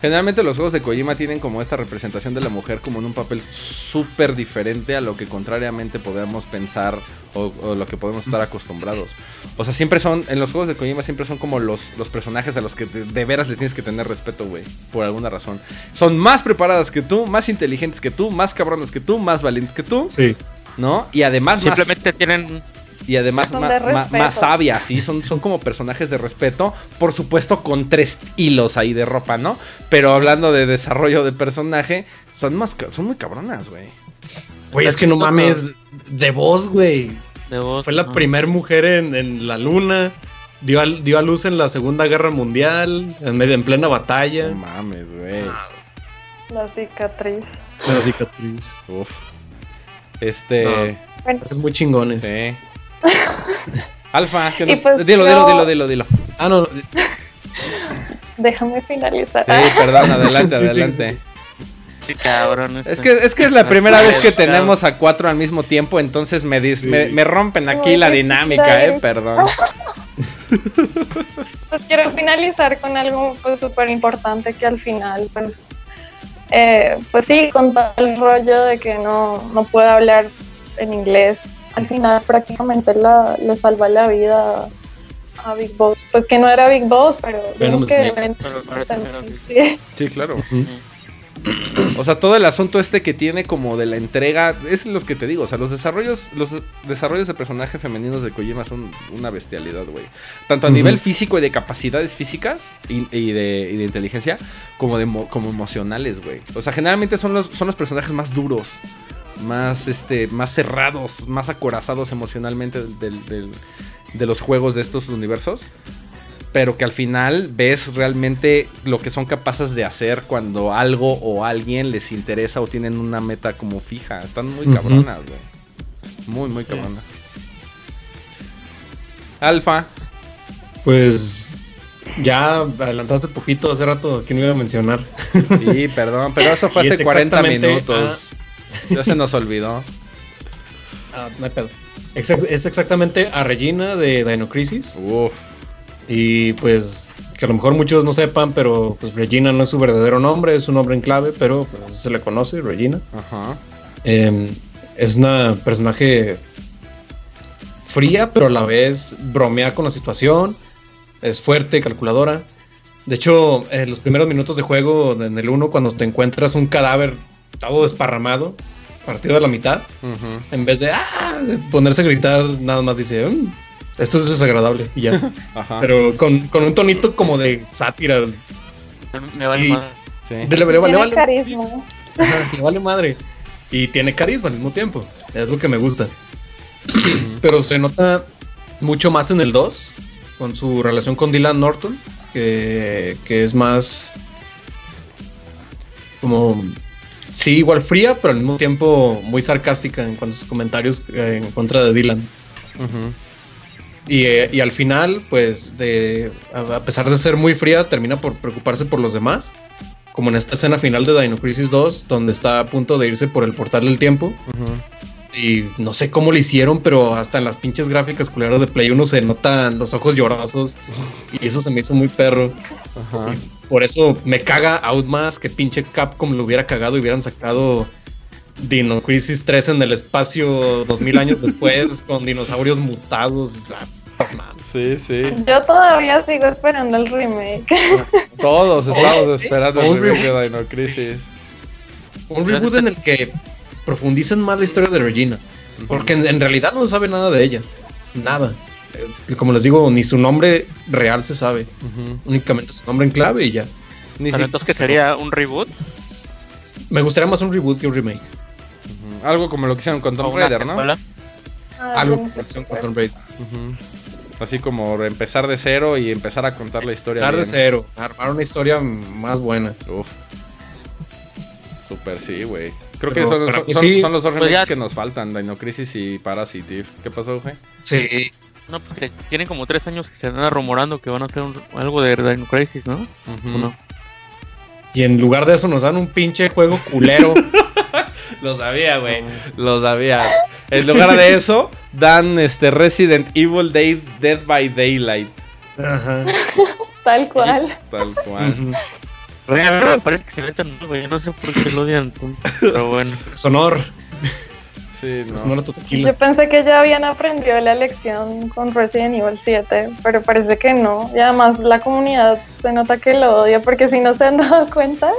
Generalmente 0.00 0.42
los 0.42 0.56
juegos 0.56 0.72
de 0.72 0.82
Kojima 0.82 1.14
tienen 1.14 1.38
como 1.38 1.62
esta 1.62 1.76
representación 1.76 2.34
de 2.34 2.40
la 2.40 2.48
mujer 2.48 2.80
como 2.80 2.98
en 2.98 3.04
un 3.04 3.12
papel 3.14 3.40
súper 3.50 4.34
diferente 4.34 4.96
a 4.96 5.00
lo 5.00 5.16
que 5.16 5.26
contrariamente 5.26 6.00
podemos 6.00 6.46
pensar 6.46 6.98
o, 7.34 7.52
o 7.62 7.74
lo 7.76 7.86
que 7.86 7.96
podemos 7.96 8.24
estar 8.24 8.40
acostumbrados. 8.40 9.12
O 9.56 9.62
sea, 9.64 9.72
siempre 9.72 10.00
son, 10.00 10.24
en 10.28 10.40
los 10.40 10.50
juegos 10.50 10.66
de 10.66 10.74
Kojima 10.74 11.02
siempre 11.02 11.26
son 11.26 11.38
como 11.38 11.60
los, 11.60 11.80
los 11.96 12.08
personajes 12.08 12.56
a 12.56 12.60
los 12.60 12.74
que 12.74 12.86
de, 12.86 13.04
de 13.04 13.24
veras 13.24 13.48
le 13.48 13.54
tienes 13.54 13.72
que 13.72 13.82
tener 13.82 14.08
respeto, 14.08 14.46
güey, 14.46 14.64
por 14.92 15.04
alguna 15.04 15.30
razón. 15.30 15.60
Son 15.92 16.18
más 16.18 16.42
preparadas 16.42 16.90
que 16.90 17.02
tú, 17.02 17.26
más 17.28 17.48
inteligentes 17.48 18.00
que 18.00 18.10
tú, 18.10 18.32
más 18.32 18.54
cabronas 18.54 18.90
que 18.90 18.98
tú, 18.98 19.18
más 19.18 19.42
valientes 19.44 19.74
que 19.74 19.84
tú, 19.84 20.08
Sí. 20.10 20.34
¿no? 20.76 21.06
Y 21.12 21.22
además 21.22 21.64
más... 21.64 21.76
Simplemente 21.76 22.12
tienen. 22.12 22.62
Y 23.06 23.16
además 23.16 23.52
ma- 23.52 23.78
ma- 23.92 24.08
más 24.10 24.34
sabias, 24.36 24.84
sí, 24.84 25.00
son, 25.00 25.22
son 25.24 25.40
como 25.40 25.58
personajes 25.58 26.08
de 26.10 26.18
respeto, 26.18 26.72
por 26.98 27.12
supuesto 27.12 27.62
con 27.62 27.88
tres 27.88 28.18
hilos 28.36 28.76
ahí 28.76 28.92
de 28.92 29.04
ropa, 29.04 29.38
¿no? 29.38 29.58
Pero 29.88 30.12
hablando 30.12 30.52
de 30.52 30.66
desarrollo 30.66 31.24
de 31.24 31.32
personaje, 31.32 32.04
son 32.36 32.54
más 32.54 32.76
son 32.92 33.06
muy 33.06 33.16
cabronas, 33.16 33.68
güey. 33.68 33.86
Güey, 34.72 34.86
es 34.86 34.96
que 34.96 35.06
no 35.06 35.16
mames. 35.16 35.62
Güey. 36.70 37.10
De 37.50 37.58
voz, 37.58 37.84
Fue 37.84 37.92
la 37.92 38.04
¿no? 38.04 38.12
primer 38.12 38.46
mujer 38.46 38.84
en, 38.84 39.14
en 39.14 39.46
la 39.46 39.58
luna. 39.58 40.12
Dio 40.62 40.80
a, 40.80 40.86
dio 40.86 41.18
a 41.18 41.22
luz 41.22 41.44
en 41.44 41.58
la 41.58 41.68
Segunda 41.68 42.06
Guerra 42.06 42.30
Mundial. 42.30 43.14
En, 43.20 43.36
medio, 43.36 43.54
en 43.54 43.64
plena 43.64 43.88
batalla. 43.88 44.48
No 44.48 44.54
mames, 44.54 45.12
güey. 45.12 45.42
La 46.50 46.68
cicatriz. 46.68 47.44
La 47.88 48.00
cicatriz. 48.00 48.70
Uf. 48.88 49.10
Este, 50.20 50.96
Bueno, 51.24 51.40
Es 51.50 51.58
muy 51.58 51.72
chingones. 51.72 52.22
sí. 52.22 52.54
Alfa, 54.12 54.52
que 54.56 54.66
nos... 54.66 54.80
pues 54.80 55.06
dilo, 55.06 55.24
dilo, 55.24 55.46
dilo, 55.46 55.66
dilo, 55.66 55.88
dilo. 55.88 56.06
Ah, 56.38 56.48
no. 56.48 56.68
déjame 58.36 58.82
finalizar. 58.82 59.44
Sí, 59.46 59.70
perdón, 59.78 60.10
adelante, 60.10 60.56
Sí, 60.58 60.62
sí, 60.62 60.68
adelante. 60.70 61.18
Sí, 62.06 62.14
cabrón. 62.16 62.82
Es 62.84 63.00
que, 63.00 63.12
es 63.12 63.34
que 63.34 63.44
es 63.44 63.52
la 63.52 63.68
primera 63.68 64.02
vez 64.02 64.18
que 64.18 64.32
tenemos 64.32 64.82
a 64.84 64.98
cuatro 64.98 65.28
al 65.28 65.36
mismo 65.36 65.62
tiempo, 65.62 66.00
entonces 66.00 66.44
me, 66.44 66.60
dis- 66.60 66.80
Sí. 66.80 66.86
me, 66.86 67.06
me 67.06 67.22
rompen 67.24 67.68
aquí 67.68 67.90
Ay, 67.90 67.96
la 67.96 68.10
dinámica, 68.10 68.84
eh, 68.84 68.98
perdón. 69.00 69.44
Pues 71.70 71.82
quiero 71.88 72.10
finalizar 72.10 72.78
con 72.78 72.98
algo 72.98 73.34
pues 73.42 73.58
súper 73.58 73.88
importante 73.88 74.52
que 74.52 74.66
al 74.66 74.78
final, 74.78 75.26
pues, 75.32 75.64
eh, 76.50 76.98
pues 77.10 77.24
sí, 77.24 77.48
con 77.50 77.72
todo 77.72 77.94
el 77.96 78.18
rollo 78.18 78.64
de 78.64 78.78
que 78.78 78.96
no, 78.98 79.42
no 79.54 79.64
puede 79.64 79.88
hablar 79.88 80.26
en 80.76 80.92
inglés, 80.92 81.38
al 81.74 81.86
final 81.86 82.22
prácticamente 82.22 82.94
la, 82.94 83.36
le 83.40 83.56
salva 83.56 83.88
la 83.88 84.08
vida 84.08 84.68
a 85.44 85.54
Big 85.54 85.76
Boss. 85.76 86.04
Pues 86.12 86.26
que 86.26 86.38
no 86.38 86.48
era 86.48 86.68
Big 86.68 86.84
Boss, 86.84 87.18
pero 87.20 87.38
que. 87.86 88.12
Pero- 88.38 88.62
pero 88.68 88.86
terminó, 88.86 89.20
sí. 89.46 90.08
claro. 90.08 90.36
O 91.98 92.04
sea, 92.04 92.18
todo 92.18 92.36
el 92.36 92.44
asunto 92.44 92.80
este 92.80 93.02
que 93.02 93.12
tiene 93.14 93.44
como 93.44 93.76
de 93.76 93.86
la 93.86 93.96
entrega, 93.96 94.56
es 94.68 94.86
lo 94.86 95.00
que 95.00 95.14
te 95.14 95.26
digo, 95.26 95.44
o 95.44 95.46
sea, 95.46 95.58
los 95.58 95.70
desarrollos, 95.70 96.28
los 96.34 96.50
desarrollos 96.88 97.28
de 97.28 97.34
personajes 97.34 97.80
femeninos 97.80 98.22
de 98.22 98.30
Kojima 98.30 98.64
son 98.64 98.90
una 99.12 99.30
bestialidad, 99.30 99.84
güey. 99.84 100.04
Tanto 100.48 100.66
a 100.66 100.70
nivel 100.70 100.98
físico 100.98 101.38
y 101.38 101.40
de 101.42 101.50
capacidades 101.50 102.14
físicas 102.14 102.70
y, 102.88 103.06
y 103.16 103.32
de, 103.32 103.70
y 103.72 103.76
de 103.76 103.84
inteligencia, 103.84 104.38
como 104.78 104.96
de 104.98 105.06
mo- 105.06 105.28
como 105.28 105.50
emocionales, 105.50 106.24
güey. 106.24 106.40
O 106.54 106.62
sea, 106.62 106.72
generalmente 106.72 107.16
son 107.18 107.34
los, 107.34 107.46
son 107.46 107.66
los 107.66 107.76
personajes 107.76 108.12
más 108.12 108.32
duros, 108.34 108.78
más 109.44 109.88
este, 109.88 110.28
más 110.28 110.52
cerrados, 110.54 111.28
más 111.28 111.48
acorazados 111.50 112.10
emocionalmente 112.12 112.80
del- 112.82 112.98
del- 112.98 113.26
del- 113.26 113.50
de 114.14 114.26
los 114.26 114.40
juegos 114.40 114.74
de 114.74 114.80
estos 114.80 115.08
universos 115.08 115.62
pero 116.52 116.76
que 116.76 116.84
al 116.84 116.92
final 116.92 117.48
ves 117.52 117.94
realmente 117.94 118.68
lo 118.84 119.00
que 119.00 119.10
son 119.10 119.24
capaces 119.24 119.74
de 119.74 119.84
hacer 119.84 120.22
cuando 120.22 120.72
algo 120.72 121.14
o 121.14 121.44
alguien 121.44 121.90
les 121.90 122.12
interesa 122.12 122.60
o 122.60 122.66
tienen 122.66 122.98
una 122.98 123.20
meta 123.20 123.54
como 123.54 123.80
fija. 123.80 124.22
Están 124.22 124.54
muy 124.54 124.66
cabronas, 124.66 125.18
güey. 125.26 125.38
Muy, 126.26 126.48
muy 126.50 126.64
cabronas. 126.64 127.02
Alfa. 129.40 129.86
Pues. 130.84 131.50
Ya 132.22 132.56
adelantaste 132.60 133.28
poquito 133.28 133.72
hace 133.72 133.86
rato. 133.86 134.22
¿Quién 134.26 134.38
me 134.38 134.44
iba 134.44 134.54
a 134.54 134.58
mencionar? 134.58 135.00
Sí, 135.32 135.88
perdón, 135.94 136.34
pero 136.34 136.52
eso 136.52 136.68
fue 136.68 136.82
hace 136.90 137.02
40 137.02 137.38
exactamente- 137.40 137.68
minutos. 137.68 138.28
Ya 138.90 139.04
se 139.04 139.14
nos 139.14 139.32
olvidó. 139.34 139.82
Ah, 141.14 141.28
no 141.38 141.44
hay 141.46 141.50
pedo. 141.50 141.68
Es 142.14 142.66
exactamente 142.66 143.30
a 143.32 143.42
Regina 143.42 143.96
de 143.96 144.24
Dino 144.24 144.48
Crisis. 144.48 144.98
Uf. 145.02 145.32
Y 146.14 146.52
pues 146.54 147.06
que 147.38 147.46
a 147.46 147.48
lo 147.48 147.54
mejor 147.54 147.74
muchos 147.74 148.04
no 148.04 148.12
sepan, 148.12 148.52
pero 148.52 148.98
pues 149.00 149.14
Regina 149.14 149.50
no 149.50 149.62
es 149.62 149.70
su 149.70 149.78
verdadero 149.78 150.18
nombre, 150.18 150.54
es 150.54 150.68
un 150.68 150.74
nombre 150.74 150.94
en 150.94 151.00
clave, 151.00 151.32
pero 151.38 151.66
pues 151.70 151.94
se 151.94 152.10
le 152.10 152.20
conoce, 152.20 152.60
Regina. 152.60 153.00
Ajá. 153.16 153.56
Eh, 154.04 154.52
es 154.98 155.16
una 155.16 155.56
personaje 155.64 156.36
fría, 157.86 158.30
pero 158.30 158.46
a 158.46 158.50
la 158.50 158.62
vez 158.66 159.16
bromea 159.32 159.74
con 159.74 159.86
la 159.86 159.90
situación. 159.90 160.54
Es 161.22 161.40
fuerte, 161.40 161.80
calculadora. 161.80 162.42
De 163.06 163.14
hecho, 163.14 163.64
en 163.70 163.88
los 163.88 164.00
primeros 164.00 164.28
minutos 164.28 164.56
de 164.56 164.62
juego, 164.62 165.12
en 165.14 165.38
el 165.38 165.48
1, 165.48 165.70
cuando 165.70 165.92
te 165.92 166.04
encuentras 166.04 166.54
un 166.54 166.66
cadáver 166.66 167.14
todo 167.58 167.82
desparramado, 167.82 168.54
partido 169.06 169.36
a 169.36 169.40
la 169.40 169.48
mitad, 169.48 169.80
en 170.50 170.64
vez 170.66 170.80
de, 170.80 170.90
¡ah! 170.90 171.40
de 171.46 171.56
ponerse 171.70 172.02
a 172.02 172.04
gritar, 172.04 172.44
nada 172.60 172.82
más 172.82 172.98
dice, 172.98 173.26
"Mm, 173.26 173.52
esto 173.98 174.18
es 174.18 174.28
desagradable. 174.28 174.88
Y 174.94 175.02
ya. 175.02 175.32
Ajá. 175.54 175.80
pero 175.80 176.16
con, 176.16 176.40
con 176.48 176.64
un 176.64 176.74
tonito 176.74 177.14
como 177.16 177.38
de 177.38 177.64
sátira. 177.66 178.20
Me 179.36 179.46
vale 179.46 179.66
Y- 179.66 179.72
madre. 179.72 179.88
Sí. 180.28 180.34
De- 180.34 180.56
le- 180.56 180.64
le- 180.64 180.72
le 180.72 180.78
Tiene 180.80 180.96
vale- 180.98 181.14
carisma. 181.14 181.64
Ajá, 182.18 182.56
le 182.56 182.62
vale 182.62 182.80
madre. 182.80 183.16
Y 183.70 183.88
tiene 183.88 184.14
carisma 184.14 184.48
al 184.48 184.54
mismo 184.54 184.70
tiempo. 184.70 185.04
Es 185.34 185.48
lo 185.48 185.58
que 185.58 185.68
me 185.68 185.76
gusta. 185.78 186.08
Pero 187.40 187.62
se 187.62 187.78
nota 187.78 188.24
mucho 188.80 189.10
más 189.10 189.30
en 189.30 189.40
el 189.40 189.52
2, 189.52 189.88
con 190.38 190.54
su 190.56 190.82
relación 190.82 191.14
con 191.16 191.30
Dylan 191.32 191.58
Norton, 191.60 191.98
que, 192.32 193.16
que 193.24 193.44
es 193.44 193.54
más 193.54 194.10
como, 196.20 196.62
sí, 197.30 197.56
igual 197.58 197.82
fría, 197.82 198.16
pero 198.20 198.32
al 198.32 198.38
mismo 198.38 198.56
tiempo 198.56 199.20
muy 199.24 199.42
sarcástica 199.42 200.02
en 200.04 200.16
cuanto 200.16 200.36
a 200.36 200.38
sus 200.38 200.48
comentarios 200.48 201.02
eh, 201.12 201.40
en 201.42 201.50
contra 201.52 201.82
de 201.84 201.92
Dylan. 201.92 202.28
Ujú. 202.76 203.12
Y, 204.08 204.24
eh, 204.24 204.50
y 204.52 204.60
al 204.60 204.72
final, 204.72 205.20
pues, 205.30 205.78
de, 205.78 206.32
a, 206.52 206.80
pesar 206.80 207.08
de 207.08 207.16
ser 207.18 207.36
muy 207.36 207.54
fría, 207.54 207.88
termina 207.88 208.20
por 208.20 208.34
preocuparse 208.34 208.84
por 208.84 209.00
los 209.00 209.12
demás. 209.12 209.52
Como 210.12 210.28
en 210.28 210.36
esta 210.36 210.54
escena 210.54 210.76
final 210.76 211.06
de 211.06 211.20
Dino 211.20 211.38
Crisis 211.38 211.70
2, 211.70 212.06
donde 212.08 212.32
está 212.32 212.60
a 212.60 212.66
punto 212.66 212.98
de 212.98 213.08
irse 213.08 213.28
por 213.28 213.44
el 213.44 213.54
portal 213.54 213.84
del 213.84 213.98
tiempo. 213.98 214.34
Y 215.34 215.64
no 215.78 215.94
sé 215.94 216.10
cómo 216.10 216.30
lo 216.30 216.38
hicieron, 216.38 216.80
pero 216.80 217.14
hasta 217.14 217.38
en 217.38 217.44
las 217.44 217.56
pinches 217.56 217.88
gráficas 217.88 218.28
culeras 218.28 218.60
de 218.60 218.66
Play 218.66 218.90
1 218.90 219.06
se 219.06 219.22
notan 219.22 219.78
los 219.78 219.94
ojos 219.94 220.14
llorosos. 220.14 220.76
Y 221.40 221.46
eso 221.46 221.62
se 221.62 221.70
me 221.70 221.80
hizo 221.80 221.94
muy 221.94 222.08
perro. 222.08 222.52
Por 223.70 223.82
eso 223.82 224.18
me 224.26 224.40
caga 224.40 224.76
aún 224.76 225.08
más 225.08 225.38
que 225.38 225.48
pinche 225.48 225.82
Capcom 225.82 226.36
lo 226.36 226.44
hubiera 226.44 226.66
cagado 226.66 226.98
y 226.98 227.00
hubieran 227.00 227.22
sacado 227.22 227.86
Dino 228.62 229.02
Crisis 229.02 229.44
3 229.44 229.70
en 229.70 229.82
el 229.82 229.92
espacio 229.92 230.84
2000 230.84 231.18
años 231.18 231.42
después 231.42 232.02
con 232.06 232.24
dinosaurios 232.24 232.78
mutados. 232.78 233.64
La 233.68 233.80
putas 234.16 234.34
madres. 234.36 234.62
Sí, 234.72 234.96
sí. 235.04 235.22
Yo 235.46 235.62
todavía 235.62 236.22
sigo 236.22 236.46
esperando 236.46 236.96
el 236.98 237.10
remake. 237.10 237.66
Todos 238.38 238.86
estamos 238.86 239.42
esperando 239.42 239.80
Un 239.80 239.96
el 239.96 240.02
remake 240.02 240.32
de 240.32 240.42
Dino 240.44 240.58
Crisis. 240.68 241.18
Un 242.28 242.46
reboot 242.46 242.74
en 242.76 242.88
el 242.88 242.96
que 242.96 243.30
profundicen 243.84 244.40
más 244.40 244.58
la 244.58 244.64
historia 244.64 244.88
de 244.90 244.98
Regina. 244.98 245.38
Porque 245.88 246.12
en, 246.12 246.26
en 246.26 246.40
realidad 246.40 246.72
no 246.72 246.84
se 246.84 246.90
sabe 246.92 247.08
nada 247.08 247.30
de 247.30 247.42
ella. 247.42 247.60
Nada. 248.14 248.52
Eh, 249.28 249.34
Como 249.34 249.52
les 249.52 249.62
digo, 249.64 249.90
ni 249.90 250.02
su 250.04 250.16
nombre 250.18 250.66
real 250.88 251.24
se 251.24 251.34
sabe. 251.34 251.66
Únicamente 252.24 252.72
su 252.72 252.86
nombre 252.86 253.06
en 253.06 253.12
clave 253.12 253.44
y 253.46 253.52
ya. 253.52 253.64
Ni 254.18 254.30
si- 254.30 254.40
entonces 254.40 254.66
que 254.66 254.74
sería 254.74 255.16
un 255.16 255.32
reboot 255.32 255.68
Me 256.90 257.00
gustaría 257.02 257.26
más 257.28 257.40
un 257.42 257.52
reboot 257.52 257.80
que 257.80 257.86
un 257.88 257.94
remake. 257.94 258.20
Algo 259.22 259.48
como 259.48 259.66
lo 259.66 259.74
que 259.74 259.80
hicieron 259.80 260.00
con 260.00 260.16
Tomb 260.16 260.36
Raider, 260.36 260.66
¿no? 260.66 260.80
Ah, 261.78 261.94
Algo 261.96 262.28
sé 262.32 262.40
acción 262.40 262.64
qué 262.64 262.70
con. 262.70 262.80
Tomb 262.80 262.96
Raider. 262.96 263.16
Así 264.40 264.58
como 264.58 265.00
empezar 265.04 265.46
de 265.46 265.56
cero 265.56 265.96
y 265.96 266.10
empezar 266.10 266.44
a 266.46 266.54
contar 266.56 266.84
la 266.84 266.92
historia. 266.92 267.20
Empezar 267.28 267.36
de 267.36 267.44
cero. 267.50 267.86
Armar 267.96 268.30
una 268.30 268.42
historia 268.42 268.80
más 268.80 269.38
buena. 269.38 269.74
Uf. 269.88 270.08
Super, 271.88 272.18
sí, 272.20 272.42
güey. 272.44 272.70
Creo 272.98 273.12
Pero 273.12 273.14
que 273.14 273.22
son, 273.74 273.80
sí. 273.80 274.00
los 274.00 274.12
dos 274.12 274.22
Pues 274.22 274.34
remakes 274.34 274.50
ya- 274.52 274.66
que 274.66 274.76
nos 274.76 274.94
faltan, 274.94 275.34
Dino 275.34 275.56
Crisis 275.56 275.94
y 275.96 276.18
Parasitive. 276.18 276.84
¿Qué 277.02 277.10
pasó, 277.10 277.38
güey? 277.40 277.54
Sí. 277.82 278.30
No, 278.68 278.80
porque 278.80 279.10
tienen 279.28 279.46
como 279.46 279.66
tres 279.66 279.86
años 279.86 280.08
que 280.08 280.16
se 280.16 280.28
anda 280.28 280.48
rumorando 280.50 281.00
que 281.00 281.10
van 281.10 281.22
a 281.22 281.26
hacer 281.26 281.42
un- 281.42 281.60
algo 281.74 282.00
de 282.00 282.16
Dino 282.16 282.46
Crisis, 282.46 282.86
¿no? 282.86 282.94
Ujú. 282.94 283.54
¿O 283.54 283.58
no? 283.58 283.76
Y 284.94 285.02
en 285.04 285.20
lugar 285.20 285.46
de 285.46 285.54
eso 285.54 285.68
nos 285.68 285.82
dan 285.82 285.96
un 285.96 286.06
pinche 286.06 286.48
juego 286.50 286.78
culero. 286.90 287.34
Lo 288.42 288.56
sabía, 288.56 288.98
güey. 288.98 289.24
Lo 289.56 289.80
sabía. 289.80 290.22
En 290.70 290.86
lugar 290.86 291.12
de 291.16 291.34
eso, 291.34 291.70
dan 291.92 292.38
este 292.38 292.70
Resident 292.70 293.28
Evil 293.34 293.72
Day, 293.72 294.02
Dead 294.20 294.44
by 294.46 294.68
Daylight. 294.68 295.30
Ajá. 295.78 296.24
Tal 297.04 297.28
cual. 297.28 297.68
Tal 297.90 298.14
cual. 298.24 298.54
Güey, 299.48 299.60
a 299.60 299.72
mí 299.72 299.86
me 299.86 299.98
parece 299.98 300.24
que 300.24 300.30
se 300.30 300.42
metan 300.42 300.68
mal, 300.78 300.86
güey. 300.86 301.08
No 301.08 301.18
sé 301.18 301.32
por 301.32 301.52
qué 301.52 301.70
lo 301.70 301.82
odian 301.82 302.12
tanto. 302.12 302.38
Pero 302.60 302.88
bueno. 302.88 303.16
Sonor. 303.34 303.80
Sí, 305.02 305.24
no. 305.28 305.36
Sonor 305.36 305.62
tu 305.64 305.74
Yo 305.90 306.14
pensé 306.14 306.48
que 306.48 306.62
ya 306.62 306.78
habían 306.80 307.02
aprendido 307.02 307.58
la 307.60 307.74
lección 307.74 308.48
con 308.50 308.72
Resident 308.72 309.16
Evil 309.16 309.38
7, 309.42 309.88
pero 310.02 310.22
parece 310.22 310.56
que 310.58 310.72
no. 310.74 311.10
Y 311.14 311.18
además 311.18 311.58
la 311.58 311.80
comunidad 311.80 312.40
se 312.62 312.72
nota 312.72 312.96
que 312.98 313.14
lo 313.14 313.42
odia, 313.42 313.60
porque 313.60 313.88
si 313.88 313.98
no 313.98 314.16
se 314.16 314.24
han 314.26 314.36
dado 314.38 314.70
cuenta, 314.70 315.10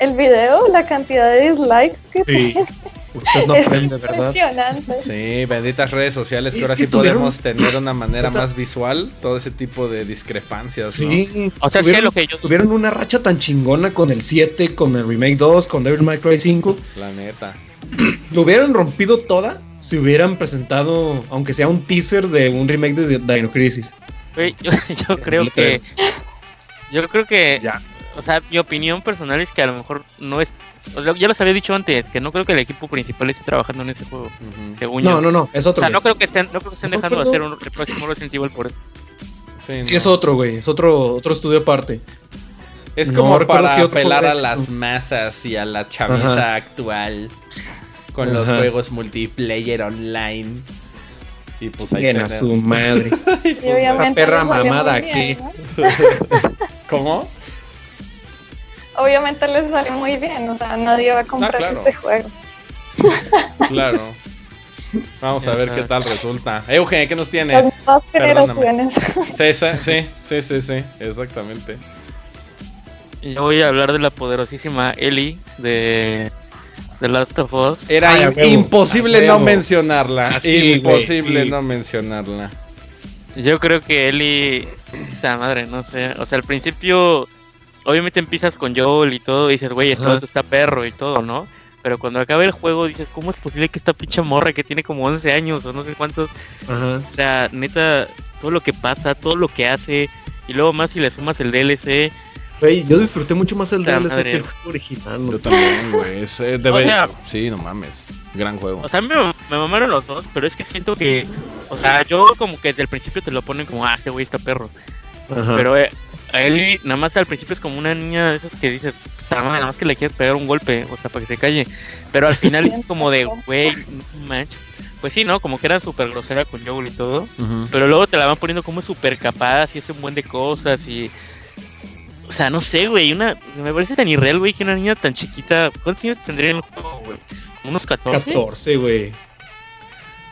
el 0.00 0.14
video, 0.16 0.66
la 0.72 0.84
cantidad 0.86 1.30
de 1.30 1.50
dislikes 1.52 1.98
que 2.12 2.24
Sí. 2.24 2.52
tiene 2.52 2.66
Usted 3.14 3.46
no 3.46 3.54
es 3.54 3.66
aprende, 3.66 3.96
¿verdad? 3.96 4.26
impresionante. 4.26 5.00
Sí, 5.02 5.44
benditas 5.46 5.90
redes 5.92 6.12
sociales 6.14 6.52
que 6.52 6.58
Es 6.60 6.64
ahora 6.66 6.76
que 6.76 6.84
sí 6.86 6.90
tuvieron- 6.90 7.18
podemos 7.18 7.38
tener 7.38 7.76
una 7.76 7.94
manera 7.94 8.30
más 8.30 8.54
visual 8.56 9.08
todo 9.22 9.36
ese 9.38 9.50
tipo 9.52 9.88
de 9.88 10.04
discrepancias, 10.04 11.00
¿no? 11.00 11.08
Sí. 11.10 11.52
O 11.60 11.70
sea, 11.70 11.80
es 11.80 11.86
que 11.86 11.92
tuvieron, 11.92 12.04
lo 12.04 12.10
que 12.12 12.26
yo- 12.26 12.38
tuvieron 12.38 12.70
una 12.72 12.90
racha 12.90 13.22
tan 13.22 13.38
chingona 13.38 13.92
con 13.92 14.10
el 14.10 14.20
7, 14.20 14.74
con 14.74 14.94
el 14.96 15.06
Remake 15.08 15.36
2, 15.36 15.68
con 15.68 15.84
Devil 15.84 16.02
May 16.02 16.18
Cry 16.18 16.38
5. 16.38 16.76
La 16.96 17.10
neta. 17.12 17.54
Lo 18.32 18.42
hubieran 18.42 18.74
rompido 18.74 19.18
toda 19.18 19.60
si 19.80 19.96
hubieran 19.96 20.36
presentado, 20.36 21.24
aunque 21.30 21.54
sea 21.54 21.68
un 21.68 21.84
teaser 21.86 22.28
de 22.28 22.48
un 22.50 22.68
remake 22.68 22.94
de 22.94 23.18
Dino 23.18 23.50
Crisis. 23.50 23.94
Yo, 24.36 24.70
yo 25.08 25.18
creo 25.20 25.44
que. 25.50 25.80
Yo 26.92 27.06
creo 27.06 27.26
que. 27.26 27.58
Ya. 27.62 27.80
O 28.16 28.22
sea, 28.22 28.42
mi 28.50 28.58
opinión 28.58 29.00
personal 29.02 29.40
es 29.40 29.48
que 29.50 29.62
a 29.62 29.66
lo 29.66 29.74
mejor 29.74 30.04
no 30.18 30.40
es. 30.40 30.48
o 30.96 31.02
sea, 31.02 31.14
ya 31.16 31.28
los 31.28 31.40
había 31.40 31.52
dicho 31.52 31.74
antes, 31.74 32.08
que 32.08 32.20
no 32.20 32.32
creo 32.32 32.44
que 32.44 32.52
el 32.52 32.58
equipo 32.58 32.88
principal 32.88 33.30
esté 33.30 33.44
trabajando 33.44 33.82
en 33.84 33.90
ese 33.90 34.04
juego. 34.04 34.28
Según 34.78 35.04
No, 35.04 35.10
yo. 35.12 35.20
no, 35.20 35.30
no, 35.30 35.48
es 35.52 35.66
O 35.66 35.70
otro. 35.70 35.80
sea, 35.80 35.88
güey. 35.88 35.92
no 35.94 36.00
creo 36.02 36.14
que 36.16 36.24
estén, 36.24 36.46
no 36.52 36.58
creo 36.58 36.70
que 36.70 36.74
estén 36.74 36.90
No 36.90 36.96
dejando 36.96 37.22
de 37.22 37.28
hacer 37.30 37.42
un, 37.42 37.56
el 37.64 37.70
próximo 37.70 38.06
Resident 38.06 38.34
Evil 38.34 38.50
por 38.50 38.66
eso. 38.66 38.76
Sí, 39.64 39.80
Sí, 39.82 39.92
no. 39.92 39.98
es 39.98 40.06
otro, 40.06 40.34
güey. 40.34 40.56
Es 40.56 40.66
otro, 40.66 41.14
otro 41.14 41.32
estudio 41.32 41.58
aparte. 41.58 42.00
Es 42.96 43.12
como 43.12 43.38
para 43.46 43.80
apelar 43.80 44.26
a 44.26 44.34
las 44.34 44.68
masas 44.68 45.46
y 45.46 45.54
a 45.56 45.64
la 45.64 45.88
chaviza 45.88 46.32
Ajá. 46.32 46.54
actual 46.56 47.30
con 48.18 48.32
los 48.34 48.48
juegos 48.48 48.90
multiplayer 48.90 49.80
online. 49.82 50.60
Y 51.60 51.70
pues 51.70 51.92
ahí 51.92 52.08
a 52.08 52.28
su 52.28 52.56
madre. 52.56 53.10
Y 53.44 53.70
obviamente 53.70 54.14
perra 54.20 54.42
mamada 54.42 54.98
¿no? 55.00 55.52
¿Cómo? 56.90 57.28
Obviamente 58.96 59.46
les 59.46 59.70
sale 59.70 59.92
muy 59.92 60.16
bien, 60.16 60.48
o 60.50 60.58
sea, 60.58 60.76
nadie 60.76 61.12
va 61.12 61.20
a 61.20 61.24
comprar 61.24 61.54
Ah, 61.54 61.58
claro. 61.58 61.78
este 61.78 61.92
juego. 61.92 62.28
Claro. 63.68 64.12
Vamos 65.20 65.46
a 65.46 65.54
ver 65.54 65.68
Ajá. 65.68 65.76
qué 65.76 65.82
tal 65.84 66.02
resulta. 66.02 66.64
Eugen, 66.66 67.06
¿qué 67.08 67.14
nos 67.14 67.28
Las 67.28 67.30
tienes? 67.30 67.64
nuevas 67.86 68.02
Perdóname. 68.10 68.54
generaciones. 68.60 68.94
Sí, 69.36 69.54
sí, 69.80 70.06
sí, 70.24 70.42
sí, 70.42 70.62
sí, 70.62 70.84
exactamente. 70.98 71.76
Y 73.22 73.34
yo 73.34 73.42
voy 73.42 73.62
a 73.62 73.68
hablar 73.68 73.92
de 73.92 74.00
la 74.00 74.10
poderosísima 74.10 74.92
Ellie 74.96 75.38
de 75.58 76.32
The 77.00 77.08
Last 77.08 77.38
of 77.38 77.52
Us. 77.52 77.90
Era 77.90 78.12
Ay, 78.12 78.26
huevo, 78.26 78.44
imposible 78.44 79.26
no 79.26 79.38
mencionarla. 79.38 80.40
Imposible 80.44 81.44
sí. 81.44 81.50
no 81.50 81.62
mencionarla. 81.62 82.50
Yo 83.36 83.58
creo 83.60 83.80
que 83.80 84.08
Ellie, 84.08 84.68
esa 85.12 85.36
madre, 85.36 85.66
no 85.66 85.84
sé, 85.84 86.12
o 86.18 86.26
sea, 86.26 86.38
al 86.38 86.44
principio, 86.44 87.28
obviamente 87.84 88.18
empiezas 88.18 88.56
con 88.56 88.74
Joel 88.74 89.12
y 89.12 89.20
todo, 89.20 89.48
y 89.48 89.54
dices, 89.54 89.72
güey, 89.72 89.92
esto 89.92 90.16
está 90.16 90.42
perro 90.42 90.84
y 90.84 90.90
todo, 90.90 91.22
¿no? 91.22 91.46
Pero 91.82 91.98
cuando 91.98 92.18
acaba 92.18 92.44
el 92.44 92.50
juego 92.50 92.88
dices, 92.88 93.06
¿cómo 93.12 93.30
es 93.30 93.36
posible 93.36 93.68
que 93.68 93.78
esta 93.78 93.92
pinche 93.92 94.22
morra 94.22 94.52
que 94.52 94.64
tiene 94.64 94.82
como 94.82 95.04
11 95.04 95.32
años 95.32 95.64
o 95.64 95.72
no 95.72 95.84
sé 95.84 95.94
cuántos, 95.94 96.28
Ajá. 96.66 97.00
o 97.08 97.12
sea, 97.12 97.48
neta, 97.52 98.08
todo 98.40 98.50
lo 98.50 98.60
que 98.60 98.72
pasa, 98.72 99.14
todo 99.14 99.36
lo 99.36 99.46
que 99.46 99.68
hace, 99.68 100.10
y 100.48 100.54
luego 100.54 100.72
más 100.72 100.90
si 100.90 100.98
le 100.98 101.10
sumas 101.10 101.38
el 101.40 101.52
DLC, 101.52 102.10
Güey, 102.60 102.84
yo 102.86 102.98
disfruté 102.98 103.34
mucho 103.34 103.54
más 103.56 103.72
el 103.72 103.84
DLC 103.84 104.08
madre. 104.10 104.22
que 104.30 104.36
el 104.38 104.42
juego 104.42 104.68
original. 104.68 105.18
Yo 105.20 105.26
güey. 105.26 105.38
también, 105.38 105.92
güey. 105.92 106.22
es, 106.24 106.40
eh, 106.40 106.58
debe- 106.58 106.80
O 106.80 106.82
sea- 106.82 107.08
sí, 107.26 107.50
no 107.50 107.58
mames. 107.58 107.90
Gran 108.34 108.58
juego. 108.58 108.80
o 108.84 108.88
sea, 108.88 109.00
me, 109.00 109.14
me 109.16 109.56
mamaron 109.58 109.90
los 109.90 110.06
dos, 110.06 110.26
pero 110.34 110.46
es 110.46 110.54
que 110.54 110.64
siento 110.64 110.96
que, 110.96 111.26
o 111.70 111.76
sea, 111.76 112.02
yo 112.04 112.26
como 112.36 112.60
que 112.60 112.68
desde 112.68 112.82
el 112.82 112.88
principio 112.88 113.22
te 113.22 113.30
lo 113.30 113.42
ponen 113.42 113.66
como, 113.66 113.86
ah, 113.86 113.94
ese 113.94 114.10
güey 114.10 114.22
está 114.24 114.38
perro. 114.38 114.70
Ajá. 115.30 115.56
Pero 115.56 115.76
eh, 115.76 115.90
a 116.32 116.42
Ellie, 116.42 116.80
nada 116.84 117.00
más 117.00 117.16
al 117.16 117.26
principio 117.26 117.54
es 117.54 117.60
como 117.60 117.78
una 117.78 117.94
niña 117.94 118.30
de 118.32 118.36
esas 118.36 118.52
que 118.60 118.70
dices, 118.70 118.94
"Puta 119.28 119.36
madre, 119.42 119.52
nada 119.54 119.66
más 119.66 119.76
que 119.76 119.84
le 119.84 119.96
quieres 119.96 120.16
pegar 120.16 120.34
un 120.36 120.46
golpe, 120.46 120.86
o 120.90 120.96
sea, 120.98 121.10
para 121.10 121.24
que 121.24 121.34
se 121.34 121.38
calle. 121.40 121.66
Pero 122.12 122.26
al 122.28 122.34
final 122.36 122.66
es 122.66 122.86
como 122.86 123.10
de, 123.10 123.24
güey, 123.46 123.70
no 123.72 124.26
manches. 124.26 124.58
Pues 125.00 125.12
sí, 125.12 125.24
¿no? 125.24 125.38
Como 125.40 125.58
que 125.58 125.66
era 125.68 125.80
súper 125.80 126.10
grosera 126.10 126.44
con 126.44 126.64
Joel 126.66 126.88
y 126.88 126.90
todo. 126.90 127.28
Pero 127.70 127.86
luego 127.86 128.06
te 128.08 128.16
la 128.16 128.26
van 128.26 128.36
poniendo 128.36 128.62
como 128.64 128.82
súper 128.82 129.16
capaz 129.16 129.70
y 129.74 129.78
hace 129.78 129.92
un 129.92 130.00
buen 130.00 130.14
de 130.14 130.22
cosas 130.24 130.86
y... 130.88 131.08
O 132.28 132.32
sea, 132.32 132.50
no 132.50 132.60
sé, 132.60 132.88
güey, 132.88 133.12
una... 133.12 133.36
Me 133.56 133.72
parece 133.72 133.96
tan 133.96 134.06
irreal, 134.08 134.38
güey, 134.38 134.52
que 134.52 134.64
una 134.64 134.74
niña 134.74 134.94
tan 134.94 135.14
chiquita... 135.14 135.70
¿Cuántos 135.82 136.04
años 136.04 136.18
tendría 136.26 136.50
en 136.50 136.56
el 136.56 136.62
juego, 136.62 137.00
güey? 137.04 137.18
¿Como 137.62 137.70
¿Unos 137.70 137.86
14? 137.86 138.24
14, 138.32 138.76
güey. 138.76 139.12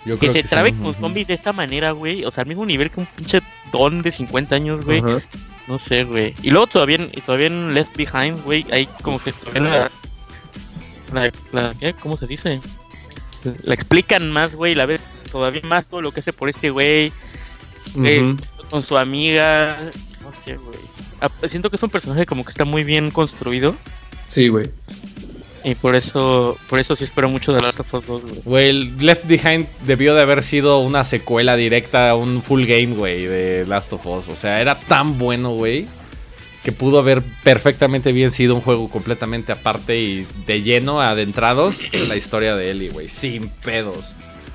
Yo 0.05 0.15
Que 0.19 0.29
creo 0.31 0.33
se 0.35 0.43
trabe 0.45 0.73
con 0.77 0.95
zombies 0.95 1.27
de 1.27 1.35
esa 1.35 1.53
manera, 1.53 1.91
güey. 1.93 2.25
O 2.25 2.31
sea, 2.31 2.43
al 2.43 2.49
mismo 2.49 2.65
nivel 2.67 2.91
que 2.91 3.01
un 3.01 3.07
pinche 3.07 3.41
don 3.73 4.03
de 4.03 4.13
50 4.13 4.55
años, 4.55 4.85
güey. 4.85 5.03
No 5.67 5.79
sé, 5.81 6.05
güey. 6.05 6.33
Y 6.43 6.51
luego 6.51 6.69
todavía, 6.69 6.97
en- 6.97 7.11
y 7.13 7.21
todavía 7.23 7.49
en 7.49 7.75
Left 7.75 7.97
Behind, 7.97 8.41
güey, 8.45 8.65
hay 8.71 8.87
como 9.03 9.19
que 9.19 9.33
todavía 9.33 9.63
la, 9.63 9.91
la, 11.13 11.33
la- 11.53 11.75
¿qué? 11.81 11.93
¿Cómo 11.95 12.17
se 12.17 12.27
dice? 12.29 12.61
La 13.65 13.75
explican 13.75 14.31
más, 14.31 14.55
güey, 14.55 14.75
la 14.77 14.87
ves 14.87 15.01
todavía 15.33 15.63
más 15.65 15.87
todo 15.87 16.03
lo 16.03 16.13
que 16.13 16.21
hace 16.21 16.33
por 16.33 16.49
este 16.49 16.71
güey, 16.71 17.13
Eh, 18.05 18.37
con 18.71 18.83
su 18.85 18.97
amiga, 18.97 19.91
no 20.23 20.33
sé, 20.45 20.57
güey. 20.57 20.79
Ah, 21.21 21.29
Siento 21.49 21.71
que 21.71 21.77
es 21.77 21.83
un 21.83 21.91
personaje 21.91 22.27
como 22.27 22.45
que 22.45 22.51
está 22.51 22.65
muy 22.65 22.85
bien 22.85 23.11
construido 23.11 23.75
Sí, 24.27 24.49
güey. 24.49 24.67
y 25.65 25.75
por 25.75 25.95
eso, 25.95 26.57
por 26.69 26.79
eso 26.79 26.95
sí 26.97 27.05
espero 27.05 27.29
mucho 27.29 27.53
de 27.53 27.63
Last 27.63 27.81
of 27.81 27.95
Us 27.95 28.07
2, 28.07 28.23
güey. 28.23 28.35
Güey, 28.45 28.73
Left 29.01 29.27
Behind 29.27 29.67
debió 29.85 30.15
de 30.15 30.23
haber 30.23 30.43
sido 30.43 30.79
una 30.81 31.05
secuela 31.05 31.57
directa, 31.57 32.15
un 32.15 32.43
full 32.43 32.65
game, 32.67 32.95
güey, 32.95 33.27
de 33.27 33.65
Last 33.67 33.93
of 33.93 34.07
Us. 34.07 34.29
O 34.29 34.37
sea, 34.37 34.61
era 34.61 34.79
tan 34.79 35.19
bueno, 35.19 35.51
güey, 35.55 35.87
que 36.63 36.73
pudo 36.73 36.99
haber 36.99 37.23
perfectamente 37.45 38.13
bien 38.13 38.31
sido 38.31 38.55
un 38.57 38.61
juego 38.61 38.89
completamente 38.91 39.53
aparte 39.53 39.99
y 39.99 40.27
de 40.47 40.63
lleno, 40.63 41.01
adentrados 41.01 41.79
en 41.93 42.09
la 42.09 42.17
historia 42.17 42.57
de 42.57 42.71
Ellie, 42.73 42.91
güey, 42.91 43.09
sin 43.09 43.49
pedos. 43.49 44.05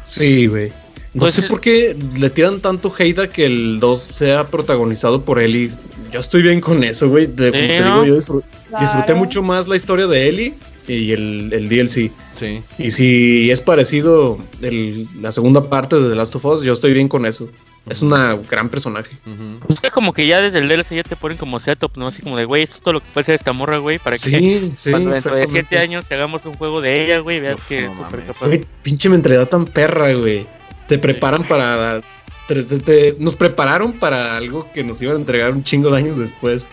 Sí, 0.04 0.48
güey. 0.48 0.70
No 1.14 1.22
Pues 1.22 1.34
sé 1.36 1.42
es- 1.42 1.48
por 1.48 1.60
qué 1.60 1.96
le 2.18 2.30
tiran 2.30 2.62
tanto 2.62 2.94
hate 2.98 3.20
a 3.20 3.30
que 3.30 3.46
el 3.46 3.80
2 3.82 4.00
sea 4.14 4.48
protagonizado 4.48 5.24
por 5.26 5.40
Ellie. 5.42 5.70
Yo 6.12 6.20
estoy 6.20 6.42
bien 6.42 6.60
con 6.62 6.84
eso, 6.84 7.10
güey. 7.10 7.28
De- 7.28 7.52
Sí, 7.52 7.58
te 7.58 7.80
¿no? 7.82 8.04
digo, 8.04 8.16
yo 8.16 8.22
disfru- 8.22 8.44
disfruté 8.80 9.14
mucho 9.14 9.42
más 9.44 9.68
la 9.68 9.76
historia 9.76 10.08
de 10.08 10.28
Ellie 10.30 10.54
y 10.88 11.12
el, 11.14 11.52
el 11.54 11.70
DLC. 11.70 12.12
Sí. 12.34 12.62
Y 12.80 12.92
si 12.92 13.52
es 13.52 13.62
parecido 13.62 14.38
el- 14.62 15.08
la 15.22 15.32
segunda 15.32 15.64
parte 15.70 15.96
de 15.98 16.10
The 16.10 16.16
Last 16.16 16.36
of 16.36 16.46
Us, 16.46 16.64
yo 16.64 16.74
estoy 16.74 16.94
bien 16.94 17.08
con 17.08 17.26
eso. 17.26 17.50
Es 17.90 18.02
una 18.02 18.36
gran 18.50 18.70
personaje. 18.70 19.10
Ujú. 19.26 19.60
Pues 19.68 19.80
que 19.80 19.90
como 19.90 20.14
que 20.14 20.28
ya 20.28 20.42
desde 20.42 20.60
el 20.60 20.68
DLC 20.68 20.96
ya 20.98 21.04
te 21.04 21.16
ponen 21.16 21.38
como 21.38 21.60
setup, 21.60 21.98
¿no? 21.98 22.08
Así 22.08 22.22
como 22.22 22.38
de, 22.38 22.46
güey, 22.46 22.64
esto 22.64 22.76
es 22.78 22.82
todo 22.84 22.94
lo 22.96 23.00
que 23.00 23.08
puede 23.14 23.26
ser 23.26 23.36
esta 23.36 23.54
morra, 23.54 23.78
güey, 23.78 23.98
para 24.00 24.18
que 24.18 24.24
Sí, 24.30 24.72
sí. 24.76 24.92
cuando 24.92 25.12
dentro 25.12 25.34
de 25.34 25.42
exactamente. 25.42 25.68
7 25.78 25.84
años 25.84 26.06
te 26.06 26.16
hagamos 26.16 26.46
un 26.46 26.54
juego 26.56 26.82
de 26.82 27.04
ella, 27.06 27.20
güey, 27.20 27.40
veas 27.40 27.56
Uf, 27.56 27.68
que 27.68 27.82
no 27.82 27.92
es 27.92 27.98
súper 27.98 28.12
mames. 28.12 28.26
capaz. 28.26 28.46
Güey, 28.48 28.66
pinche 28.84 29.10
mentalidad 29.10 29.48
tan 29.50 29.66
perra, 29.66 30.14
güey. 30.14 30.46
Te 30.88 30.98
preparan 31.00 31.44
para. 31.44 32.02
Te- 32.54 32.64
te- 32.64 32.80
te- 32.80 33.16
nos 33.20 33.36
prepararon 33.36 33.94
para 33.94 34.36
algo 34.38 34.72
que 34.74 34.84
nos 34.84 35.02
iban 35.02 35.16
a 35.16 35.20
entregar 35.20 35.52
un 35.52 35.64
chingo 35.64 35.90
de 35.92 35.98
años 35.98 36.18
después. 36.20 36.68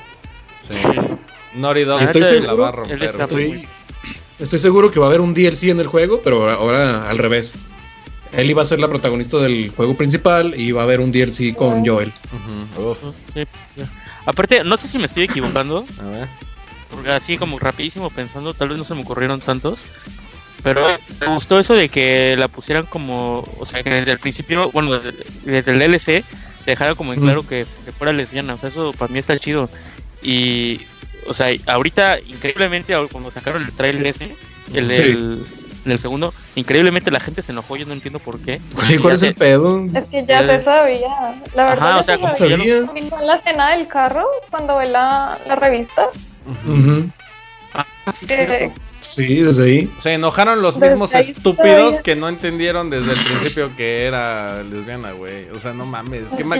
Sí. 0.60 0.74
Naughty 1.54 1.84
Dog 1.84 2.02
Estoy 2.02 2.20
la 2.22 2.26
seguro, 2.28 2.56
va 2.58 2.68
a 2.68 2.72
romper. 2.72 3.02
Estoy, 3.02 3.68
estoy 4.38 4.58
seguro 4.58 4.90
que 4.90 5.00
va 5.00 5.06
a 5.06 5.08
haber 5.08 5.20
un 5.20 5.34
DLC 5.34 5.64
en 5.70 5.80
el 5.80 5.86
juego, 5.86 6.20
pero 6.22 6.48
ahora 6.50 7.08
al 7.08 7.18
revés. 7.18 7.54
Ellie 8.32 8.52
va 8.54 8.60
a 8.62 8.66
ser 8.66 8.78
la 8.78 8.88
protagonista 8.88 9.38
del 9.38 9.70
juego 9.70 9.96
principal 9.96 10.52
y 10.54 10.70
va 10.72 10.82
a 10.82 10.84
haber 10.84 11.00
un 11.00 11.10
DLC 11.10 11.54
con 11.54 11.84
Joel. 11.86 12.12
Ujú. 12.76 12.90
Uf. 12.90 12.98
Sí. 13.32 13.44
Aparte, 14.26 14.62
no 14.64 14.76
sé 14.76 14.86
si 14.88 14.98
me 14.98 15.06
estoy 15.06 15.22
equivocando, 15.24 15.84
A 15.98 16.08
ver. 16.10 16.28
porque 16.90 17.10
así 17.10 17.38
como 17.38 17.58
rapidísimo 17.58 18.10
pensando, 18.10 18.52
tal 18.52 18.68
vez 18.68 18.76
no 18.78 18.84
se 18.84 18.94
me 18.94 19.00
ocurrieron 19.00 19.40
tantos. 19.40 19.80
Pero 20.62 20.86
me 21.20 21.26
gustó 21.34 21.58
eso 21.60 21.74
de 21.74 21.88
que 21.88 22.34
la 22.38 22.48
pusieran 22.48 22.86
como, 22.86 23.44
o 23.58 23.66
sea, 23.66 23.82
que 23.82 23.90
desde 23.90 24.12
el 24.12 24.18
principio, 24.18 24.70
bueno, 24.72 24.98
desde, 24.98 25.16
desde 25.44 25.72
el 25.72 25.78
DLC, 25.78 26.24
te 26.64 26.72
dejara 26.72 26.94
como 26.94 27.12
en 27.12 27.20
Mm. 27.20 27.22
claro 27.22 27.42
que, 27.46 27.64
que 27.84 27.92
fuera 27.92 28.12
lesbiana. 28.12 28.54
O 28.54 28.58
sea, 28.58 28.68
eso 28.68 28.92
para 28.98 29.12
mí 29.12 29.18
está 29.18 29.38
chido. 29.38 29.70
Y, 30.22 30.80
o 31.28 31.34
sea, 31.34 31.48
ahorita, 31.66 32.18
increíblemente, 32.20 32.94
cuando 33.12 33.30
sacaron 33.30 33.62
el 33.62 33.72
trailer 33.72 34.06
ese, 34.08 34.34
el 34.74 34.90
Sí. 34.90 35.02
del, 35.02 35.46
del 35.84 35.98
segundo, 36.00 36.34
increíblemente 36.56 37.10
la 37.12 37.20
gente 37.20 37.42
se 37.42 37.52
enojó, 37.52 37.76
yo 37.76 37.86
no 37.86 37.92
entiendo 37.92 38.18
por 38.18 38.40
qué. 38.40 38.60
¿cuál 39.00 39.14
es 39.14 39.22
el 39.22 39.34
pedo? 39.34 39.86
Es 39.94 40.06
que 40.08 40.26
ya 40.26 40.42
se 40.44 40.58
sabía. 40.58 41.40
La 41.54 41.66
verdad, 41.70 41.88
Ajá, 41.90 41.98
o 42.00 42.02
sea, 42.02 42.18
sabía. 42.30 42.56
lo-. 42.56 42.96
Igual 42.96 43.26
la 43.26 43.36
escena 43.36 43.70
del 43.70 43.86
carro, 43.86 44.26
cuando 44.50 44.76
ve 44.76 44.86
la, 44.86 45.38
la 45.46 45.54
revista, 45.54 46.08
Ujú. 46.66 47.08
Ah, 47.74 47.84
sí, 48.18 48.26
que 48.26 48.36
cierto. 48.46 48.80
Sí, 49.00 49.42
desde 49.42 49.64
ahí. 49.64 49.90
Se 50.00 50.12
enojaron 50.12 50.60
los 50.60 50.74
Desde 50.74 50.88
mismos 50.94 51.14
estúpidos 51.14 52.00
que 52.00 52.16
no 52.16 52.28
entendieron 52.28 52.90
desde 52.90 53.12
el 53.12 53.24
principio 53.24 53.74
que 53.76 54.04
era 54.04 54.62
lesbiana, 54.62 55.12
güey. 55.12 55.48
O 55.50 55.58
sea, 55.58 55.72
no 55.72 55.86
mames. 55.86 56.24
¿Qué, 56.36 56.44
ma- 56.44 56.58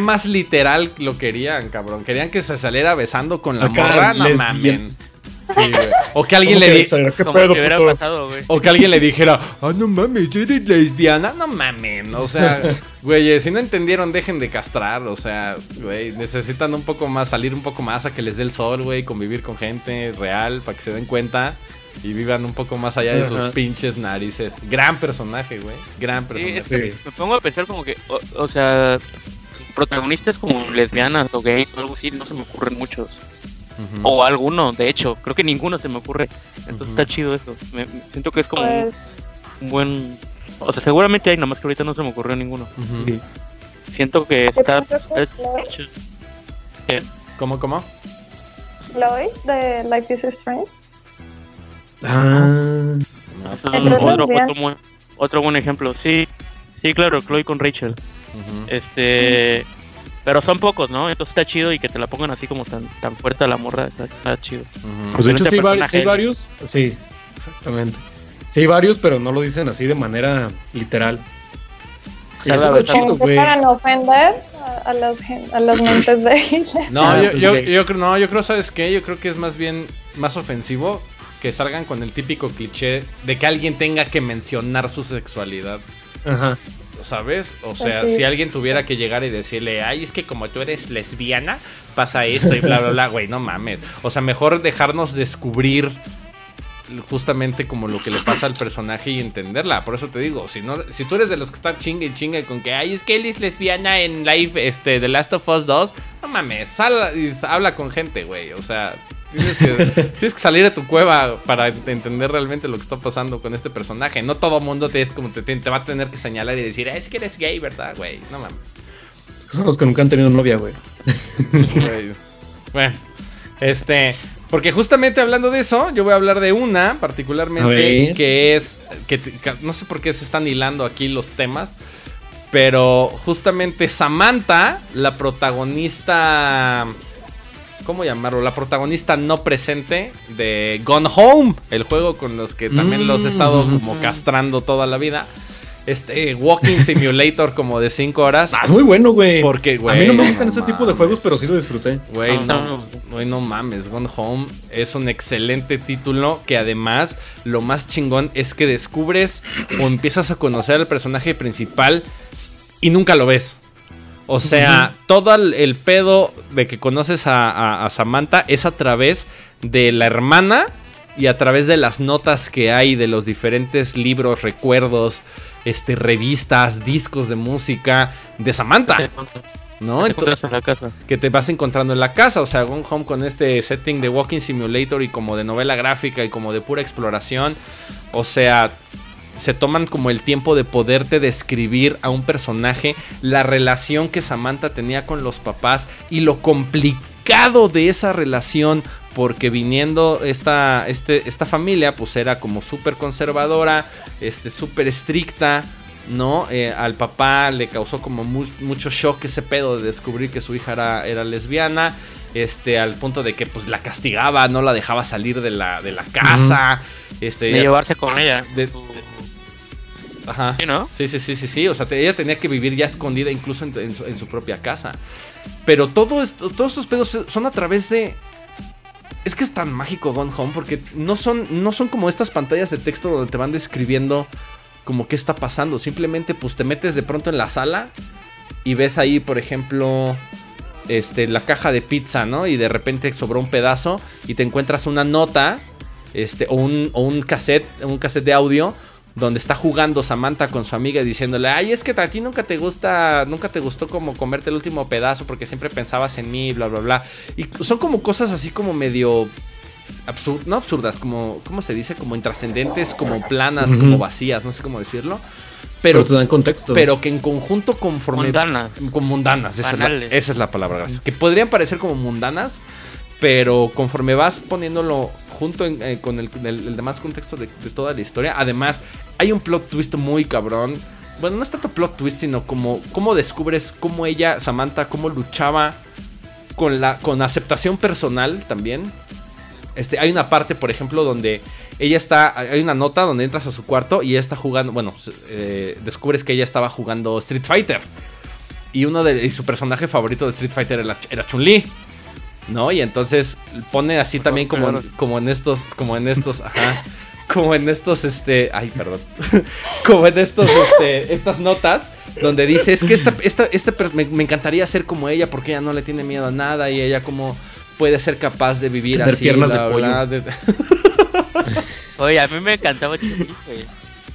más 0.00 0.26
literal 0.26 0.92
lo 0.98 1.16
querían, 1.18 1.68
cabrón? 1.70 2.04
Querían 2.04 2.30
que 2.30 2.42
se 2.42 2.58
saliera 2.58 2.94
besando 2.94 3.40
con 3.42 3.58
la 3.58 3.66
Acá, 3.66 3.82
morra, 3.82 4.14
no 4.14 4.28
lesbian. 4.28 4.96
Mames. 5.54 5.66
Sí, 5.66 5.72
güey. 5.72 5.88
O 6.14 6.24
que 6.24 6.36
alguien 6.36 6.54
¿Cómo 6.54 6.66
le 6.66 6.72
que 6.72 6.74
di- 6.76 6.80
exagerar? 6.82 7.12
¿Qué 7.12 7.24
Como 7.24 7.34
pedo, 7.38 7.54
que 7.54 7.60
hubiera 7.60 7.76
puto? 7.78 7.90
pasado, 7.90 8.28
güey. 8.28 8.42
o 8.46 8.60
que 8.60 8.68
alguien 8.68 8.90
le 8.90 9.00
dijera, 9.00 9.40
ah, 9.60 9.72
no 9.76 9.86
mames, 9.88 10.28
eres 10.34 10.66
lesbiana, 10.68 11.32
no 11.36 11.46
mames. 11.46 12.06
O 12.14 12.26
sea, 12.28 12.60
güey, 13.02 13.38
si 13.40 13.50
no 13.50 13.58
entendieron, 13.58 14.12
dejen 14.12 14.38
de 14.38 14.48
castrar. 14.50 15.02
O 15.02 15.16
sea, 15.16 15.56
güey, 15.76 16.12
necesitan 16.12 16.74
un 16.74 16.82
poco 16.82 17.08
más, 17.08 17.28
salir 17.30 17.54
un 17.54 17.62
poco 17.62 17.82
más 17.82 18.06
a 18.06 18.14
que 18.14 18.22
les 18.22 18.36
dé 18.36 18.42
el 18.42 18.52
sol, 18.52 18.82
güey, 18.82 19.04
convivir 19.04 19.42
con 19.42 19.56
gente 19.56 20.12
real 20.18 20.60
para 20.64 20.76
que 20.76 20.82
se 20.84 20.92
den 20.92 21.04
cuenta 21.06 21.54
y 22.04 22.12
vivan 22.12 22.44
un 22.44 22.54
poco 22.54 22.78
más 22.78 22.96
allá 22.96 23.14
de 23.16 23.26
sus 23.26 23.36
Ajá. 23.38 23.50
pinches 23.50 23.96
narices. 23.96 24.54
Gran 24.70 25.00
personaje, 25.00 25.58
güey. 25.58 25.74
Gran 25.98 26.22
Sí, 26.22 26.28
personaje. 26.28 26.58
es 26.58 26.68
que 26.68 26.92
Sí. 26.92 26.98
me 27.04 27.10
pongo 27.12 27.34
a 27.34 27.40
pensar 27.40 27.66
como 27.66 27.82
que, 27.84 27.96
o, 28.08 28.20
o 28.36 28.48
sea, 28.48 28.98
protagonistas 29.74 30.38
como 30.38 30.70
lesbianas 30.70 31.32
o 31.34 31.42
gays 31.42 31.74
o 31.76 31.80
algo 31.80 31.94
así, 31.94 32.10
no 32.10 32.24
se 32.26 32.34
me 32.34 32.42
ocurren 32.42 32.78
muchos. 32.78 33.08
O 34.02 34.22
alguno, 34.24 34.72
de 34.72 34.88
hecho, 34.88 35.16
creo 35.22 35.34
que 35.34 35.44
ninguno 35.44 35.78
se 35.78 35.88
me 35.88 35.98
ocurre. 35.98 36.28
Entonces 36.66 36.88
está 36.88 37.06
chido 37.06 37.34
eso. 37.34 37.54
Me, 37.72 37.86
me 37.86 38.02
siento 38.12 38.30
que 38.30 38.40
es 38.40 38.48
como 38.48 38.62
un- 38.62 38.68
Pues, 38.68 38.94
un 39.60 39.70
buen... 39.70 40.18
O 40.58 40.72
sea, 40.72 40.82
seguramente 40.82 41.30
hay, 41.30 41.36
nomás 41.36 41.58
que 41.60 41.66
ahorita 41.66 41.84
no 41.84 41.94
se 41.94 42.02
me 42.02 42.08
ocurrió 42.10 42.36
ninguno. 42.36 42.68
Ujú. 42.76 43.04
Sí. 43.06 43.20
Siento 43.90 44.26
que 44.26 44.50
¿qué 44.52 44.60
está... 44.60 44.84
¿Cómo, 47.38 47.58
cómo? 47.58 47.82
Chloe 48.92 49.30
de 49.44 49.84
Life 49.84 50.12
is 50.14 50.24
Strange. 50.24 50.70
Ah, 52.02 52.96
Eso 53.54 53.72
¿Es 53.72 53.86
es 53.86 53.92
otro, 53.92 54.24
otro 54.24 54.26
buen, 54.26 54.76
otro 55.16 55.42
buen 55.42 55.56
ejemplo. 55.56 55.94
Sí, 55.94 56.26
sí, 56.82 56.92
claro, 56.94 57.20
Chloe 57.22 57.44
con 57.44 57.58
Rachel. 57.58 57.94
Este... 58.68 59.64
Pero 60.24 60.42
son 60.42 60.58
pocos, 60.58 60.90
¿no? 60.90 61.08
Entonces 61.10 61.30
está 61.30 61.44
chido 61.44 61.72
y 61.72 61.78
que 61.78 61.88
te 61.88 61.98
la 61.98 62.06
pongan 62.06 62.30
así 62.30 62.46
como 62.46 62.64
tan, 62.64 62.88
tan 63.00 63.16
fuerte 63.16 63.44
a 63.44 63.46
la 63.46 63.56
morra, 63.56 63.86
está, 63.86 64.04
está 64.04 64.38
chido. 64.38 64.62
Ujú. 64.76 65.12
pues 65.14 65.24
de 65.26 65.32
hecho 65.32 65.44
sí, 65.46 66.02
varios. 66.04 66.48
Sí, 66.64 66.96
exactamente. 67.36 67.98
Sí 68.50 68.60
hay 68.60 68.66
varios, 68.66 68.98
pero 68.98 69.18
no 69.18 69.32
lo 69.32 69.40
dicen 69.40 69.68
así 69.68 69.86
de 69.86 69.94
manera 69.94 70.50
literal. 70.72 71.24
Y 72.44 72.50
eso 72.52 72.74
está 72.74 72.92
Chido, 72.94 73.16
güey. 73.16 73.36
para 73.36 73.56
no 73.56 73.72
ofender 73.72 74.42
a, 74.64 74.90
a 74.90 74.94
las, 74.94 75.16
a 75.52 75.60
las 75.60 75.80
mentes 75.80 76.24
de 76.24 76.34
ella. 76.56 76.80
No, 76.90 77.02
Ah, 77.10 77.22
yo, 77.22 77.30
pues, 77.30 77.42
yo, 77.42 77.58
yo 77.58 77.86
creo, 77.86 77.98
no, 77.98 78.16
yo 78.18 78.28
creo, 78.30 78.42
¿sabes 78.42 78.70
qué? 78.70 78.90
Yo 78.92 79.02
creo 79.02 79.18
que 79.20 79.28
es 79.28 79.36
más 79.36 79.56
bien 79.56 79.86
más 80.16 80.36
ofensivo 80.38 81.02
que 81.42 81.52
salgan 81.52 81.84
con 81.84 82.02
el 82.02 82.12
típico 82.12 82.48
cliché 82.48 83.04
de 83.24 83.38
que 83.38 83.46
alguien 83.46 83.76
tenga 83.78 84.04
que 84.06 84.20
mencionar 84.20 84.88
su 84.88 85.04
sexualidad. 85.04 85.80
Ajá. 86.24 86.56
¿Sabes? 87.02 87.54
O 87.62 87.74
sea, 87.74 88.06
si 88.06 88.24
alguien 88.24 88.50
tuviera 88.50 88.84
que 88.84 88.96
llegar 88.96 89.24
y 89.24 89.30
decirle, 89.30 89.82
ay, 89.82 90.04
es 90.04 90.12
que 90.12 90.24
como 90.24 90.48
tú 90.48 90.60
eres 90.60 90.90
lesbiana, 90.90 91.58
pasa 91.94 92.26
esto 92.26 92.54
y 92.54 92.60
bla, 92.60 92.80
bla, 92.80 92.90
bla, 92.90 93.06
güey, 93.08 93.28
no 93.28 93.40
mames. 93.40 93.80
O 94.02 94.10
sea, 94.10 94.22
mejor 94.22 94.62
dejarnos 94.62 95.14
descubrir 95.14 95.92
justamente 97.08 97.66
como 97.66 97.88
lo 97.88 98.02
que 98.02 98.10
le 98.10 98.20
pasa 98.20 98.46
al 98.46 98.54
personaje 98.54 99.10
y 99.10 99.20
entenderla. 99.20 99.84
Por 99.84 99.94
eso 99.94 100.08
te 100.08 100.18
digo, 100.18 100.48
si 100.48 100.60
no, 100.60 100.76
si 100.90 101.04
tú 101.04 101.14
eres 101.14 101.28
de 101.28 101.36
los 101.36 101.50
que 101.50 101.56
están 101.56 101.78
chingue 101.78 102.06
y 102.06 102.14
chingue 102.14 102.44
con 102.44 102.60
que, 102.62 102.74
ay, 102.74 102.94
es 102.94 103.02
que 103.02 103.16
él 103.16 103.26
es 103.26 103.40
lesbiana 103.40 104.00
en 104.00 104.24
live, 104.24 104.66
este, 104.66 105.00
The 105.00 105.08
Last 105.08 105.32
of 105.32 105.48
Us 105.48 105.66
2, 105.66 105.94
no 106.22 106.28
mames, 106.28 106.68
sal 106.68 107.12
y 107.16 107.32
habla 107.42 107.76
con 107.76 107.90
gente, 107.90 108.24
güey. 108.24 108.52
O 108.52 108.62
sea, 108.62 108.94
tienes 109.32 109.58
que, 109.58 109.66
tienes 110.18 110.34
que 110.34 110.40
salir 110.40 110.62
de 110.62 110.70
tu 110.70 110.86
cueva 110.86 111.38
para 111.44 111.68
entender 111.68 112.30
realmente 112.32 112.68
lo 112.68 112.76
que 112.76 112.82
está 112.82 112.96
pasando 112.96 113.40
con 113.40 113.54
este 113.54 113.70
personaje. 113.70 114.22
No 114.22 114.36
todo 114.36 114.60
mundo 114.60 114.88
te, 114.88 115.02
es 115.02 115.10
como 115.10 115.30
te, 115.30 115.42
te 115.42 115.70
va 115.70 115.76
a 115.76 115.84
tener 115.84 116.10
que 116.10 116.18
señalar 116.18 116.58
y 116.58 116.62
decir, 116.62 116.88
"Ah, 116.90 116.96
es 116.96 117.08
que 117.08 117.18
eres 117.18 117.38
gay, 117.38 117.58
¿verdad, 117.58 117.94
güey? 117.96 118.20
No 118.30 118.38
mames. 118.38 118.56
Son 119.50 119.66
los 119.66 119.76
que 119.76 119.84
nunca 119.84 120.02
han 120.02 120.08
tenido 120.08 120.30
novia, 120.30 120.56
güey. 120.56 120.72
Bueno, 122.72 122.94
este, 123.60 124.14
porque 124.48 124.70
justamente 124.72 125.20
hablando 125.20 125.50
de 125.50 125.60
eso, 125.60 125.90
yo 125.94 126.04
voy 126.04 126.12
a 126.12 126.16
hablar 126.16 126.40
de 126.40 126.52
una 126.52 126.98
particularmente 127.00 128.14
que 128.16 128.56
es, 128.56 128.78
que 129.06 129.20
no 129.62 129.72
sé 129.72 129.86
por 129.86 130.00
qué 130.00 130.12
se 130.12 130.24
están 130.24 130.46
hilando 130.46 130.84
aquí 130.84 131.08
los 131.08 131.30
temas, 131.30 131.76
pero 132.52 133.08
justamente 133.24 133.88
Samantha, 133.88 134.80
la 134.94 135.16
protagonista, 135.18 136.86
¿cómo 137.84 138.04
llamarlo? 138.04 138.40
La 138.42 138.54
protagonista 138.54 139.16
no 139.16 139.42
presente 139.42 140.12
de 140.36 140.80
Gone 140.84 141.08
Home, 141.14 141.54
el 141.70 141.82
juego 141.84 142.16
con 142.16 142.36
los 142.36 142.54
que 142.54 142.70
también 142.70 143.06
los 143.06 143.24
he 143.24 143.28
estado 143.28 143.64
Mm. 143.66 143.78
como 143.80 144.00
castrando 144.00 144.60
toda 144.60 144.86
la 144.86 144.98
vida. 144.98 145.26
Este 145.86 146.34
Walking 146.34 146.76
Simulator 146.84 147.54
como 147.54 147.80
de 147.80 147.88
5 147.90 148.22
horas. 148.22 148.52
Ah, 148.54 148.60
es 148.64 148.70
muy 148.70 148.82
bueno, 148.82 149.12
güey. 149.12 149.40
Porque, 149.40 149.78
güey. 149.78 149.96
A 149.96 149.98
mí 150.00 150.06
no 150.06 150.12
me 150.14 150.28
gustan 150.28 150.46
no 150.46 150.52
ese 150.52 150.62
tipo 150.62 150.84
de 150.86 150.92
juegos, 150.92 151.20
pero 151.20 151.38
sí 151.38 151.46
lo 151.46 151.56
disfruté. 151.56 151.98
Güey, 152.12 152.36
Ah, 152.36 152.42
no, 152.46 152.64
no. 152.64 152.84
güey, 153.10 153.24
no 153.26 153.40
mames, 153.40 153.88
Gone 153.88 154.08
Home 154.16 154.46
es 154.70 154.94
un 154.94 155.08
excelente 155.08 155.78
título 155.78 156.42
que 156.46 156.58
además 156.58 157.16
lo 157.44 157.60
más 157.62 157.88
chingón 157.88 158.30
es 158.34 158.52
que 158.54 158.66
descubres 158.66 159.42
o 159.80 159.86
empiezas 159.86 160.30
a 160.30 160.36
conocer 160.36 160.76
al 160.76 160.86
personaje 160.86 161.34
principal 161.34 162.02
y 162.82 162.90
nunca 162.90 163.16
lo 163.16 163.24
ves. 163.26 163.56
O 164.32 164.38
sea, 164.40 164.92
todo 165.06 165.34
el, 165.34 165.54
el 165.54 165.74
pedo 165.74 166.32
de 166.52 166.66
que 166.66 166.78
conoces 166.78 167.26
a, 167.26 167.50
a- 167.50 167.84
a 167.86 167.90
Samantha 167.90 168.44
es 168.46 168.64
a 168.64 168.70
través 168.70 169.26
de 169.60 169.90
la 169.92 170.06
hermana 170.06 170.66
y 171.16 171.26
a 171.26 171.36
través 171.36 171.66
de 171.66 171.76
las 171.76 171.98
notas 171.98 172.48
que 172.48 172.72
hay 172.72 172.94
de 172.94 173.08
los 173.08 173.24
diferentes 173.24 173.96
libros, 173.96 174.42
recuerdos, 174.42 175.20
este, 175.64 175.96
revistas, 175.96 176.84
discos 176.84 177.28
de 177.28 177.34
música 177.34 178.12
de 178.38 178.52
Samantha, 178.52 179.10
¿no? 179.80 180.04
Te 180.04 180.10
Ento- 180.10 180.10
encuentras 180.10 180.44
en 180.44 180.52
la 180.52 180.60
casa. 180.60 180.90
que 181.08 181.18
te 181.18 181.28
vas 181.28 181.48
encontrando 181.48 181.92
en 181.92 181.98
la 182.00 182.12
casa. 182.12 182.40
O 182.40 182.46
sea, 182.46 182.62
Gone 182.62 182.84
Home 182.88 183.04
con 183.04 183.24
este 183.24 183.60
setting 183.62 184.00
de 184.00 184.08
Walking 184.08 184.40
Simulator 184.40 185.02
y 185.02 185.08
como 185.08 185.36
de 185.36 185.42
novela 185.44 185.74
gráfica 185.74 186.22
y 186.22 186.28
como 186.30 186.52
de 186.52 186.60
pura 186.60 186.80
exploración. 186.82 187.56
O 188.12 188.22
sea, 188.24 188.70
se 189.40 189.54
toman 189.54 189.86
como 189.86 190.10
el 190.10 190.20
tiempo 190.22 190.54
de 190.54 190.64
poderte 190.64 191.18
describir 191.20 191.98
a 192.02 192.10
un 192.10 192.22
personaje, 192.22 192.94
la 193.22 193.42
relación 193.42 194.08
que 194.08 194.20
Samantha 194.22 194.68
tenía 194.74 195.06
con 195.06 195.24
los 195.24 195.38
papás 195.40 195.88
y 196.10 196.20
lo 196.20 196.40
complicado 196.42 197.68
de 197.68 197.88
esa 197.88 198.12
relación. 198.12 198.82
Porque 199.14 199.50
viniendo 199.50 200.20
esta, 200.22 200.84
este, 200.86 201.28
esta 201.28 201.44
familia, 201.44 201.96
pues 201.96 202.14
era 202.14 202.38
como 202.38 202.62
súper 202.62 202.94
conservadora, 202.94 203.84
este, 204.20 204.50
súper 204.50 204.86
estricta. 204.86 205.64
¿no? 206.08 206.46
Eh, 206.50 206.72
al 206.76 206.94
papá 206.94 207.50
le 207.52 207.68
causó 207.68 208.00
como 208.00 208.24
mu- 208.24 208.46
mucho 208.60 208.88
shock 208.90 209.24
ese 209.26 209.42
pedo 209.42 209.78
de 209.78 209.84
descubrir 209.84 210.30
que 210.30 210.40
su 210.40 210.54
hija 210.54 210.72
era, 210.72 211.06
era 211.06 211.24
lesbiana. 211.24 211.94
Este, 212.34 212.78
al 212.78 212.94
punto 212.94 213.22
de 213.24 213.34
que 213.34 213.46
pues 213.46 213.66
la 213.68 213.82
castigaba, 213.82 214.46
no 214.48 214.62
la 214.62 214.72
dejaba 214.72 215.04
salir 215.04 215.40
de 215.40 215.50
la, 215.50 215.82
de 215.82 215.90
la 215.92 216.04
casa. 216.04 216.80
Este. 217.20 217.46
De 217.46 217.60
llevarse 217.60 217.96
con 217.96 218.18
ella. 218.18 218.44
de- 218.54 218.68
Ajá. 220.26 220.56
Sí, 220.58 220.66
¿no? 220.66 220.88
Sí, 220.92 221.08
sí, 221.08 221.18
sí, 221.20 221.36
sí, 221.36 221.48
sí. 221.48 221.68
O 221.68 221.74
sea, 221.74 221.86
te- 221.86 222.00
ella 222.00 222.14
tenía 222.14 222.38
que 222.38 222.48
vivir 222.48 222.74
ya 222.76 222.86
escondida 222.86 223.30
incluso 223.30 223.64
en, 223.64 223.76
en 223.78 223.94
su, 223.94 224.04
en 224.04 224.18
su 224.18 224.26
propia 224.26 224.60
casa. 224.62 224.92
Pero 225.64 225.88
todo 225.88 226.22
esto, 226.22 226.50
todos 226.50 226.72
estos 226.72 226.86
pedos 226.86 227.18
son 227.26 227.46
a 227.46 227.50
través 227.50 227.88
de. 227.90 228.14
Es 229.24 229.34
que 229.34 229.44
es 229.44 229.52
tan 229.52 229.72
mágico 229.72 230.12
Gone 230.14 230.32
Home 230.36 230.52
porque 230.54 230.80
no 230.94 231.14
son, 231.16 231.46
no 231.62 231.72
son 231.72 231.88
como 231.88 232.08
estas 232.08 232.30
pantallas 232.30 232.70
de 232.70 232.78
texto 232.78 233.10
donde 233.10 233.30
te 233.30 233.36
van 233.36 233.52
describiendo 233.52 234.26
como 234.84 235.06
qué 235.08 235.16
está 235.16 235.34
pasando. 235.34 235.78
Simplemente 235.78 236.34
pues 236.34 236.56
te 236.56 236.64
metes 236.64 236.94
de 236.94 237.02
pronto 237.02 237.28
en 237.30 237.36
la 237.38 237.48
sala 237.48 237.90
y 238.64 238.74
ves 238.74 238.96
ahí, 238.98 239.20
por 239.20 239.36
ejemplo, 239.38 240.16
este, 240.88 241.26
la 241.28 241.40
caja 241.40 241.70
de 241.70 241.82
pizza, 241.82 242.24
¿no? 242.24 242.46
Y 242.46 242.56
de 242.56 242.68
repente 242.68 243.12
sobró 243.12 243.40
un 243.40 243.50
pedazo 243.50 244.00
y 244.26 244.34
te 244.34 244.42
encuentras 244.42 244.86
una 244.86 245.04
nota, 245.04 245.58
este, 246.14 246.46
o 246.48 246.54
un, 246.54 246.88
o 246.94 247.02
un 247.02 247.20
cassette, 247.22 247.66
un 247.82 247.98
cassette 247.98 248.24
de 248.24 248.32
audio 248.32 248.74
donde 249.14 249.38
está 249.38 249.54
jugando 249.54 250.02
Samantha 250.02 250.48
con 250.48 250.64
su 250.64 250.76
amiga 250.76 251.02
y 251.02 251.04
diciéndole, 251.04 251.48
ay, 251.48 251.72
es 251.72 251.82
que 251.84 251.92
a 251.92 252.10
ti 252.10 252.20
nunca 252.20 252.44
te 252.44 252.56
gusta, 252.56 253.24
nunca 253.26 253.48
te 253.48 253.60
gustó 253.60 253.88
como 253.88 254.16
comerte 254.16 254.50
el 254.50 254.56
último 254.56 254.88
pedazo 254.88 255.26
porque 255.26 255.46
siempre 255.46 255.70
pensabas 255.70 256.18
en 256.18 256.30
mí, 256.30 256.52
bla, 256.52 256.68
bla, 256.68 256.80
bla. 256.80 257.04
Y 257.36 257.46
son 257.60 257.78
como 257.78 258.02
cosas 258.02 258.30
así 258.30 258.50
como 258.50 258.72
medio 258.72 259.28
absurdas, 260.06 260.46
no 260.46 260.56
absurdas, 260.56 260.98
como, 260.98 261.40
¿cómo 261.46 261.62
se 261.62 261.74
dice? 261.74 261.94
Como 261.94 262.14
intrascendentes, 262.14 262.94
como 262.94 263.26
planas, 263.26 263.74
como 263.74 263.98
vacías, 263.98 264.44
no 264.44 264.52
sé 264.52 264.62
cómo 264.62 264.78
decirlo. 264.78 265.20
Pero, 265.82 266.00
Pero, 266.00 266.04
te 266.04 266.14
dan 266.14 266.26
contexto. 266.26 266.74
pero 266.74 267.00
que 267.00 267.08
en 267.08 267.18
conjunto 267.20 267.78
conforme... 267.78 268.24
Mundanas. 268.24 268.70
Como 268.90 269.06
mundanas, 269.06 269.58
esa 269.58 269.70
es, 269.72 269.78
la, 269.78 269.88
esa 269.88 270.32
es 270.32 270.38
la 270.38 270.50
palabra, 270.50 270.78
gracias. 270.78 271.00
Que 271.00 271.10
podrían 271.10 271.48
parecer 271.48 271.78
como 271.78 271.94
mundanas, 271.94 272.60
pero 273.18 273.70
conforme 273.74 274.14
vas 274.14 274.40
poniéndolo 274.40 275.10
junto 275.40 275.64
en- 275.66 275.82
eh, 275.82 275.98
con, 276.00 276.20
el, 276.20 276.76
demás 276.76 277.00
contexto 277.00 277.36
de, 277.36 277.48
de 277.48 277.70
toda 277.70 277.92
la 277.94 278.00
historia, 278.00 278.34
además 278.36 278.82
hay 279.18 279.32
un 279.32 279.40
plot 279.40 279.68
twist 279.68 279.94
muy 279.96 280.24
cabrón. 280.24 280.74
Bueno, 281.20 281.36
no 281.38 281.42
es 281.42 281.50
tanto 281.50 281.68
plot 281.70 281.96
twist, 281.96 282.18
sino 282.20 282.46
como 282.46 282.80
cómo 282.92 283.14
descubres 283.16 283.74
cómo 283.78 284.06
ella, 284.06 284.38
Samantha, 284.40 284.88
cómo 284.88 285.08
luchaba 285.08 285.74
con 286.56 286.80
la 286.80 286.98
con 286.98 287.20
aceptación 287.22 287.76
personal 287.76 288.44
también. 288.46 288.92
Este, 289.74 289.98
hay 289.98 290.10
una 290.10 290.28
parte, 290.28 290.54
por 290.54 290.70
ejemplo, 290.70 291.04
donde 291.04 291.40
ella 291.78 291.96
está. 291.96 292.38
Hay 292.38 292.60
una 292.60 292.74
nota 292.74 293.02
donde 293.02 293.24
entras 293.24 293.46
a 293.46 293.50
su 293.50 293.64
cuarto 293.64 294.02
y 294.02 294.10
ella 294.10 294.20
está 294.20 294.36
jugando. 294.36 294.72
Bueno, 294.72 294.94
eh, 295.28 295.78
descubres 295.84 296.22
que 296.24 296.32
ella 296.32 296.44
estaba 296.44 296.68
jugando 296.68 297.18
Street 297.18 297.44
Fighter. 297.44 297.80
Y 298.72 298.84
uno 298.84 299.02
de 299.02 299.26
y 299.26 299.30
su 299.30 299.44
personaje 299.44 299.88
favorito 299.88 300.24
de 300.26 300.30
Street 300.32 300.52
Fighter 300.52 300.80
era, 300.80 300.96
era 301.10 301.26
Chun-Li. 301.26 301.64
¿No? 302.50 302.70
Y 302.72 302.80
entonces 302.80 303.36
pone 303.72 303.98
así 304.00 304.20
también 304.20 304.48
como, 304.48 304.68
en- 304.70 304.82
como 304.96 305.18
en 305.18 305.28
estos. 305.28 305.64
Como 305.76 305.96
en 305.96 306.08
estos. 306.08 306.40
Ajá. 306.44 306.82
Como 307.32 307.54
en 307.54 307.68
estos, 307.68 308.04
este. 308.04 308.50
Ay, 308.52 308.70
perdón. 308.76 309.00
como 309.86 310.06
en 310.06 310.18
estos, 310.18 310.50
este. 310.50 311.14
Estas 311.14 311.38
notas. 311.38 311.90
Donde 312.20 312.44
dice, 312.46 312.72
es 312.72 312.82
que 312.82 312.92
esta, 312.94 313.14
esta, 313.22 313.44
este 313.52 313.70
per- 313.70 313.94
me, 313.94 314.04
me 314.04 314.24
encantaría 314.24 314.66
ser 314.66 314.84
como 314.84 315.08
ella 315.08 315.28
porque 315.30 315.52
ella 315.52 315.60
no 315.60 315.72
le 315.72 315.80
tiene 315.82 316.02
miedo 316.02 316.26
a 316.26 316.30
nada 316.32 316.68
y 316.68 316.80
ella 316.80 317.02
como 317.04 317.36
puede 317.78 317.98
ser 318.00 318.18
capaz 318.18 318.60
de 318.60 318.68
vivir 318.68 318.98
Tener 318.98 319.14
así. 319.14 319.22
piernas 319.24 319.52
de 319.52 319.58
bla, 319.58 319.68
pollo. 319.70 319.86
bla, 319.86 320.06
de- 320.06 320.22
Oye, 321.98 322.18
a 322.20 322.26
mí 322.28 322.40
me 322.40 322.54
encantaba 322.54 322.98
Chun-Li, 322.98 323.28
güey. 323.46 323.64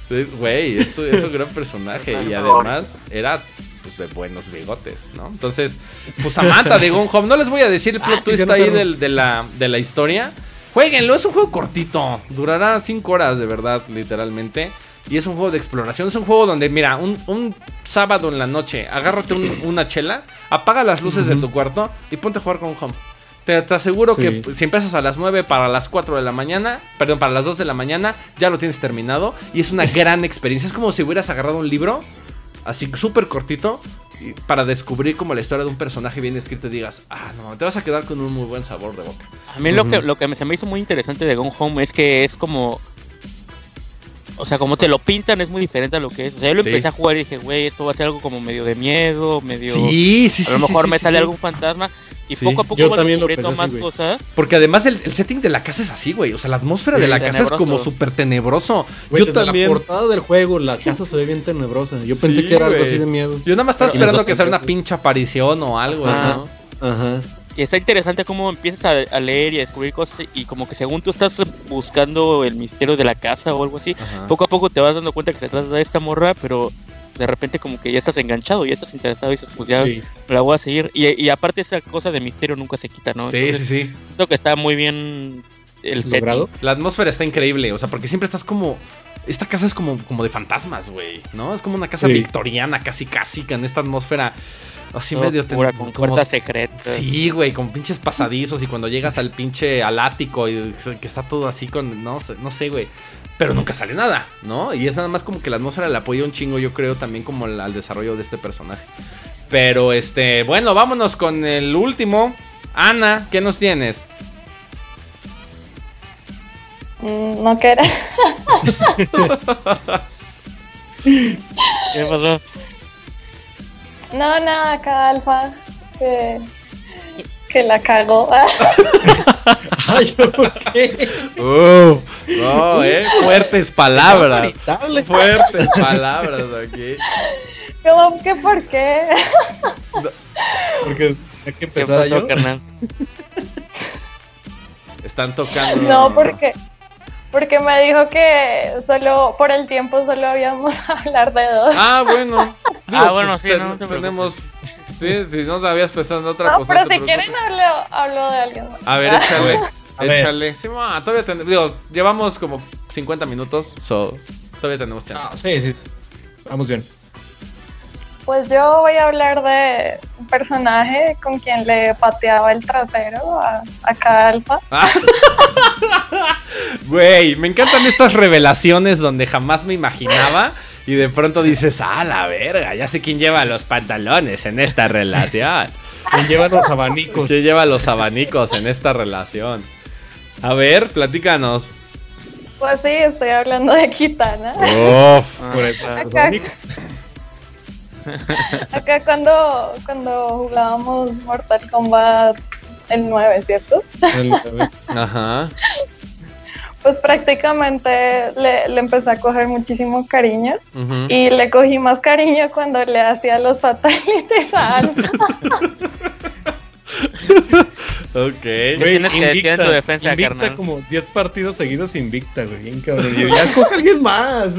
Sí, 0.08 0.30
Güey, 0.38 0.76
eso 0.76 1.04
es 1.04 1.24
un 1.24 1.32
gran 1.32 1.48
personaje 1.48 2.12
y 2.12 2.32
además 2.32 2.94
era 3.10 3.42
pues, 3.94 3.96
de 4.08 4.14
buenos 4.14 4.50
bigotes, 4.50 5.08
¿no? 5.16 5.28
Entonces, 5.28 5.78
pues 6.22 6.34
Samantha 6.34 6.78
de 6.80 6.90
Gone 6.90 7.08
Home, 7.12 7.28
no 7.28 7.36
les 7.36 7.48
voy 7.48 7.60
a 7.62 7.68
decir 7.70 7.94
el 7.94 8.00
plot 8.00 8.18
Ah, 8.18 8.22
twist 8.24 8.50
ahí 8.50 8.70
de, 8.70 9.08
la, 9.08 9.44
de 9.58 9.68
la 9.68 9.78
historia. 9.78 10.32
Jueguenlo, 10.74 11.14
es 11.14 11.24
un 11.24 11.32
juego 11.32 11.50
cortito, 11.50 12.20
durará 12.30 12.78
5 12.80 13.10
horas 13.12 13.38
de 13.38 13.46
verdad, 13.46 13.82
literalmente. 13.88 14.70
Y 15.08 15.16
es 15.16 15.26
un 15.28 15.34
juego 15.34 15.52
de 15.52 15.56
exploración, 15.56 16.08
es 16.08 16.14
un 16.16 16.24
juego 16.24 16.46
donde, 16.46 16.68
mira, 16.68 16.96
un, 16.96 17.16
un 17.28 17.54
sábado 17.84 18.28
en 18.28 18.38
la 18.40 18.48
noche, 18.48 18.88
agárrate 18.88 19.34
un- 19.34 19.60
una 19.64 19.86
chela, 19.86 20.24
apaga 20.50 20.82
las 20.82 21.00
luces 21.00 21.28
de 21.28 21.36
tu 21.36 21.50
cuarto 21.52 21.90
y 22.10 22.16
ponte 22.16 22.40
a 22.40 22.42
jugar 22.42 22.58
con 22.58 22.74
Home. 22.80 22.92
Te, 23.44 23.62
te 23.62 23.74
aseguro 23.74 24.14
Sí. 24.14 24.22
que 24.42 24.54
si 24.56 24.64
empiezas 24.64 24.92
a 24.94 25.00
las 25.00 25.16
9 25.16 25.44
para 25.44 25.68
las 25.68 25.88
4 25.88 26.16
de 26.16 26.22
la 26.22 26.32
mañana, 26.32 26.80
perdón, 26.98 27.20
para 27.20 27.30
las 27.32 27.44
2 27.44 27.56
de 27.56 27.64
la 27.64 27.74
mañana, 27.74 28.16
ya 28.36 28.50
lo 28.50 28.58
tienes 28.58 28.80
terminado. 28.80 29.36
Y 29.54 29.60
es 29.60 29.70
una 29.70 29.86
gran 29.94 30.24
experiencia. 30.24 30.66
Es 30.66 30.72
como 30.72 30.90
si 30.90 31.04
hubieras 31.04 31.30
agarrado 31.30 31.58
un 31.58 31.68
libro, 31.68 32.02
así 32.66 32.90
súper 32.96 33.28
cortito, 33.28 33.80
para 34.46 34.64
descubrir 34.64 35.16
como 35.16 35.34
la 35.34 35.40
historia 35.42 35.64
de 35.64 35.70
un 35.70 35.76
personaje 35.76 36.20
bien 36.20 36.36
escrito 36.36 36.68
y 36.68 36.70
digas, 36.70 37.02
ah, 37.10 37.32
no, 37.36 37.56
te 37.56 37.64
vas 37.64 37.76
a 37.76 37.84
quedar 37.84 38.04
con 38.04 38.18
un 38.20 38.32
muy 38.32 38.44
buen 38.46 38.64
sabor 38.64 38.96
de 38.96 39.02
boca. 39.02 39.28
A 39.54 39.60
mí 39.60 39.72
lo 39.72 39.88
que, 39.88 40.00
lo 40.02 40.16
que 40.16 40.26
me- 40.28 40.36
se 40.36 40.44
me 40.44 40.54
hizo 40.54 40.66
muy 40.66 40.80
interesante 40.80 41.24
de 41.26 41.34
Gone 41.36 41.52
Home 41.58 41.82
es 41.82 41.92
que 41.92 42.24
es 42.24 42.34
como. 42.36 42.80
O 44.38 44.44
sea, 44.44 44.58
como 44.58 44.76
te 44.76 44.86
lo 44.88 44.98
pintan 44.98 45.40
es 45.40 45.48
muy 45.48 45.62
diferente 45.62 45.96
a 45.96 46.00
lo 46.00 46.10
que 46.10 46.26
es. 46.26 46.34
O 46.34 46.40
sea, 46.40 46.48
yo 46.50 46.54
lo 46.54 46.62
Sí. 46.62 46.68
empecé 46.68 46.88
a 46.88 46.92
jugar 46.92 47.16
y 47.16 47.20
dije, 47.20 47.38
güey, 47.38 47.66
esto 47.66 47.86
va 47.86 47.92
a 47.92 47.94
ser 47.94 48.06
algo 48.06 48.20
como 48.20 48.38
medio 48.38 48.64
de 48.64 48.74
miedo, 48.74 49.40
medio. 49.40 49.72
Sí, 49.74 50.28
sí, 50.28 50.44
a 50.46 50.50
lo 50.58 50.58
mejor 50.68 50.88
me 50.88 50.98
sale 50.98 51.16
algún 51.16 51.38
fantasma. 51.38 51.90
Y 52.28 52.34
Sí. 52.36 52.44
poco 52.44 52.62
a 52.62 52.64
poco 52.64 52.76
Yo 52.80 52.90
vas 52.90 52.96
también 52.98 53.20
lo 53.20 53.26
descubriendo 53.28 53.56
pensé 53.62 53.78
más 53.80 53.92
cosas. 53.94 54.22
Porque 54.34 54.56
además 54.56 54.84
el, 54.86 55.00
el 55.04 55.12
setting 55.12 55.40
de 55.40 55.48
la 55.48 55.62
casa 55.62 55.82
es 55.82 55.90
así, 55.90 56.12
güey. 56.12 56.32
O 56.32 56.38
sea, 56.38 56.50
la 56.50 56.56
atmósfera 56.56 56.96
Sí, 56.96 57.02
de 57.02 57.08
la 57.08 57.20
casa 57.20 57.44
es 57.44 57.50
como 57.50 57.78
súper 57.78 58.10
tenebroso. 58.10 58.84
Güey, 59.10 59.20
Yo 59.20 59.26
desde 59.32 59.44
también. 59.44 59.68
La 59.68 59.74
portada 59.78 60.08
del 60.08 60.20
juego, 60.20 60.58
la 60.58 60.76
casa 60.76 61.04
se 61.04 61.14
ve 61.16 61.24
bien 61.24 61.42
tenebrosa. 61.42 62.02
Yo 62.04 62.16
pensé 62.16 62.42
Sí, 62.42 62.48
que 62.48 62.56
era 62.56 62.66
algo 62.66 62.82
así 62.82 62.98
de 62.98 63.06
miedo. 63.06 63.38
Yo 63.44 63.54
nada 63.54 63.64
más 63.64 63.76
estaba 63.76 63.90
Pero- 63.92 64.04
esperando 64.04 64.26
que 64.26 64.34
sea 64.34 64.46
una 64.46 64.60
pinche 64.60 64.92
aparición 64.94 65.62
o 65.62 65.78
algo, 65.78 66.06
Ajá. 66.08 66.34
¿no? 66.80 66.88
Ajá. 66.88 67.20
Y 67.56 67.62
está 67.62 67.76
interesante 67.78 68.24
cómo 68.24 68.50
empiezas 68.50 68.84
a, 68.84 69.16
a 69.16 69.20
leer 69.20 69.54
y 69.54 69.56
a 69.58 69.60
descubrir 69.60 69.92
cosas. 69.92 70.26
Y 70.34 70.44
como 70.44 70.68
que 70.68 70.74
según 70.74 71.00
tú 71.02 71.10
estás 71.10 71.34
buscando 71.68 72.44
el 72.44 72.54
misterio 72.56 72.96
de 72.96 73.04
la 73.04 73.14
casa 73.14 73.54
o 73.54 73.62
algo 73.62 73.78
así, 73.78 73.96
Ajá. 73.98 74.26
poco 74.28 74.44
a 74.44 74.46
poco 74.48 74.68
te 74.70 74.80
vas 74.80 74.94
dando 74.94 75.12
cuenta 75.12 75.32
que 75.32 75.38
se 75.38 75.48
trata 75.48 75.68
de 75.68 75.80
esta 75.82 75.98
morra, 76.00 76.34
pero 76.34 76.70
de 77.16 77.26
repente 77.26 77.58
como 77.58 77.80
que 77.80 77.90
ya 77.90 77.98
estás 77.98 78.18
enganchado, 78.18 78.66
ya 78.66 78.74
estás 78.74 78.92
interesado 78.92 79.32
y 79.32 79.36
dices, 79.36 79.48
pues 79.56 79.68
ya 79.70 79.84
Sí. 79.84 80.02
la 80.28 80.42
voy 80.42 80.54
a 80.54 80.58
seguir. 80.58 80.90
Y, 80.92 81.22
y 81.22 81.30
aparte 81.30 81.62
esa 81.62 81.80
cosa 81.80 82.10
de 82.10 82.20
misterio 82.20 82.56
nunca 82.56 82.76
se 82.76 82.90
quita, 82.90 83.12
¿no? 83.14 83.30
Sí, 83.30 83.38
Entonces, 83.38 83.66
sí, 83.66 83.82
sí. 83.84 83.90
Siento 84.08 84.26
que 84.26 84.34
está 84.34 84.54
muy 84.54 84.76
bien 84.76 85.42
el 85.82 86.02
setting. 86.04 86.12
¿Logrado? 86.20 86.48
La 86.60 86.72
atmósfera 86.72 87.08
está 87.08 87.24
increíble, 87.24 87.72
o 87.72 87.78
sea, 87.78 87.88
porque 87.88 88.06
siempre 88.08 88.26
estás 88.26 88.44
como. 88.44 88.76
Esta 89.26 89.44
casa 89.46 89.66
es 89.66 89.74
como, 89.74 89.98
como 90.06 90.22
de 90.22 90.28
fantasmas, 90.30 90.90
güey, 90.90 91.20
¿no? 91.32 91.52
Es 91.52 91.60
como 91.60 91.74
una 91.74 91.88
casa 91.88 92.06
Sí. 92.06 92.12
victoriana, 92.12 92.84
casi 92.84 93.06
casi, 93.06 93.42
con 93.42 93.64
esta 93.64 93.80
atmósfera 93.80 94.34
así 94.98 95.14
Todo 95.14 95.24
medio 95.24 95.42
oscura, 95.42 95.70
ten- 95.70 95.78
con 95.78 95.92
como- 95.92 96.08
puertas 96.08 96.28
secretas. 96.28 96.82
Sí, 96.96 97.30
güey, 97.30 97.52
con 97.52 97.70
pinches 97.70 97.98
pasadizos 97.98 98.62
y 98.62 98.66
cuando 98.66 98.88
llegas 98.88 99.16
al 99.18 99.30
pinche 99.30 99.82
al 99.82 99.98
ático 99.98 100.48
y 100.48 100.74
que 101.00 101.06
está 101.06 101.22
todo 101.22 101.48
así 101.48 101.68
con, 101.68 102.02
no 102.04 102.20
sé, 102.20 102.34
no 102.42 102.50
sé, 102.50 102.68
güey. 102.68 102.88
Pero 103.38 103.52
nunca 103.52 103.74
sale 103.74 103.92
nada, 103.92 104.26
¿no? 104.42 104.72
Y 104.72 104.88
es 104.88 104.96
nada 104.96 105.08
más 105.08 105.22
como 105.22 105.42
que 105.42 105.50
la 105.50 105.56
atmósfera 105.56 105.90
le 105.90 105.96
apoya 105.98 106.24
un 106.24 106.32
chingo, 106.32 106.58
yo 106.58 106.72
creo, 106.72 106.94
también 106.94 107.22
como 107.22 107.44
al, 107.44 107.60
al 107.60 107.74
desarrollo 107.74 108.16
de 108.16 108.22
este 108.22 108.38
personaje. 108.38 108.86
Pero 109.50 109.92
este, 109.92 110.42
bueno, 110.44 110.72
vámonos 110.74 111.16
con 111.16 111.44
el 111.44 111.76
último. 111.76 112.34
Ana, 112.74 113.28
¿qué 113.30 113.40
nos 113.42 113.58
tienes? 113.58 114.06
Mm, 117.00 117.42
No 117.44 117.58
que 117.58 117.68
era. 117.72 117.82
¿Qué 121.04 122.04
pasó? 122.08 122.40
No, 124.12 124.40
nada, 124.40 124.74
acá 124.74 125.10
Alfa. 125.10 125.52
Que, 125.98 126.38
que 127.48 127.62
la 127.62 127.78
cagó. 127.80 128.28
Ay, 129.88 130.16
¿qué? 130.72 131.08
Uf, 131.40 132.02
no, 132.28 132.82
eh, 132.84 133.04
fuertes 133.22 133.70
palabras. 133.70 134.52
Fuertes 135.06 135.68
palabras 135.80 136.44
aquí. 136.66 136.94
¿Cómo 137.82 138.20
que 138.22 138.34
por 138.36 138.62
qué? 138.64 139.08
Porque 140.84 141.14
hay 141.46 141.52
que 141.52 141.58
¿Qué 141.58 141.64
empezar 141.66 141.98
pasó, 142.00 142.06
yo. 142.08 142.26
carnal? 142.26 142.60
Están 145.04 145.34
tocando. 145.34 145.82
No, 145.88 146.12
porque. 146.14 146.52
Porque 147.32 147.58
me 147.60 147.82
dijo 147.82 148.08
que 148.08 148.72
solo 148.86 149.34
por 149.36 149.50
el 149.50 149.66
tiempo 149.66 150.04
solo 150.06 150.26
habíamos 150.26 150.74
a 150.88 150.92
hablar 150.98 151.32
de 151.32 151.46
dos. 151.52 151.74
Ah, 151.76 152.02
bueno. 152.06 152.56
Ah, 152.88 153.10
bueno, 153.10 153.38
sí, 153.38 153.48
te- 153.48 153.58
no 153.58 153.76
te 153.76 153.86
tenemos. 153.86 154.34
Sí, 154.98 155.26
si 155.30 155.42
no 155.44 155.60
te 155.60 155.68
habías 155.68 155.92
pensado 155.92 156.20
en 156.20 156.26
otra 156.26 156.52
No, 156.52 156.58
cosa. 156.58 156.68
pero 156.68 156.80
no 156.84 156.88
te 156.88 156.94
si 156.94 157.00
quieren 157.00 157.32
hablo, 157.34 157.86
hablo 157.90 158.30
de 158.30 158.38
alguien 158.38 158.70
más. 158.70 158.80
A 158.86 158.96
ver, 158.96 159.14
échale. 159.14 159.60
A 159.98 160.04
ver. 160.04 160.18
échale. 160.20 160.54
Sí, 160.54 160.68
ma, 160.68 161.02
todavía 161.04 161.24
tenemos. 161.24 161.46
Digo, 161.48 161.74
llevamos 161.90 162.38
como 162.38 162.62
50 162.92 163.26
minutos. 163.26 163.74
So, 163.82 164.16
todavía 164.60 164.78
tenemos 164.78 165.04
chance. 165.04 165.26
Ah, 165.30 165.36
sí, 165.36 165.60
sí. 165.60 165.74
Vamos 166.48 166.68
bien. 166.68 166.86
Pues 168.26 168.50
yo 168.50 168.80
voy 168.80 168.96
a 168.96 169.04
hablar 169.04 169.40
de 169.42 170.00
un 170.18 170.26
personaje 170.26 171.16
con 171.22 171.38
quien 171.38 171.64
le 171.64 171.94
pateaba 171.94 172.50
el 172.52 172.66
trasero 172.66 173.40
a, 173.40 173.62
a 173.84 173.94
cada 173.94 174.28
alfa. 174.30 174.58
Ah. 174.70 174.90
Güey, 176.86 177.36
me 177.36 177.48
encantan 177.48 177.84
estas 177.86 178.12
revelaciones 178.14 178.98
donde 178.98 179.26
jamás 179.26 179.64
me 179.64 179.74
imaginaba. 179.74 180.52
Y 180.86 180.94
de 180.94 181.08
pronto 181.08 181.42
dices, 181.42 181.80
ah, 181.80 182.04
la 182.04 182.26
verga, 182.26 182.74
ya 182.74 182.86
sé 182.86 183.00
quién 183.00 183.18
lleva 183.18 183.44
los 183.44 183.64
pantalones 183.64 184.46
en 184.46 184.60
esta 184.60 184.86
relación. 184.88 185.68
¿Quién 186.12 186.28
lleva 186.28 186.48
los 186.48 186.68
abanicos? 186.70 187.26
¿Quién 187.28 187.42
lleva 187.42 187.66
los 187.66 187.88
abanicos 187.88 188.56
en 188.56 188.66
esta 188.68 188.92
relación? 188.92 189.64
A 190.42 190.54
ver, 190.54 190.88
platícanos. 190.88 191.70
Pues 192.58 192.80
sí, 192.80 192.88
estoy 192.88 193.30
hablando 193.30 193.72
de 193.72 193.90
Kitana. 193.90 194.52
Uf. 194.52 195.40
Por 195.52 195.64
eso, 195.64 195.88
los 195.88 196.06
Acá. 196.06 196.22
abanicos. 196.22 196.52
Acá 198.72 199.00
cuando, 199.04 199.72
cuando 199.84 200.28
jugábamos 200.28 201.12
Mortal 201.24 201.70
Kombat 201.70 202.36
el 202.88 203.08
9, 203.08 203.42
¿cierto? 203.46 203.82
El- 204.16 204.32
Ajá. 204.96 205.48
Pues 206.82 207.00
prácticamente 207.00 208.30
le, 208.36 208.68
le 208.68 208.78
empecé 208.78 209.10
a 209.10 209.18
coger 209.18 209.48
muchísimo 209.48 210.06
cariño 210.06 210.54
Ujú. 210.72 211.06
y 211.08 211.30
le 211.30 211.50
cogí 211.50 211.80
más 211.80 211.98
cariño 211.98 212.48
cuando 212.54 212.84
le 212.84 213.00
hacía 213.00 213.40
los 213.40 213.58
fatalities 213.58 214.54
a 214.54 214.76
Alpha. 214.76 215.10
Ok. 218.14 218.40
¿Qué 218.40 218.78
tienes 218.82 219.12
que 219.12 219.26
decir 219.26 219.46
en 219.48 219.56
tu 219.58 219.70
defensa, 219.70 220.10
invicta 220.12 220.34
carnal? 220.38 220.56
como 220.56 220.80
10 220.88 221.06
partidos 221.08 221.56
seguidos 221.56 221.94
invicta, 221.94 222.44
güey. 222.44 222.62
Bien 222.62 222.80
cabrón. 222.80 223.14
Yo, 223.14 223.28
ya 223.28 223.42
escoge 223.42 223.74
a 223.74 223.76
alguien 223.76 224.02
más. 224.02 224.54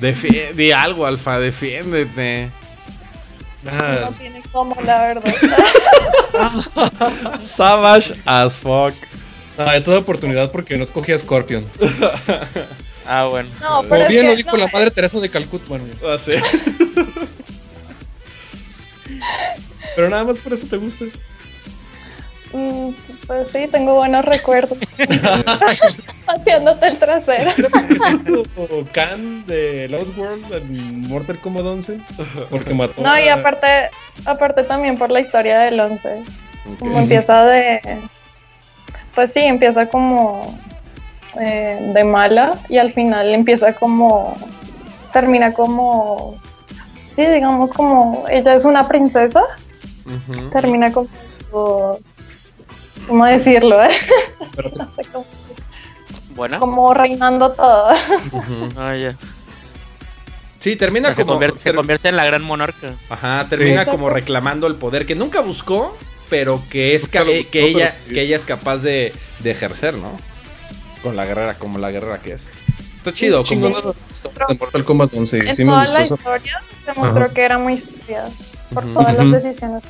Defi- 0.00 0.52
di 0.54 0.72
algo, 0.72 1.06
Alfa, 1.06 1.38
defiéndete. 1.38 2.50
No 3.62 4.08
tiene 4.16 4.42
como, 4.52 4.80
la 4.82 5.06
verdad. 5.06 5.34
Savage 7.42 8.14
as 8.24 8.56
fuck. 8.58 8.94
no, 9.58 9.70
de 9.70 9.80
toda 9.82 9.98
oportunidad 9.98 10.50
porque 10.50 10.76
no 10.76 10.82
escogí 10.82 11.12
a 11.12 11.18
Scorpion. 11.18 11.64
Ah, 13.12 13.24
bueno. 13.24 13.48
No, 13.60 13.80
pero 13.82 13.88
Como 13.88 14.02
es 14.02 14.08
bien 14.08 14.26
lo 14.26 14.36
dijo 14.36 14.52
no, 14.52 14.58
la 14.58 14.68
madre 14.72 14.92
Teresa 14.92 15.18
de 15.18 15.28
Calcuta. 15.28 15.64
Bueno, 15.68 15.84
Ah, 16.04 16.16
sí. 16.16 16.30
pero 19.96 20.08
nada 20.08 20.22
más 20.24 20.38
por 20.38 20.52
eso 20.52 20.68
te 20.68 20.76
gusta. 20.76 21.06
Mm, 22.52 22.90
Pues 23.26 23.48
sí, 23.50 23.66
tengo 23.70 23.94
buenos 23.94 24.24
recuerdos. 24.24 24.78
Pateándote 26.26 26.86
el 26.88 26.98
trasero. 26.98 27.50
¿Qué 27.56 27.62
se 27.62 28.12
hizo 28.14 28.42
Khan 28.92 29.46
de 29.46 29.88
Lost 29.88 30.16
World 30.16 30.52
en 30.54 31.08
Mortal 31.08 31.38
Kombat 31.40 31.64
11? 31.64 31.98
Porque 32.50 32.74
mató 32.74 33.00
No, 33.00 33.18
y 33.18 33.28
aparte, 33.28 33.90
aparte 34.24 34.62
también 34.64 34.96
por 34.98 35.10
la 35.10 35.20
historia 35.20 35.58
del 35.60 35.78
11. 35.80 36.22
Como 36.78 36.92
Ok. 36.96 37.00
empieza 37.02 37.44
de. 37.46 37.80
Pues 39.14 39.32
sí, 39.32 39.40
empieza 39.40 39.86
como 39.86 40.56
eh, 41.40 41.78
de 41.94 42.04
mala 42.04 42.56
y 42.68 42.78
al 42.78 42.92
final 42.92 43.32
empieza 43.34 43.72
como. 43.74 44.36
Termina 45.12 45.52
como. 45.52 46.36
Sí, 47.16 47.26
digamos 47.26 47.72
como. 47.72 48.24
Ella 48.30 48.54
es 48.54 48.64
una 48.64 48.86
princesa. 48.86 49.42
Termina 50.52 50.92
como. 50.92 51.08
¿Cómo 53.08 53.24
decirlo? 53.26 53.82
eh? 53.82 53.88
Pero- 54.56 54.70
No 54.76 54.88
sé 54.94 55.02
cómo. 55.12 55.26
Buena. 56.34 56.58
Como 56.58 56.94
reinando 56.94 57.50
todo. 57.52 57.88
Ah. 58.76 58.94
Sí, 60.58 60.76
termina 60.76 61.10
Se 61.14 61.22
como. 61.22 61.32
convierte, 61.34 61.58
se 61.60 61.74
convierte 61.74 62.08
en 62.08 62.16
la 62.16 62.24
gran 62.24 62.42
monarca. 62.42 62.94
Ajá, 63.08 63.46
termina 63.48 63.84
Sí. 63.84 63.90
como 63.90 64.10
reclamando 64.10 64.66
el 64.66 64.74
poder 64.76 65.06
que 65.06 65.14
nunca 65.14 65.40
buscó, 65.40 65.96
pero 66.28 66.62
que 66.70 66.94
es 66.94 67.08
que 67.08 67.18
ella 67.18 67.46
pero 67.50 68.04
sí. 68.08 68.14
que 68.14 68.20
ella 68.22 68.36
es 68.36 68.44
capaz 68.44 68.78
de, 68.78 69.12
de 69.40 69.50
ejercer, 69.50 69.94
¿no? 69.96 70.12
Con 71.02 71.16
la 71.16 71.24
guerrera, 71.24 71.58
como 71.58 71.78
la 71.78 71.90
guerrera 71.90 72.18
que 72.18 72.34
es. 72.34 72.46
Está 72.98 73.12
chido, 73.12 73.42
Chingón 73.42 73.72
como. 73.72 73.92
de 74.48 74.54
Mortal 74.58 74.84
Kombat 74.84 75.14
11. 75.14 75.38
en 75.48 75.56
Sí 75.56 75.64
me 75.64 75.70
toda 75.72 75.80
gustó 75.82 75.94
la 75.98 76.02
eso. 76.04 76.14
historia 76.16 76.62
se 76.84 76.92
mostró 77.00 77.24
Ajá. 77.24 77.34
que 77.34 77.40
era 77.42 77.58
muy 77.58 77.78
sabia 77.78 78.24
por 78.74 78.84
todas 78.92 79.16
las 79.16 79.30
decisiones. 79.42 79.84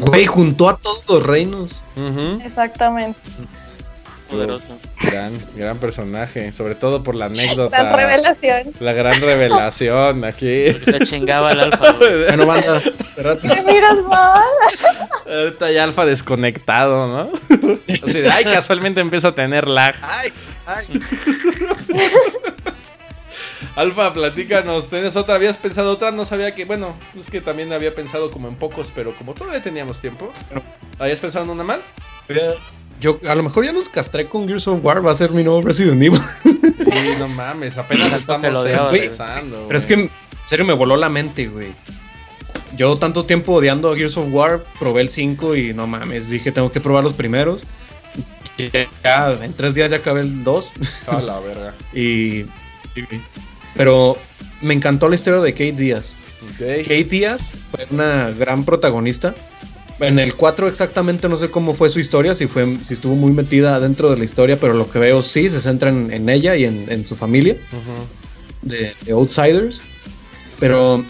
Güey, 0.00 0.26
juntó 0.26 0.68
a 0.68 0.76
todos 0.76 1.04
los 1.08 1.22
reinos. 1.24 1.82
Exactamente. 2.44 3.18
Poderoso. 4.30 4.78
Gran, 5.02 5.32
gran 5.56 5.78
personaje, 5.78 6.52
sobre 6.52 6.76
todo 6.76 7.02
por 7.02 7.16
la 7.16 7.28
La 7.28 7.34
anécdota. 7.34 7.96
revelación. 7.96 8.72
La 8.78 8.92
gran 8.92 9.20
revelación 9.20 10.24
aquí. 10.24 10.72
Se 10.84 11.00
chingaba 11.04 11.50
el 11.50 11.60
alfa. 11.60 11.92
güey. 11.94 12.26
Bueno, 12.26 12.46
banda, 12.46 12.76
espérate. 12.76 13.48
¿Qué 13.48 13.62
miras 13.62 13.96
mal? 14.04 14.40
Ahorita 15.26 15.70
ya 15.72 15.82
Alfa 15.82 16.06
desconectado, 16.06 17.08
¿no? 17.08 17.30
Así 17.92 18.20
de, 18.20 18.30
ay, 18.30 18.44
casualmente 18.44 19.00
empiezo 19.00 19.28
a 19.28 19.34
tener 19.34 19.66
lag. 19.66 19.96
Ay, 20.02 20.32
ay. 20.66 20.86
Alfa, 23.80 24.12
platícanos, 24.12 24.90
¿tienes 24.90 25.16
otra? 25.16 25.36
¿Habías 25.36 25.56
pensado 25.56 25.92
otra? 25.92 26.10
No 26.10 26.26
sabía 26.26 26.54
que, 26.54 26.66
bueno, 26.66 26.94
es 27.18 27.30
que 27.30 27.40
también 27.40 27.72
había 27.72 27.94
pensado 27.94 28.30
como 28.30 28.46
en 28.46 28.56
pocos, 28.56 28.92
pero 28.94 29.16
como 29.16 29.32
todavía 29.32 29.62
teníamos 29.62 30.00
tiempo. 30.00 30.30
¿Habías 30.98 31.18
pensado 31.18 31.46
en 31.46 31.52
una 31.52 31.64
más? 31.64 31.80
Yo 33.00 33.18
a 33.26 33.34
lo 33.34 33.42
mejor 33.42 33.64
ya 33.64 33.72
los 33.72 33.88
castré 33.88 34.28
con 34.28 34.46
Gears 34.46 34.68
of 34.68 34.84
War, 34.84 35.04
va 35.04 35.12
a 35.12 35.14
ser 35.14 35.30
mi 35.30 35.42
nuevo 35.42 35.62
Resident 35.62 36.02
Evil. 36.02 36.20
Sí, 36.42 37.08
no 37.18 37.26
mames, 37.28 37.78
apenas 37.78 38.12
estamos 38.12 38.52
lo 38.52 38.60
odiaba, 38.60 38.94
empezando. 38.94 39.64
Pero 39.68 39.78
es 39.78 39.86
que 39.86 39.94
en 39.94 40.10
serio 40.44 40.66
me 40.66 40.74
voló 40.74 40.98
la 40.98 41.08
mente, 41.08 41.46
güey. 41.48 41.72
Yo 42.76 42.98
tanto 42.98 43.24
tiempo 43.24 43.54
odiando 43.54 43.90
a 43.90 43.96
Gears 43.96 44.18
of 44.18 44.28
War, 44.30 44.62
probé 44.78 45.00
el 45.00 45.08
5 45.08 45.56
y 45.56 45.72
no 45.72 45.86
mames, 45.86 46.28
dije 46.28 46.52
tengo 46.52 46.70
que 46.70 46.82
probar 46.82 47.02
los 47.02 47.14
primeros. 47.14 47.62
Y 48.58 48.70
ya, 49.02 49.38
en 49.40 49.54
tres 49.54 49.74
días 49.74 49.90
ya 49.90 49.96
acabé 49.96 50.20
el 50.20 50.44
2 50.44 50.72
A 51.06 51.22
la 51.22 51.40
verga. 51.40 51.72
y... 51.94 52.44
Pero 53.74 54.16
me 54.62 54.74
encantó 54.74 55.08
la 55.08 55.14
historia 55.14 55.40
de 55.40 55.52
Kate 55.52 55.72
Díaz. 55.72 56.14
Kate 56.82 57.04
Díaz 57.04 57.54
fue 57.70 57.86
una 57.90 58.30
gran 58.30 58.64
protagonista. 58.64 59.34
En 60.00 60.18
el 60.18 60.34
4 60.34 60.66
exactamente 60.66 61.28
no 61.28 61.36
sé 61.36 61.50
cómo 61.50 61.74
fue 61.74 61.90
su 61.90 62.00
historia, 62.00 62.34
si, 62.34 62.46
fue, 62.46 62.78
si 62.82 62.94
estuvo 62.94 63.14
muy 63.14 63.32
metida 63.32 63.78
dentro 63.80 64.10
de 64.10 64.16
la 64.16 64.24
historia, 64.24 64.58
pero 64.58 64.72
lo 64.72 64.90
que 64.90 64.98
veo 64.98 65.20
sí 65.20 65.50
se 65.50 65.60
centra 65.60 65.90
en, 65.90 66.10
en 66.12 66.28
ella 66.30 66.56
y 66.56 66.64
en, 66.64 66.90
en 66.90 67.04
su 67.04 67.16
familia 67.16 67.56
de, 68.62 68.94
de 69.04 69.12
Outsiders. 69.12 69.82
Pero 70.58 71.04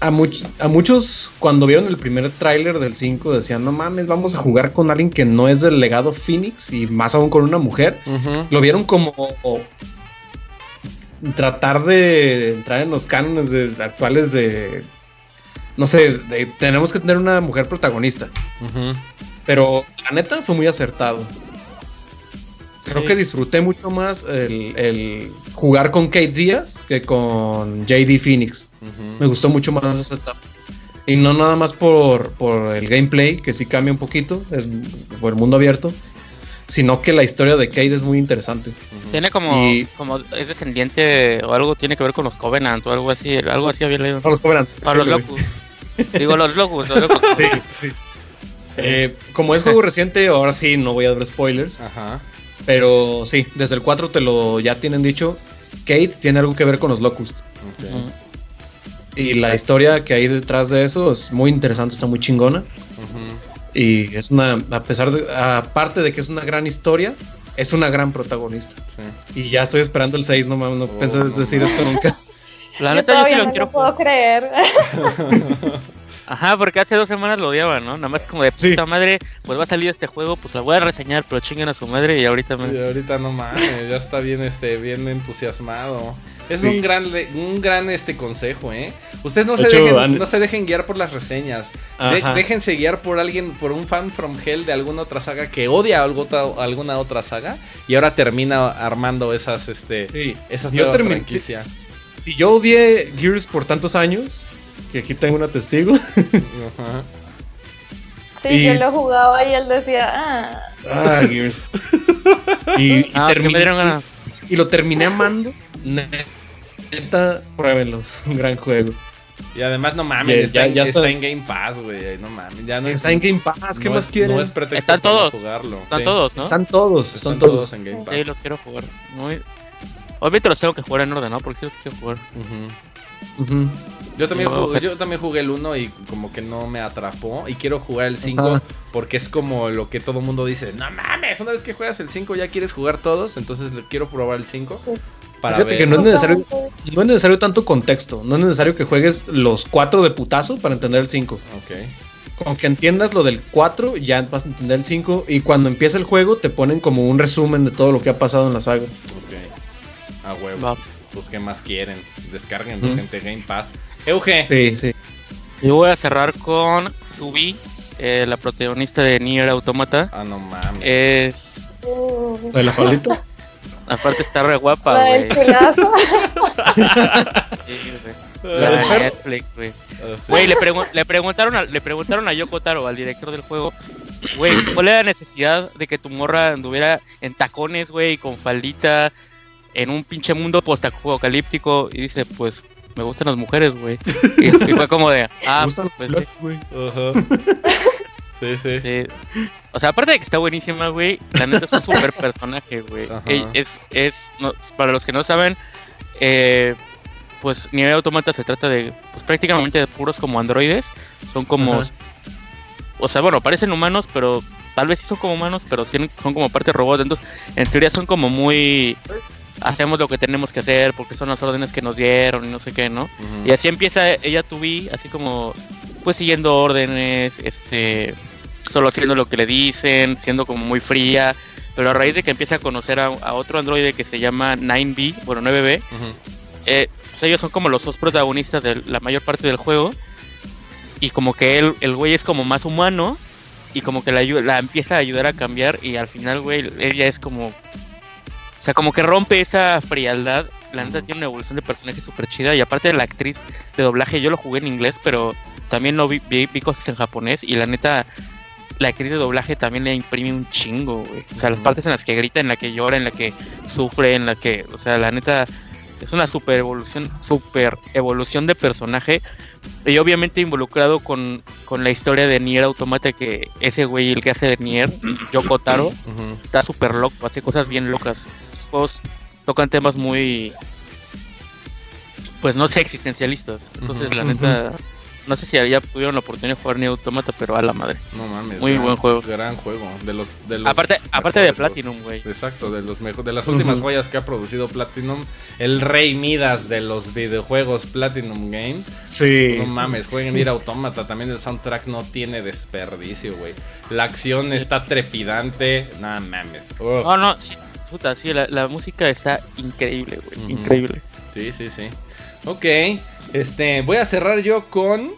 a, 0.00 0.10
much- 0.10 0.44
a 0.58 0.68
muchos 0.68 1.30
cuando 1.38 1.64
vieron 1.66 1.86
el 1.86 1.96
primer 1.96 2.30
tráiler 2.32 2.78
del 2.78 2.92
5 2.94 3.32
decían, 3.32 3.64
no 3.64 3.72
mames, 3.72 4.06
vamos 4.06 4.34
a 4.34 4.38
jugar 4.38 4.72
con 4.74 4.90
alguien 4.90 5.08
que 5.08 5.24
no 5.24 5.48
es 5.48 5.62
del 5.62 5.80
legado 5.80 6.12
Phoenix 6.12 6.70
y 6.72 6.86
más 6.86 7.14
aún 7.14 7.30
con 7.30 7.44
una 7.44 7.56
mujer. 7.58 7.98
Lo 8.50 8.60
vieron 8.60 8.84
como 8.84 9.14
tratar 11.34 11.84
de 11.84 12.54
entrar 12.54 12.80
en 12.82 12.90
los 12.90 13.06
cánones 13.06 13.50
de- 13.50 13.74
actuales 13.82 14.32
de... 14.32 14.84
No 15.76 15.86
sé, 15.86 16.18
de- 16.18 16.46
tenemos 16.58 16.92
que 16.92 17.00
tener 17.00 17.16
una 17.16 17.40
mujer 17.40 17.68
protagonista. 17.68 18.28
Pero 19.46 19.84
la 20.04 20.10
neta 20.10 20.42
fue 20.42 20.54
muy 20.54 20.66
acertado. 20.66 21.18
Creo 22.84 23.02
Sí. 23.02 23.08
que 23.08 23.16
disfruté 23.16 23.60
mucho 23.60 23.90
más 23.90 24.24
el, 24.24 24.72
el 24.76 25.30
jugar 25.52 25.90
con 25.90 26.06
Kate 26.08 26.28
Díaz 26.28 26.82
que 26.88 27.02
con 27.02 27.86
JD 27.86 28.18
Phoenix. 28.18 28.68
Me 29.20 29.26
gustó 29.26 29.48
mucho 29.50 29.72
más 29.72 29.98
esa 29.98 30.14
etapa. 30.14 30.40
Y 31.06 31.16
no 31.16 31.32
nada 31.34 31.56
más 31.56 31.72
por, 31.72 32.32
por 32.32 32.74
el 32.76 32.86
gameplay, 32.88 33.38
que 33.38 33.52
sí 33.54 33.64
cambia 33.66 33.92
un 33.92 33.98
poquito, 33.98 34.42
es 34.50 34.68
por 35.20 35.32
el 35.32 35.38
mundo 35.38 35.56
abierto, 35.56 35.92
sino 36.68 37.02
que 37.02 37.12
la 37.12 37.24
historia 37.24 37.56
de 37.56 37.68
Kate 37.68 37.94
es 37.94 38.02
muy 38.02 38.18
interesante. 38.18 38.70
Tiene 39.10 39.30
como, 39.30 39.68
Y- 39.72 39.86
como 39.96 40.18
es 40.18 40.46
descendiente 40.46 41.42
o 41.44 41.52
algo 41.54 41.74
tiene 41.74 41.96
que 41.96 42.04
ver 42.04 42.12
con 42.12 42.24
los 42.24 42.36
Covenant 42.36 42.86
o 42.86 42.92
algo 42.92 43.10
así, 43.10 43.36
algo 43.38 43.68
así 43.68 43.82
había 43.84 43.98
leído. 43.98 44.20
Para 44.20 44.30
los 44.32 44.40
Covenants. 44.40 44.74
Para 44.82 44.98
los 44.98 45.08
locos. 45.08 45.40
Digo 46.16 46.36
los 46.36 46.54
locos, 46.54 46.88
los 46.88 47.00
locos. 47.00 47.20
Sí, 47.36 47.44
sí. 47.80 47.88
Eh, 48.76 49.16
como 49.32 49.56
es 49.56 49.62
juego 49.64 49.82
reciente, 49.82 50.28
ahora 50.28 50.52
sí 50.52 50.76
no 50.76 50.92
voy 50.92 51.06
a 51.06 51.14
dar 51.14 51.26
spoilers. 51.26 51.80
Ajá. 51.80 52.20
Pero 52.64 53.24
sí, 53.26 53.44
desde 53.56 53.74
el 53.74 53.82
4 53.82 54.10
te 54.10 54.20
lo 54.20 54.60
ya 54.60 54.76
tienen 54.76 55.02
dicho. 55.02 55.36
Kate 55.84 56.08
tiene 56.20 56.38
algo 56.38 56.54
que 56.54 56.64
ver 56.64 56.78
con 56.78 56.90
los 56.90 57.00
Locust. 57.00 57.32
ok. 57.36 57.84
Ujú. 57.84 58.10
Y 59.16 59.34
la 59.34 59.52
historia 59.52 60.04
que 60.04 60.14
hay 60.14 60.28
detrás 60.28 60.70
de 60.70 60.84
eso 60.84 61.10
es 61.10 61.32
muy 61.32 61.50
interesante, 61.50 61.94
está 61.94 62.06
muy 62.06 62.20
chingona. 62.20 62.62
Y 63.80 64.14
es 64.16 64.30
una, 64.32 64.58
a 64.70 64.82
pesar 64.82 65.10
de, 65.10 65.32
aparte 65.34 66.00
de 66.02 66.12
que 66.12 66.20
es 66.20 66.28
una 66.28 66.42
gran 66.44 66.66
historia, 66.66 67.14
es 67.56 67.72
una 67.72 67.88
gran 67.90 68.12
protagonista. 68.12 68.74
Sí. 69.34 69.40
Y 69.42 69.50
ya 69.50 69.62
estoy 69.62 69.80
esperando 69.82 70.16
el 70.16 70.24
6, 70.24 70.46
no 70.48 70.56
mames, 70.56 70.78
no 70.78 70.84
Oh, 70.86 70.98
pensé 70.98 71.18
no 71.18 71.24
decir 71.30 71.62
esto 71.62 71.84
nunca. 71.84 72.16
La 72.80 72.90
Yo 72.90 72.94
neta 72.96 73.12
yo 73.12 73.18
sí 73.18 73.24
todavía 73.24 73.38
lo 73.38 73.44
no 73.46 73.50
quiero 73.50 73.66
lo 73.66 73.70
puedo 73.72 73.94
creer. 73.96 74.50
Ajá, 76.26 76.56
porque 76.58 76.80
hace 76.80 76.94
dos 76.94 77.08
semanas 77.08 77.38
lo 77.38 77.48
odiaba, 77.48 77.80
¿no? 77.80 77.96
Nada 77.96 78.08
más 78.08 78.20
como 78.22 78.42
de 78.42 78.52
Sí. 78.54 78.70
puta 78.70 78.84
madre, 78.84 79.18
pues 79.42 79.58
va 79.58 79.62
a 79.64 79.66
salir 79.66 79.88
este 79.90 80.06
juego, 80.06 80.36
pues 80.36 80.54
la 80.54 80.60
voy 80.60 80.76
a 80.76 80.80
reseñar, 80.80 81.24
pero 81.28 81.40
chinguen 81.40 81.68
a 81.70 81.74
su 81.74 81.86
madre 81.86 82.18
y 82.20 82.24
ahorita 82.26 82.54
Y 82.54 82.58
me... 82.58 82.86
ahorita 82.86 83.18
no 83.18 83.32
mames, 83.32 83.88
ya 83.88 83.96
está 83.96 84.20
bien 84.20 84.42
este 84.44 84.76
bien 84.76 85.08
entusiasmado. 85.08 86.14
Es 86.48 86.62
Sí. 86.62 86.66
un 86.68 86.80
gran 86.80 87.12
le- 87.12 87.28
un 87.34 87.60
gran 87.60 87.90
este 87.90 88.16
consejo, 88.16 88.72
¿eh? 88.72 88.92
Ustedes 89.22 89.46
no 89.46 89.56
De 89.56 89.62
se 89.62 89.68
hecho, 89.68 89.84
dejen 89.84 89.98
han- 89.98 90.14
no 90.18 90.26
se 90.26 90.38
dejen 90.38 90.64
guiar 90.66 90.86
por 90.86 90.96
las 90.96 91.12
reseñas. 91.12 91.72
De- 91.98 92.22
déjense 92.34 92.72
guiar 92.76 93.02
por 93.02 93.18
alguien 93.18 93.50
por 93.52 93.72
un 93.72 93.86
fan 93.86 94.10
from 94.10 94.36
hell 94.44 94.64
de 94.64 94.72
alguna 94.72 95.02
otra 95.02 95.20
saga 95.20 95.50
que 95.50 95.68
odia 95.68 96.02
algo 96.02 96.26
alguna 96.58 96.98
otra 96.98 97.22
saga 97.22 97.58
y 97.86 97.94
ahora 97.96 98.14
termina 98.14 98.68
armando 98.68 99.32
esas 99.34 99.68
este 99.68 100.08
Sí. 100.10 100.36
esas 100.48 100.72
Yo 100.72 100.84
nuevas 100.84 100.96
terminé- 100.96 101.16
franquicias. 101.16 101.66
Si 102.24 102.34
yo 102.34 102.50
odié 102.52 103.12
Gears 103.18 103.46
por 103.46 103.64
tantos 103.64 103.94
años, 103.94 104.46
que 104.92 105.00
aquí 105.00 105.14
tengo 105.14 105.36
una 105.36 105.48
testigo. 105.48 105.92
Ajá. 106.16 107.02
Sí, 108.42 108.48
Y- 108.50 108.64
yo 108.66 108.74
lo 108.74 108.92
jugaba 108.92 109.44
y 109.44 109.52
él 109.54 109.66
decía, 109.68 110.12
ah, 110.14 110.62
Ah, 110.88 111.20
Gears. 111.28 111.70
Y, 112.78 112.92
y 112.98 113.10
Ah, 113.14 113.26
terminé- 113.28 113.64
ganas. 113.64 114.04
y 114.48 114.56
lo 114.56 114.68
terminé 114.68 115.06
amando. 115.06 115.52
Neta, 116.92 117.42
pruébenlos. 117.56 118.18
Un 118.26 118.36
gran 118.36 118.56
juego. 118.56 118.92
Y 119.54 119.62
además, 119.62 119.94
no 119.94 120.02
mames, 120.02 120.36
Ya- 120.36 120.42
está, 120.44 120.58
ya- 120.60 120.66
en, 120.66 120.74
ya 120.74 120.82
está 120.82 120.98
está. 121.00 121.10
en 121.10 121.20
Game 121.20 121.44
Pass, 121.46 121.78
güey. 121.78 122.18
No 122.18 122.28
mames, 122.28 122.66
ya 122.66 122.80
no 122.80 122.88
Está 122.88 123.12
en 123.12 123.20
Game 123.20 123.40
Pass, 123.44 123.78
¿qué 123.78 123.88
no 123.88 123.94
más 123.94 124.06
es- 124.06 124.10
quieren? 124.12 124.34
No 124.36 124.42
es 124.42 124.50
pretexto 124.50 124.78
Están 124.94 125.00
para 125.00 125.14
todos. 125.16 125.30
jugarlo. 125.32 125.78
Están 125.78 125.98
sí. 126.00 126.04
todos, 126.04 126.36
¿no? 126.36 126.42
Están 126.42 126.66
todos, 126.66 127.06
Están 127.14 127.16
están 127.34 127.38
todos 127.38 127.52
todos. 127.70 127.72
en 127.74 127.84
Game. 127.84 128.04
Pass. 128.04 128.14
Sí, 128.16 128.24
los 128.24 128.36
quiero 128.38 128.56
jugar. 128.58 128.84
Muy... 129.14 129.40
Obviamente 130.20 130.48
los 130.48 130.58
tengo 130.58 130.74
que 130.74 130.82
jugar 130.82 131.02
en 131.02 131.12
orden, 131.12 131.30
¿no? 131.30 131.38
Porque 131.38 131.60
sí 131.60 131.66
los 131.66 131.74
quiero 131.82 131.96
jugar. 131.98 132.18
Ujú. 132.34 133.52
Ujú. 133.54 133.68
Yo 134.16 134.26
también, 134.28 134.50
Yo- 134.50 134.66
jugué, 134.66 134.80
yo 134.80 134.96
también 134.96 135.20
jugué 135.20 135.40
el 135.40 135.50
1 135.50 135.76
y 135.76 135.88
como 136.10 136.32
que 136.32 136.40
no 136.42 136.66
me 136.66 136.80
atrapó. 136.80 137.48
Y 137.48 137.54
quiero 137.54 137.78
jugar 137.78 138.08
el 138.08 138.18
5 138.18 138.42
Ajá. 138.56 138.62
porque 138.92 139.16
es 139.16 139.28
como 139.28 139.70
lo 139.70 139.88
que 139.88 140.00
todo 140.00 140.20
mundo 140.20 140.44
dice. 140.44 140.72
No 140.72 140.90
mames, 140.90 141.38
una 141.38 141.52
vez 141.52 141.62
que 141.62 141.72
juegas 141.74 142.00
el 142.00 142.08
5 142.08 142.34
ya 142.34 142.48
quieres 142.48 142.72
jugar 142.72 142.98
todos. 142.98 143.36
Entonces 143.36 143.72
le- 143.72 143.84
quiero 143.86 144.10
probar 144.10 144.38
el 144.40 144.46
5 144.46 144.80
para 145.40 145.56
Fíjate 145.56 145.74
ver. 145.76 145.78
que 145.84 145.86
no 145.86 145.96
es 145.96 146.02
necesario, 146.02 146.44
no 146.92 147.00
es 147.02 147.06
necesario 147.06 147.38
tanto 147.38 147.64
contexto. 147.64 148.22
No 148.24 148.36
es 148.36 148.42
necesario 148.42 148.74
que 148.76 148.84
juegues 148.84 149.26
los 149.28 149.64
cuatro 149.64 150.02
de 150.02 150.10
putazo 150.10 150.58
para 150.58 150.74
entender 150.74 151.00
el 151.02 151.08
5. 151.08 151.34
Ok. 151.34 152.44
Con 152.44 152.56
que 152.56 152.66
entiendas 152.68 153.14
lo 153.14 153.22
del 153.24 153.40
4, 153.50 153.96
ya 153.96 154.22
vas 154.22 154.44
a 154.44 154.48
entender 154.48 154.78
el 154.78 154.84
5. 154.84 155.24
Y 155.28 155.40
cuando 155.40 155.68
empieza 155.68 155.98
el 155.98 156.04
juego, 156.04 156.36
te 156.36 156.50
ponen 156.50 156.78
como 156.80 157.08
un 157.08 157.18
resumen 157.18 157.64
de 157.64 157.70
todo 157.72 157.90
lo 157.92 158.00
que 158.00 158.10
ha 158.10 158.18
pasado 158.18 158.46
en 158.46 158.54
la 158.54 158.60
saga. 158.60 158.82
Ok. 158.82 160.24
A 160.24 160.34
huevo. 160.34 160.60
Va. 160.64 160.76
Pues 161.12 161.26
qué 161.30 161.38
más 161.40 161.62
quieren. 161.62 162.00
Descarguen 162.32 162.84
Ujú. 162.84 162.94
gente 162.96 163.20
Game 163.20 163.42
Pass. 163.46 163.70
Euge. 164.06 164.46
Sí, 164.48 164.76
sí. 164.76 164.94
Yo 165.62 165.74
voy 165.76 165.90
a 165.90 165.96
cerrar 165.96 166.32
con 166.34 166.92
Subi, 167.16 167.56
eh, 167.98 168.24
la 168.28 168.36
protagonista 168.36 169.02
de 169.02 169.18
Nier 169.18 169.48
Automata. 169.48 170.08
Ah, 170.12 170.22
no 170.22 170.38
mames. 170.38 170.80
Es. 170.82 171.34
uh, 171.84 172.38
¿Lo 172.44 172.50
de 172.52 172.62
la 172.62 172.72
faldita? 172.72 173.24
Aparte 173.88 174.22
está 174.22 174.42
re 174.42 174.56
guapa, 174.56 174.94
la 174.94 175.00
güey. 175.08 175.28
La 178.42 178.70
de 178.70 178.98
Netflix, 179.00 179.46
güey. 179.56 179.72
Güey, 180.28 180.46
le, 180.46 180.56
pregun- 180.56 180.86
le 180.92 181.04
preguntaron 181.04 181.56
a, 181.56 181.64
le 181.64 181.80
preguntaron 181.80 182.28
a 182.28 182.32
Yoko 182.32 182.60
Taro, 182.60 182.86
al 182.86 182.96
director 182.96 183.30
del 183.30 183.40
juego, 183.40 183.72
güey, 184.36 184.54
¿cuál 184.74 184.88
era 184.88 184.98
la 184.98 185.02
necesidad 185.04 185.72
de 185.74 185.86
que 185.86 185.98
tu 185.98 186.08
morra 186.08 186.52
anduviera 186.52 187.00
en 187.20 187.34
tacones, 187.34 187.90
güey, 187.90 188.16
con 188.16 188.36
faldita, 188.36 189.12
en 189.74 189.90
un 189.90 190.04
pinche 190.04 190.34
mundo 190.34 190.62
post-apocalíptico? 190.62 191.88
Y 191.92 192.02
dice, 192.02 192.24
pues, 192.24 192.62
me 192.96 193.02
gustan 193.02 193.26
las 193.26 193.36
mujeres, 193.36 193.74
güey. 193.74 193.98
Y, 194.38 194.46
y 194.48 194.74
fue 194.74 194.86
como 194.88 195.10
de, 195.10 195.28
ah, 195.46 195.60
¿Te 195.60 195.64
gustan 195.66 195.90
pues, 195.96 196.10
güey? 196.40 196.56
Ajá. 196.56 197.12
Sí, 198.40 198.56
sí. 198.62 198.80
sí. 198.80 199.06
O 199.72 199.80
sea, 199.80 199.90
aparte 199.90 200.12
de 200.12 200.18
que 200.18 200.24
está 200.24 200.38
buenísima, 200.38 200.88
güey, 200.88 201.18
la 201.32 201.46
neta 201.46 201.66
es 201.66 201.72
un 201.72 201.82
super 201.82 202.12
personaje, 202.20 202.80
güey. 202.82 203.08
Es, 203.54 203.68
es, 203.90 204.14
no, 204.40 204.52
para 204.76 204.92
los 204.92 205.04
que 205.04 205.12
no 205.12 205.24
saben, 205.24 205.56
eh, 206.20 206.74
pues 207.42 207.68
Nier 207.72 207.92
Automata 207.92 208.32
se 208.32 208.44
trata 208.44 208.68
de, 208.68 208.92
pues 209.12 209.24
prácticamente 209.24 209.78
de 209.78 209.86
puros 209.86 210.16
como 210.18 210.40
androides. 210.40 210.86
Son 211.32 211.44
como, 211.44 211.82
Ajá. 211.82 211.90
o 212.98 213.08
sea, 213.08 213.20
bueno, 213.20 213.40
parecen 213.40 213.72
humanos, 213.72 214.06
pero 214.12 214.42
tal 214.74 214.86
vez 214.86 215.00
sí 215.00 215.06
son 215.06 215.18
como 215.18 215.34
humanos, 215.34 215.62
pero 215.68 215.84
sí 215.84 215.98
son 216.22 216.34
como 216.34 216.48
parte 216.48 216.72
robots. 216.72 217.02
Entonces, 217.02 217.26
en 217.56 217.66
teoría 217.68 217.90
son 217.90 218.06
como 218.06 218.28
muy, 218.28 218.96
hacemos 219.60 219.98
lo 219.98 220.08
que 220.08 220.18
tenemos 220.18 220.52
que 220.52 220.60
hacer 220.60 220.94
porque 220.94 221.14
son 221.14 221.28
las 221.28 221.42
órdenes 221.42 221.72
que 221.72 221.82
nos 221.82 221.96
dieron 221.96 222.44
y 222.44 222.48
no 222.48 222.60
sé 222.60 222.72
qué, 222.72 222.88
¿no? 222.88 223.08
Y 223.44 223.50
así 223.50 223.68
empieza 223.68 224.14
ella 224.14 224.44
be, 224.50 224.88
así 224.92 225.08
como 225.08 225.54
pues 226.04 226.16
siguiendo 226.16 226.56
órdenes, 226.56 227.34
este 227.42 228.14
solo 228.68 228.88
haciendo 228.88 229.14
lo 229.14 229.26
que 229.26 229.36
le 229.36 229.46
dicen, 229.46 230.16
siendo 230.22 230.46
como 230.46 230.64
muy 230.64 230.80
fría, 230.80 231.34
pero 231.76 231.90
a 231.90 231.92
raíz 231.92 232.14
de 232.14 232.22
que 232.22 232.30
empieza 232.30 232.56
a 232.56 232.58
conocer 232.58 232.98
a, 233.00 233.06
a 233.06 233.34
otro 233.34 233.58
androide 233.58 233.92
que 233.92 234.04
se 234.04 234.18
llama 234.18 234.56
9B, 234.56 235.24
bueno 235.24 235.42
9B, 235.42 235.78
Ujú. 235.78 236.12
eh, 236.66 236.88
pues 237.10 237.22
ellos 237.22 237.40
son 237.40 237.50
como 237.50 237.68
los 237.68 237.84
dos 237.84 237.96
protagonistas 237.96 238.62
de 238.62 238.82
la 238.86 239.00
mayor 239.00 239.22
parte 239.22 239.46
del 239.46 239.56
juego 239.56 239.90
y 241.00 241.10
como 241.10 241.34
que 241.34 241.58
él, 241.58 241.74
el 241.80 241.94
güey 241.94 242.14
es 242.14 242.24
como 242.24 242.44
más 242.44 242.64
humano 242.64 243.16
y 243.74 243.80
como 243.82 244.02
que 244.02 244.12
la, 244.12 244.22
la 244.22 244.58
empieza 244.58 244.96
a 244.96 244.98
ayudar 244.98 245.26
a 245.26 245.32
cambiar 245.32 245.78
y 245.82 245.96
al 245.96 246.08
final, 246.08 246.40
güey, 246.40 246.70
ella 246.78 247.06
es 247.06 247.18
como, 247.18 247.48
o 247.48 247.52
sea, 248.62 248.74
como 248.74 248.92
que 248.92 249.02
rompe 249.02 249.40
esa 249.40 249.80
frialdad. 249.80 250.46
La 250.72 250.84
neta 250.84 251.00
tiene 251.02 251.18
una 251.20 251.26
evolución 251.26 251.56
de 251.56 251.62
personaje 251.62 252.00
súper 252.00 252.26
chida 252.28 252.54
y 252.54 252.60
aparte 252.60 252.88
de 252.88 252.94
la 252.94 253.04
actriz 253.04 253.36
de 253.76 253.82
doblaje, 253.82 254.20
yo 254.20 254.30
lo 254.30 254.36
jugué 254.36 254.58
en 254.58 254.66
inglés, 254.66 254.96
pero 255.04 255.34
también 255.70 255.96
lo 255.96 256.08
vi, 256.08 256.20
vi, 256.28 256.46
vi 256.46 256.60
cosas 256.60 256.86
en 256.88 256.94
japonés 256.96 257.42
y 257.44 257.54
la 257.56 257.66
neta, 257.66 258.04
la 258.78 258.88
actriz 258.88 259.10
de 259.10 259.16
doblaje 259.16 259.56
también 259.56 259.84
le 259.84 259.94
imprime 259.94 260.32
un 260.32 260.48
chingo, 260.50 261.04
güey. 261.04 261.24
O 261.36 261.40
sea, 261.40 261.50
las 261.50 261.60
partes 261.60 261.84
en 261.86 261.92
las 261.92 262.04
que 262.04 262.14
grita, 262.14 262.40
en 262.40 262.48
la 262.48 262.56
que 262.56 262.72
llora, 262.72 262.96
en 262.96 263.04
la 263.04 263.10
que 263.10 263.32
sufre, 263.72 264.14
en 264.14 264.26
la 264.26 264.34
que, 264.34 264.64
o 264.72 264.78
sea, 264.78 264.98
la 264.98 265.10
neta 265.10 265.44
es 266.00 266.12
una 266.12 266.26
super 266.26 266.58
evolución, 266.58 267.10
super 267.20 267.78
evolución 267.94 268.46
de 268.46 268.54
personaje 268.54 269.20
y 269.84 269.98
obviamente 269.98 270.40
involucrado 270.40 271.00
con, 271.00 271.42
con 271.64 271.82
la 271.82 271.90
historia 271.90 272.26
de 272.28 272.38
Nier 272.38 272.64
Automata 272.64 273.12
que 273.12 273.48
ese 273.60 273.84
güey 273.84 274.12
el 274.12 274.22
que 274.22 274.30
hace 274.30 274.46
de 274.46 274.56
Nier, 274.58 274.90
Yoko 275.32 275.58
Taro, 275.58 275.92
está 276.44 276.62
súper 276.62 276.94
loco, 276.94 277.26
hace 277.26 277.42
cosas 277.42 277.68
bien 277.68 277.90
locas. 277.90 278.18
Sus 278.56 278.66
juegos 278.70 279.00
tocan 279.44 279.68
temas 279.68 279.96
muy 279.96 280.52
pues 282.40 282.54
no 282.54 282.68
sé, 282.68 282.80
existencialistas. 282.80 283.62
Entonces 283.80 284.14
la 284.14 284.24
neta 284.24 284.72
no 285.28 285.36
sé 285.36 285.46
si 285.46 285.56
ya 285.68 285.80
tuvieron 285.80 286.14
la 286.14 286.20
oportunidad 286.20 286.56
de 286.56 286.62
jugar 286.62 286.78
Nier 286.78 286.90
Automata, 286.90 287.32
pero 287.38 287.56
a 287.56 287.62
la 287.62 287.72
madre. 287.72 287.98
No 288.16 288.26
mames. 288.26 288.60
Muy 288.60 288.72
gran- 288.72 288.82
buen 288.82 288.96
juego. 288.96 289.20
Gran 289.22 289.56
juego. 289.56 289.90
De 290.04 290.12
los, 290.14 290.28
de 290.48 290.58
los 290.58 290.66
Aparte 290.66 290.98
aparte 291.12 291.40
de. 291.40 291.52
Platinum, 291.52 292.02
güey. 292.02 292.18
Exacto, 292.24 292.70
de 292.70 292.82
los 292.82 293.00
mejo- 293.00 293.22
de 293.22 293.32
las 293.32 293.46
últimas 293.46 293.80
joyas 293.80 294.08
que 294.08 294.16
ha 294.16 294.24
producido 294.24 294.68
Platinum, 294.68 295.24
el 295.58 295.80
rey 295.80 296.14
Midas 296.14 296.68
de 296.68 296.80
los 296.80 297.14
videojuegos 297.14 297.86
Platinum 297.86 298.50
Games. 298.50 298.86
Sí. 299.04 299.56
No 299.58 299.66
mames, 299.66 300.06
jueguen 300.06 300.36
ir 300.38 300.48
Automata, 300.48 301.06
también 301.06 301.30
el 301.30 301.38
soundtrack 301.40 301.86
no 301.86 302.02
tiene 302.02 302.42
desperdicio, 302.42 303.36
güey. 303.36 303.54
La 303.90 304.04
acción 304.04 304.52
está 304.52 304.84
trepidante, 304.84 305.86
no 306.00 306.08
mames. 306.20 306.68
No, 306.80 307.16
no, 307.16 307.36
sí, 307.40 307.54
puta, 307.90 308.14
sí, 308.16 308.32
la, 308.32 308.46
la 308.48 308.68
música 308.68 309.08
está 309.08 309.40
increíble, 309.56 310.20
güey, 310.24 310.52
increíble. 310.52 311.02
Sí, 311.34 311.52
sí, 311.52 311.68
sí. 311.70 311.88
Ok, 312.44 312.64
este, 313.32 313.82
voy 313.82 313.96
a 313.98 314.04
cerrar 314.04 314.38
yo 314.40 314.66
con 314.66 315.10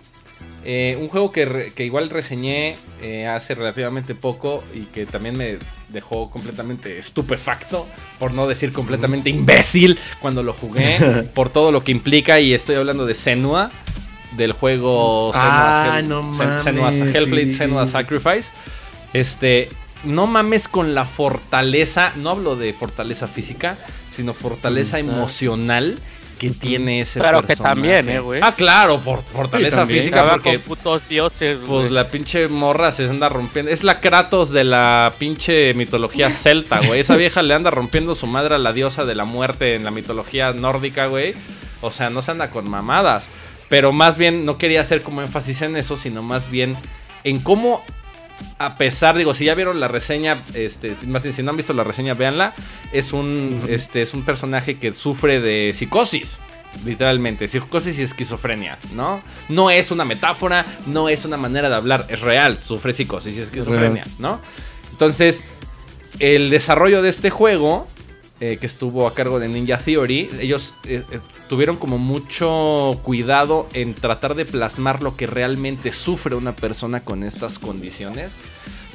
eh, 0.64 0.96
un 1.00 1.08
juego 1.08 1.32
que, 1.32 1.44
re- 1.44 1.72
que 1.72 1.84
igual 1.84 2.10
reseñé 2.10 2.76
eh, 3.02 3.26
hace 3.26 3.54
relativamente 3.54 4.14
poco 4.14 4.62
y 4.74 4.80
que 4.80 5.06
también 5.06 5.36
me 5.38 5.58
dejó 5.88 6.30
completamente 6.30 6.98
estupefacto, 6.98 7.86
por 8.18 8.32
no 8.32 8.46
decir 8.46 8.72
completamente 8.72 9.30
imbécil 9.30 9.98
cuando 10.20 10.42
lo 10.42 10.52
jugué, 10.52 11.28
por 11.34 11.48
todo 11.48 11.72
lo 11.72 11.82
que 11.82 11.92
implica 11.92 12.40
y 12.40 12.52
estoy 12.54 12.76
hablando 12.76 13.06
de 13.06 13.14
Senua, 13.14 13.70
del 14.36 14.52
juego 14.52 15.32
Ah, 15.34 15.96
Senua's 16.00 16.28
no 16.36 16.58
Senua's 16.62 16.96
Hellblade, 17.00 17.46
sí. 17.50 17.52
Senua's 17.56 17.90
Sacrifice. 17.90 18.50
Este, 19.12 19.68
no 20.04 20.26
mames 20.28 20.68
con 20.68 20.94
la 20.94 21.04
fortaleza, 21.04 22.12
no 22.16 22.30
hablo 22.30 22.54
de 22.54 22.72
fortaleza 22.72 23.26
física, 23.26 23.76
sino 24.14 24.32
fortaleza 24.34 24.98
emocional 25.00 25.98
que 26.40 26.48
tiene 26.50 27.02
ese 27.02 27.20
Claro 27.20 27.42
que 27.42 27.48
personaje. 27.48 27.74
también, 27.76 28.08
eh, 28.08 28.18
güey. 28.18 28.40
Ah, 28.42 28.54
claro, 28.54 28.98
por 29.02 29.22
fortaleza 29.22 29.70
Sí, 29.70 29.76
también. 29.76 29.98
física 30.00 30.30
porque 30.30 30.54
con 30.58 30.62
putos 30.62 31.06
dioses, 31.06 31.58
pues 31.58 31.68
güey. 31.68 31.90
la 31.90 32.08
pinche 32.08 32.48
morra 32.48 32.92
se 32.92 33.04
anda 33.04 33.28
rompiendo. 33.28 33.70
Es 33.70 33.84
la 33.84 34.00
Kratos 34.00 34.50
de 34.50 34.64
la 34.64 35.12
pinche 35.18 35.74
mitología 35.74 36.30
celta, 36.32 36.80
güey. 36.86 37.00
Esa 37.00 37.16
vieja 37.16 37.42
le 37.42 37.52
anda 37.52 37.70
rompiendo 37.70 38.14
su 38.14 38.26
madre 38.26 38.54
a 38.54 38.58
la 38.58 38.72
diosa 38.72 39.04
de 39.04 39.14
la 39.14 39.26
muerte 39.26 39.74
en 39.74 39.84
la 39.84 39.90
mitología 39.90 40.54
nórdica, 40.54 41.06
güey. 41.08 41.34
O 41.82 41.90
sea, 41.90 42.08
no 42.08 42.22
se 42.22 42.30
anda 42.30 42.48
con 42.50 42.68
mamadas. 42.70 43.28
Pero 43.68 43.92
más 43.92 44.16
bien 44.16 44.46
no 44.46 44.56
quería 44.56 44.80
hacer 44.80 45.02
como 45.02 45.20
énfasis 45.20 45.60
en 45.60 45.76
eso, 45.76 45.96
sino 45.98 46.22
más 46.22 46.50
bien 46.50 46.74
en 47.22 47.38
cómo, 47.38 47.84
a 48.58 48.76
pesar, 48.76 49.16
digo, 49.16 49.34
si 49.34 49.46
ya 49.46 49.54
vieron 49.54 49.80
la 49.80 49.88
reseña, 49.88 50.44
este, 50.54 50.94
más 51.06 51.22
bien 51.22 51.34
si 51.34 51.42
no 51.42 51.50
han 51.50 51.56
visto 51.56 51.72
la 51.72 51.84
reseña, 51.84 52.14
véanla. 52.14 52.52
Es 52.92 53.12
un, 53.12 53.62
este, 53.68 54.02
es 54.02 54.14
un 54.14 54.22
personaje 54.22 54.78
que 54.78 54.92
sufre 54.92 55.40
de 55.40 55.72
psicosis. 55.74 56.40
Literalmente, 56.84 57.48
psicosis 57.48 57.98
y 57.98 58.02
esquizofrenia, 58.02 58.78
¿no? 58.94 59.22
No 59.48 59.70
es 59.70 59.90
una 59.90 60.04
metáfora, 60.04 60.64
no 60.86 61.08
es 61.08 61.24
una 61.24 61.36
manera 61.36 61.68
de 61.68 61.74
hablar, 61.74 62.06
es 62.08 62.20
real, 62.20 62.62
sufre 62.62 62.92
psicosis 62.92 63.36
y 63.36 63.40
esquizofrenia, 63.40 64.04
¿no? 64.20 64.40
Entonces, 64.92 65.44
el 66.20 66.48
desarrollo 66.48 67.02
de 67.02 67.08
este 67.08 67.30
juego, 67.30 67.88
eh, 68.40 68.56
que 68.56 68.66
estuvo 68.66 69.06
a 69.06 69.12
cargo 69.12 69.38
de 69.38 69.48
Ninja 69.48 69.76
Theory, 69.76 70.30
ellos 70.40 70.72
eh, 70.84 71.04
eh, 71.10 71.20
tuvieron 71.46 71.76
como 71.76 71.98
mucho 71.98 72.98
cuidado 73.02 73.68
en 73.74 73.92
tratar 73.92 74.34
de 74.34 74.46
plasmar 74.46 75.02
lo 75.02 75.14
que 75.14 75.26
realmente 75.26 75.92
sufre 75.92 76.34
una 76.34 76.56
persona 76.56 77.00
con 77.00 77.22
estas 77.22 77.58
condiciones 77.58 78.38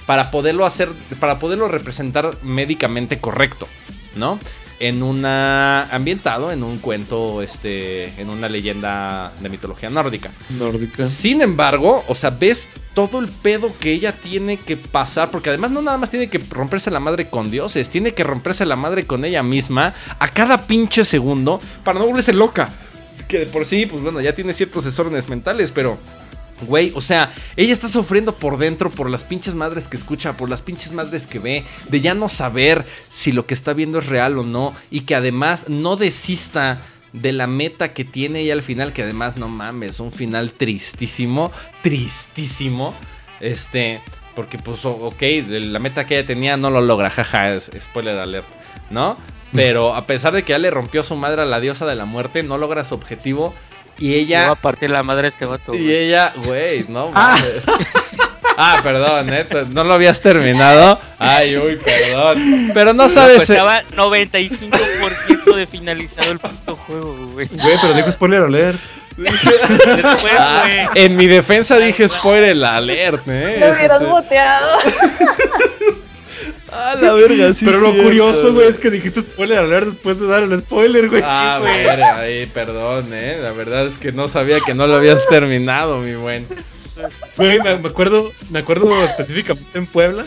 para 0.08 0.32
poderlo 0.32 0.66
hacer, 0.66 0.90
para 1.20 1.38
poderlo 1.38 1.68
representar 1.68 2.32
médicamente 2.42 3.20
correcto, 3.20 3.68
¿no? 4.16 4.40
En 4.80 5.04
una 5.04 5.84
ambientado 5.84 6.52
en 6.52 6.64
un 6.64 6.80
cuento, 6.80 7.42
este, 7.42 8.20
en 8.20 8.30
una 8.30 8.50
leyenda 8.50 9.32
de 9.40 9.50
mitología 9.50 9.90
nórdica. 9.90 10.32
Nórdica. 10.50 11.06
Sin 11.06 11.42
embargo, 11.42 12.04
o 12.08 12.16
sea, 12.16 12.32
ves 12.32 12.70
todo 12.94 13.20
el 13.20 13.28
pedo 13.28 13.74
que 13.80 13.92
ella 13.92 14.14
tiene 14.14 14.58
que 14.58 14.78
pasar, 14.78 15.32
porque 15.32 15.50
además 15.50 15.72
no 15.72 15.82
nada 15.82 15.98
más 15.98 16.10
tiene 16.10 16.30
que 16.30 16.40
romperse 16.50 16.92
la 16.92 17.00
madre 17.00 17.30
con 17.30 17.52
dioses, 17.52 17.90
tiene 17.90 18.14
que 18.14 18.24
romperse 18.24 18.66
la 18.66 18.76
madre 18.76 19.06
con 19.06 19.26
ella 19.26 19.44
misma 19.44 19.94
a 20.20 20.28
cada 20.30 20.66
pinche 20.66 21.04
segundo 21.04 21.60
para 21.84 22.00
no 22.00 22.08
volverse 22.08 22.34
loca. 22.34 22.70
Que 23.28 23.40
de 23.40 23.46
por 23.48 23.66
sí, 23.66 23.86
pues 23.86 24.02
bueno, 24.02 24.22
ya 24.22 24.36
tiene 24.36 24.54
ciertos 24.54 24.84
desórdenes 24.84 25.30
mentales, 25.30 25.72
pero 25.72 25.98
Güey, 26.62 26.94
o 26.96 27.02
sea, 27.02 27.34
ella 27.58 27.74
está 27.74 27.90
sufriendo 27.90 28.34
por 28.36 28.58
dentro 28.58 28.90
por 28.90 29.10
las 29.10 29.24
pinches 29.24 29.56
madres 29.56 29.88
que 29.88 29.98
escucha, 29.98 30.38
por 30.38 30.50
las 30.50 30.62
pinches 30.62 30.94
madres 30.94 31.28
que 31.28 31.40
ve, 31.40 31.66
de 31.90 32.02
ya 32.02 32.14
no 32.14 32.30
saber 32.30 32.86
si 33.10 33.34
lo 33.34 33.46
que 33.46 33.54
está 33.54 33.74
viendo 33.74 34.00
es 34.00 34.08
real 34.08 34.38
o 34.38 34.44
no, 34.44 34.74
y 34.90 35.02
que 35.02 35.16
además 35.16 35.68
no 35.68 35.98
desista 35.98 36.80
de 37.12 37.34
la 37.34 37.48
meta 37.48 37.94
que 37.94 38.06
tiene 38.06 38.42
ella 38.42 38.54
al 38.54 38.62
final, 38.62 38.94
que 38.94 39.04
además 39.04 39.38
no 39.38 39.48
mames, 39.48 40.00
un 40.00 40.12
final 40.12 40.54
tristísimo, 40.54 41.52
tristísimo. 41.82 42.94
Este, 43.42 44.02
porque 44.34 44.58
pues, 44.58 44.86
ok, 44.86 45.22
la 45.50 45.80
meta 45.80 46.06
que 46.06 46.18
ella 46.18 46.26
tenía 46.26 46.58
no 46.58 46.70
lo 46.70 46.82
logra, 46.82 47.10
jaja, 47.10 47.60
spoiler 47.60 48.18
alert, 48.18 48.48
¿no? 48.90 49.18
Pero 49.54 49.96
a 49.96 50.06
pesar 50.06 50.34
de 50.34 50.44
que 50.44 50.52
ya 50.52 50.58
le 50.58 50.70
rompió 50.70 51.04
su 51.04 51.16
madre 51.16 51.42
a 51.42 51.46
la 51.46 51.62
diosa 51.62 51.86
de 51.86 51.96
la 51.96 52.06
muerte, 52.06 52.44
no 52.44 52.58
logra 52.58 52.84
su 52.84 52.96
objetivo 52.96 53.54
y 54.00 54.16
ella 54.16 54.46
va 54.48 54.52
a 54.54 54.56
partir 54.56 54.90
la 54.90 55.04
madre 55.04 55.28
a 55.28 55.30
este 55.30 55.46
vato. 55.46 55.74
y 55.74 55.84
güey. 55.84 55.96
ella, 55.96 56.34
güey, 56.38 56.86
no 56.90 57.12
mames. 57.12 57.64
Ah, 58.58 58.80
perdón, 58.84 59.34
¿eh? 59.34 59.46
No 59.72 59.84
lo 59.84 59.96
habías 59.96 60.22
terminado. 60.22 60.98
Ay, 61.20 61.58
uy, 61.58 61.78
perdón. 61.78 62.72
Pero 62.74 62.94
no 62.94 63.04
Pues 63.04 63.14
sabes. 63.14 63.50
eh, 63.50 63.54
estaba 63.54 63.82
95% 63.96 65.56
de 65.56 65.68
finalizado 65.68 66.32
el 66.32 66.40
puto 66.40 66.78
juego, 66.78 67.16
güey. 67.34 67.48
Güey, 67.48 67.78
pero 67.82 67.94
dijo 67.94 68.10
spoiler 68.14 68.44
alert. 68.44 68.80
Después, 69.18 70.34
ah, 70.40 70.64
güey. 70.94 71.04
en 71.06 71.16
mi 71.18 71.26
defensa 71.28 71.78
dije 71.78 72.08
spoiler 72.08 72.64
alert, 72.64 73.28
¿eh? 73.28 73.58
Lo 73.60 73.72
hubieras 73.72 74.00
sí. 74.00 74.06
boteado. 74.06 74.78
Ah, 76.78 76.96
la 77.02 77.14
verga, 77.14 77.54
sí. 77.54 77.66
pero 77.66 77.80
lo 77.80 77.92
cierto, 77.92 78.04
curioso, 78.04 78.54
güey, 78.54 78.68
es 78.68 78.78
que 78.78 78.92
dijiste 78.92 79.22
spoiler 79.22 79.60
alert 79.60 79.88
después 79.88 80.20
de 80.20 80.28
dar 80.28 80.44
el 80.44 80.60
spoiler, 80.60 81.10
güey. 81.10 81.22
Ah, 81.26 81.60
güey. 81.62 81.86
verga, 81.86 82.18
ahí, 82.20 82.46
perdón, 82.48 83.14
¿eh? 83.14 83.40
La 83.42 83.54
verdad 83.54 83.88
es 83.88 83.98
que 83.98 84.12
no 84.12 84.28
sabía 84.28 84.60
que 84.60 84.74
no 84.74 84.86
lo 84.86 84.96
habías 84.96 85.26
terminado, 85.28 86.00
mi 86.00 86.16
buen. 86.16 86.46
Güey, 87.38 87.60
me, 87.62 87.78
me 87.78 87.90
acuerdo, 87.90 88.32
me 88.50 88.60
acuerdo 88.60 88.90
específicamente 89.06 89.78
en 89.78 89.86
Puebla 89.86 90.26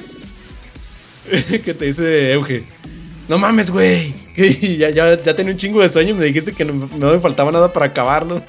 que 1.65 1.75
te 1.75 1.85
dice 1.85 2.33
Euge. 2.33 2.65
No 3.29 3.39
mames, 3.39 3.71
güey. 3.71 4.15
Ya, 4.79 4.91
ya, 4.91 5.21
ya 5.21 5.35
tenía 5.35 5.53
un 5.53 5.59
chingo 5.59 5.83
de 5.83 5.89
sueño 5.89 6.11
y 6.11 6.15
me 6.15 6.25
dijiste 6.27 6.53
que 6.53 6.65
no, 6.65 6.89
no 6.97 7.13
me 7.13 7.19
faltaba 7.19 7.51
nada 7.51 7.73
para 7.73 7.87
acabarlo. 7.87 8.41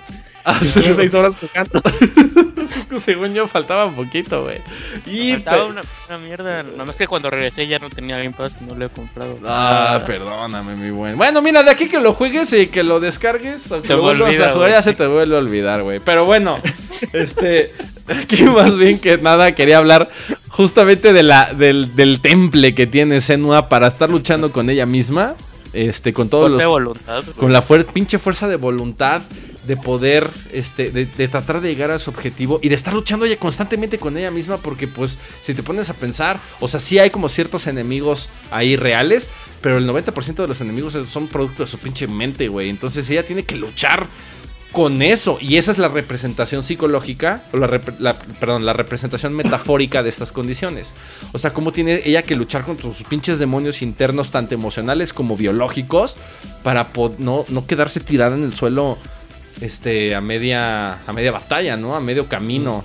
Ah, 0.45 0.57
Y 0.61 0.65
estuve 0.65 0.95
seis 0.95 1.13
horas 1.13 1.35
jugando. 1.37 1.81
Según 2.99 3.33
yo 3.33 3.47
faltaba 3.47 3.89
poquito, 3.91 4.43
güey. 4.43 4.59
Y 5.05 5.33
Faltaba 5.33 5.57
pe- 5.65 5.69
una, 5.71 5.81
una 6.07 6.17
mierda. 6.19 6.63
Nada 6.63 6.85
más 6.85 6.95
que 6.95 7.07
cuando 7.07 7.29
regresé 7.29 7.67
ya 7.67 7.79
no 7.79 7.89
tenía 7.89 8.17
Game 8.17 8.31
Pass 8.31 8.53
y 8.61 8.65
no 8.65 8.75
lo 8.75 8.85
he 8.85 8.89
comprado. 8.89 9.37
Ah, 9.45 10.03
perdóname, 10.05 10.75
mi 10.75 10.91
buen. 10.91 11.17
Bueno, 11.17 11.41
mira, 11.41 11.63
de 11.63 11.71
aquí 11.71 11.87
que 11.87 11.99
lo 11.99 12.13
juegues 12.13 12.51
y 12.53 12.67
que 12.67 12.83
lo 12.83 12.99
descargues, 12.99 13.71
o 13.71 13.81
que 13.81 13.89
lo 13.89 13.97
me 13.97 14.01
vuelvas 14.03 14.29
olvida, 14.29 14.49
a 14.49 14.53
jugar, 14.53 14.71
ya 14.71 14.81
se 14.81 14.93
te 14.93 15.05
vuelve 15.07 15.35
a 15.35 15.39
olvidar, 15.39 15.81
güey. 15.83 15.99
Pero 15.99 16.25
bueno, 16.25 16.59
este, 17.13 17.73
aquí 18.07 18.43
más 18.43 18.77
bien 18.77 18.99
que 18.99 19.17
nada 19.17 19.53
quería 19.53 19.77
hablar 19.77 20.09
justamente 20.49 21.13
de 21.13 21.23
la, 21.23 21.53
del, 21.53 21.95
del 21.95 22.21
temple 22.21 22.75
que 22.75 22.87
tiene 22.87 23.21
Senua 23.21 23.69
para 23.69 23.87
estar 23.87 24.09
luchando 24.09 24.51
con 24.51 24.69
ella 24.69 24.85
misma, 24.85 25.35
este, 25.73 26.13
con 26.13 26.29
todos 26.29 26.49
Fuerza 26.49 26.57
de 26.57 26.63
los, 26.63 26.71
voluntad. 26.71 27.23
con 27.37 27.53
la 27.53 27.63
fuer- 27.63 27.85
pinche 27.85 28.19
fuerza 28.19 28.47
de 28.47 28.55
voluntad 28.57 29.21
de 29.67 29.77
poder, 29.77 30.29
este, 30.53 30.91
de, 30.91 31.27
tratar 31.27 31.61
de 31.61 31.69
llegar 31.69 31.91
a 31.91 31.99
su 31.99 32.09
objetivo 32.09 32.59
y 32.61 32.69
de 32.69 32.75
estar 32.75 32.93
luchando 32.93 33.25
ella 33.25 33.37
constantemente 33.37 33.99
con 33.99 34.17
ella 34.17 34.31
misma 34.31 34.57
porque 34.57 34.87
pues 34.87 35.17
si 35.41 35.53
te 35.53 35.63
pones 35.63 35.89
a 35.89 35.93
pensar, 35.93 36.39
o 36.59 36.67
sea, 36.67 36.79
sí 36.79 36.97
hay 36.99 37.09
como 37.09 37.29
ciertos 37.29 37.67
enemigos 37.67 38.29
ahí 38.51 38.75
reales, 38.75 39.29
pero 39.61 39.77
el 39.77 39.87
90% 39.87 40.35
de 40.35 40.47
los 40.47 40.61
enemigos 40.61 40.97
son 41.09 41.27
producto 41.27 41.63
de 41.63 41.69
su 41.69 41.77
pinche 41.77 42.07
mente, 42.07 42.47
güey. 42.47 42.69
Entonces 42.69 43.09
ella 43.09 43.25
tiene 43.25 43.43
que 43.43 43.55
luchar 43.57 44.07
con 44.71 45.01
eso 45.01 45.39
y 45.41 45.57
esa 45.57 45.71
es 45.71 45.79
la 45.79 45.87
representación 45.87 46.61
psicológica, 46.61 47.41
o 47.51 47.57
la, 47.57 47.81
la- 47.97 48.13
perdón, 48.13 48.65
la 48.65 48.73
representación 48.73 49.33
metafórica 49.33 50.03
de 50.03 50.09
estas 50.09 50.31
condiciones. 50.31 50.93
O 51.31 51.39
sea, 51.39 51.51
cómo 51.53 51.71
tiene 51.71 52.01
ella 52.05 52.21
que 52.21 52.35
luchar 52.35 52.63
contra 52.65 52.91
sus 52.93 53.05
pinches 53.07 53.39
demonios 53.39 53.81
internos, 53.81 54.29
tanto 54.29 54.53
emocionales 54.53 55.11
como 55.11 55.35
biológicos, 55.35 56.17
para 56.63 56.87
no, 57.17 57.45
no 57.49 57.65
quedarse 57.65 57.99
tirada 57.99 58.35
en 58.35 58.43
el 58.43 58.53
suelo 58.53 58.97
este, 59.61 60.15
a, 60.15 60.21
media, 60.21 60.93
a 61.05 61.13
media 61.13 61.31
batalla, 61.31 61.77
¿no? 61.77 61.95
A 61.95 61.99
medio 62.01 62.27
camino. 62.27 62.83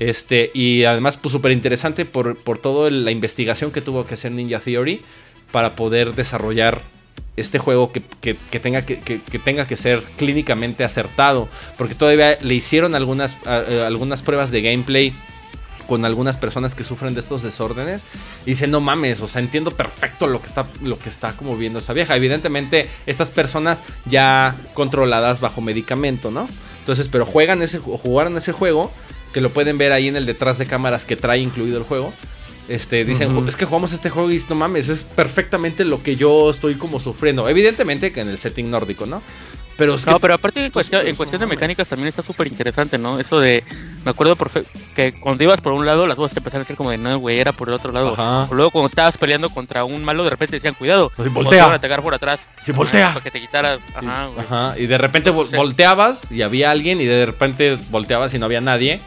Este, 0.00 0.50
y 0.54 0.84
además, 0.84 1.16
pues 1.16 1.32
súper 1.32 1.52
interesante 1.52 2.04
por, 2.04 2.36
por 2.36 2.58
toda 2.58 2.90
la 2.90 3.10
investigación 3.10 3.70
que 3.70 3.80
tuvo 3.80 4.06
que 4.06 4.14
hacer 4.14 4.32
Ninja 4.32 4.58
Theory 4.60 5.02
para 5.52 5.74
poder 5.76 6.14
desarrollar 6.14 6.80
este 7.36 7.58
juego 7.58 7.92
que, 7.92 8.02
que- 8.20 8.36
que 8.50 8.60
tenga 8.60 8.84
que, 8.86 9.00
que- 9.00 9.20
tenga 9.38 9.66
que 9.66 9.76
ser 9.76 10.02
clínicamente 10.16 10.84
acertado. 10.84 11.48
Porque 11.78 11.94
todavía 11.94 12.38
le 12.40 12.54
hicieron 12.54 12.94
algunas, 12.94 13.36
algunas 13.46 14.22
pruebas 14.22 14.50
de 14.50 14.62
gameplay 14.62 15.12
con 15.86 16.04
algunas 16.04 16.36
personas 16.36 16.74
que 16.74 16.84
sufren 16.84 17.14
de 17.14 17.20
estos 17.20 17.42
desórdenes 17.42 18.04
y 18.46 18.50
dicen 18.50 18.70
no 18.70 18.80
mames, 18.80 19.20
o 19.20 19.28
sea, 19.28 19.40
entiendo 19.42 19.70
perfecto 19.70 20.26
lo 20.26 20.40
que 20.40 20.46
está 20.46 20.66
lo 20.82 20.98
que 20.98 21.08
está 21.08 21.32
como 21.32 21.56
viendo 21.56 21.78
esa 21.78 21.92
vieja. 21.92 22.16
Evidentemente, 22.16 22.88
estas 23.06 23.30
personas 23.30 23.82
ya 24.06 24.56
controladas 24.74 25.40
bajo 25.40 25.60
medicamento, 25.60 26.30
¿no? 26.30 26.48
Entonces, 26.80 27.08
pero 27.08 27.24
juegan 27.26 27.62
ese 27.62 27.80
ju- 27.80 27.98
jugaron 27.98 28.36
ese 28.36 28.52
juego 28.52 28.90
que 29.32 29.40
lo 29.40 29.52
pueden 29.52 29.78
ver 29.78 29.92
ahí 29.92 30.08
en 30.08 30.16
el 30.16 30.26
detrás 30.26 30.58
de 30.58 30.66
cámaras 30.66 31.04
que 31.04 31.16
trae 31.16 31.38
incluido 31.40 31.78
el 31.78 31.84
juego. 31.84 32.12
Este, 32.68 33.04
dicen, 33.04 33.46
es 33.46 33.56
que 33.56 33.66
jugamos 33.66 33.92
este 33.92 34.08
juego 34.08 34.30
y 34.30 34.42
no 34.48 34.54
mames, 34.54 34.88
es 34.88 35.02
perfectamente 35.02 35.84
lo 35.84 36.02
que 36.02 36.16
yo 36.16 36.48
estoy 36.50 36.76
como 36.76 36.98
sufriendo. 36.98 37.46
Evidentemente 37.48 38.10
que 38.10 38.20
en 38.20 38.28
el 38.28 38.38
setting 38.38 38.70
nórdico, 38.70 39.04
¿no? 39.04 39.22
Pero 39.76 39.94
es 39.94 40.04
que 40.04 40.10
No, 40.10 40.20
pero 40.20 40.34
aparte 40.34 40.60
en 40.64 40.70
Pues, 40.70 40.88
cuestión, 40.88 41.00
en 41.00 41.06
pues, 41.08 41.16
cuestión 41.16 41.40
de 41.40 41.46
mecánicas 41.46 41.88
también 41.88 42.08
está 42.08 42.22
súper 42.22 42.46
interesante, 42.46 42.96
¿no? 42.98 43.18
Eso 43.18 43.40
de, 43.40 43.64
me 44.04 44.10
acuerdo 44.12 44.36
que 44.94 45.12
cuando 45.20 45.42
ibas 45.42 45.60
por 45.60 45.72
un 45.72 45.84
lado 45.84 46.06
las 46.06 46.16
voces 46.16 46.34
te 46.34 46.40
empezaron 46.40 46.60
a 46.60 46.64
decir 46.64 46.76
como 46.76 46.90
de, 46.90 46.98
no, 46.98 47.18
güey, 47.18 47.38
era 47.38 47.52
por 47.52 47.68
el 47.68 47.74
otro 47.74 47.92
lado. 47.92 48.12
Ajá. 48.12 48.48
Luego 48.54 48.70
cuando 48.70 48.88
estabas 48.88 49.16
peleando 49.18 49.50
contra 49.50 49.84
un 49.84 50.04
malo, 50.04 50.22
de 50.24 50.30
repente 50.30 50.56
decían, 50.56 50.74
cuidado, 50.74 51.10
Pues, 51.16 51.28
o 51.28 51.32
te 51.32 51.34
voltea. 51.34 51.64
a 51.66 51.74
atacar 51.74 52.02
por 52.02 52.14
atrás. 52.14 52.40
Sí, 52.60 52.70
Ajá, 52.70 52.78
voltea. 52.78 53.08
Para 53.14 53.24
que 53.24 53.30
te 53.30 53.40
quitara, 53.40 53.78
ajá, 53.94 54.26
güey. 54.26 54.46
Ajá, 54.46 54.78
y 54.78 54.86
de 54.86 54.98
repente 54.98 55.30
vol- 55.32 55.48
Sí. 55.48 55.56
volteabas 55.56 56.30
y 56.30 56.42
había 56.42 56.70
alguien 56.70 57.00
y 57.00 57.04
de 57.06 57.26
repente 57.26 57.76
volteabas 57.90 58.32
y 58.34 58.38
no 58.38 58.46
había 58.46 58.60
nadie. 58.60 59.00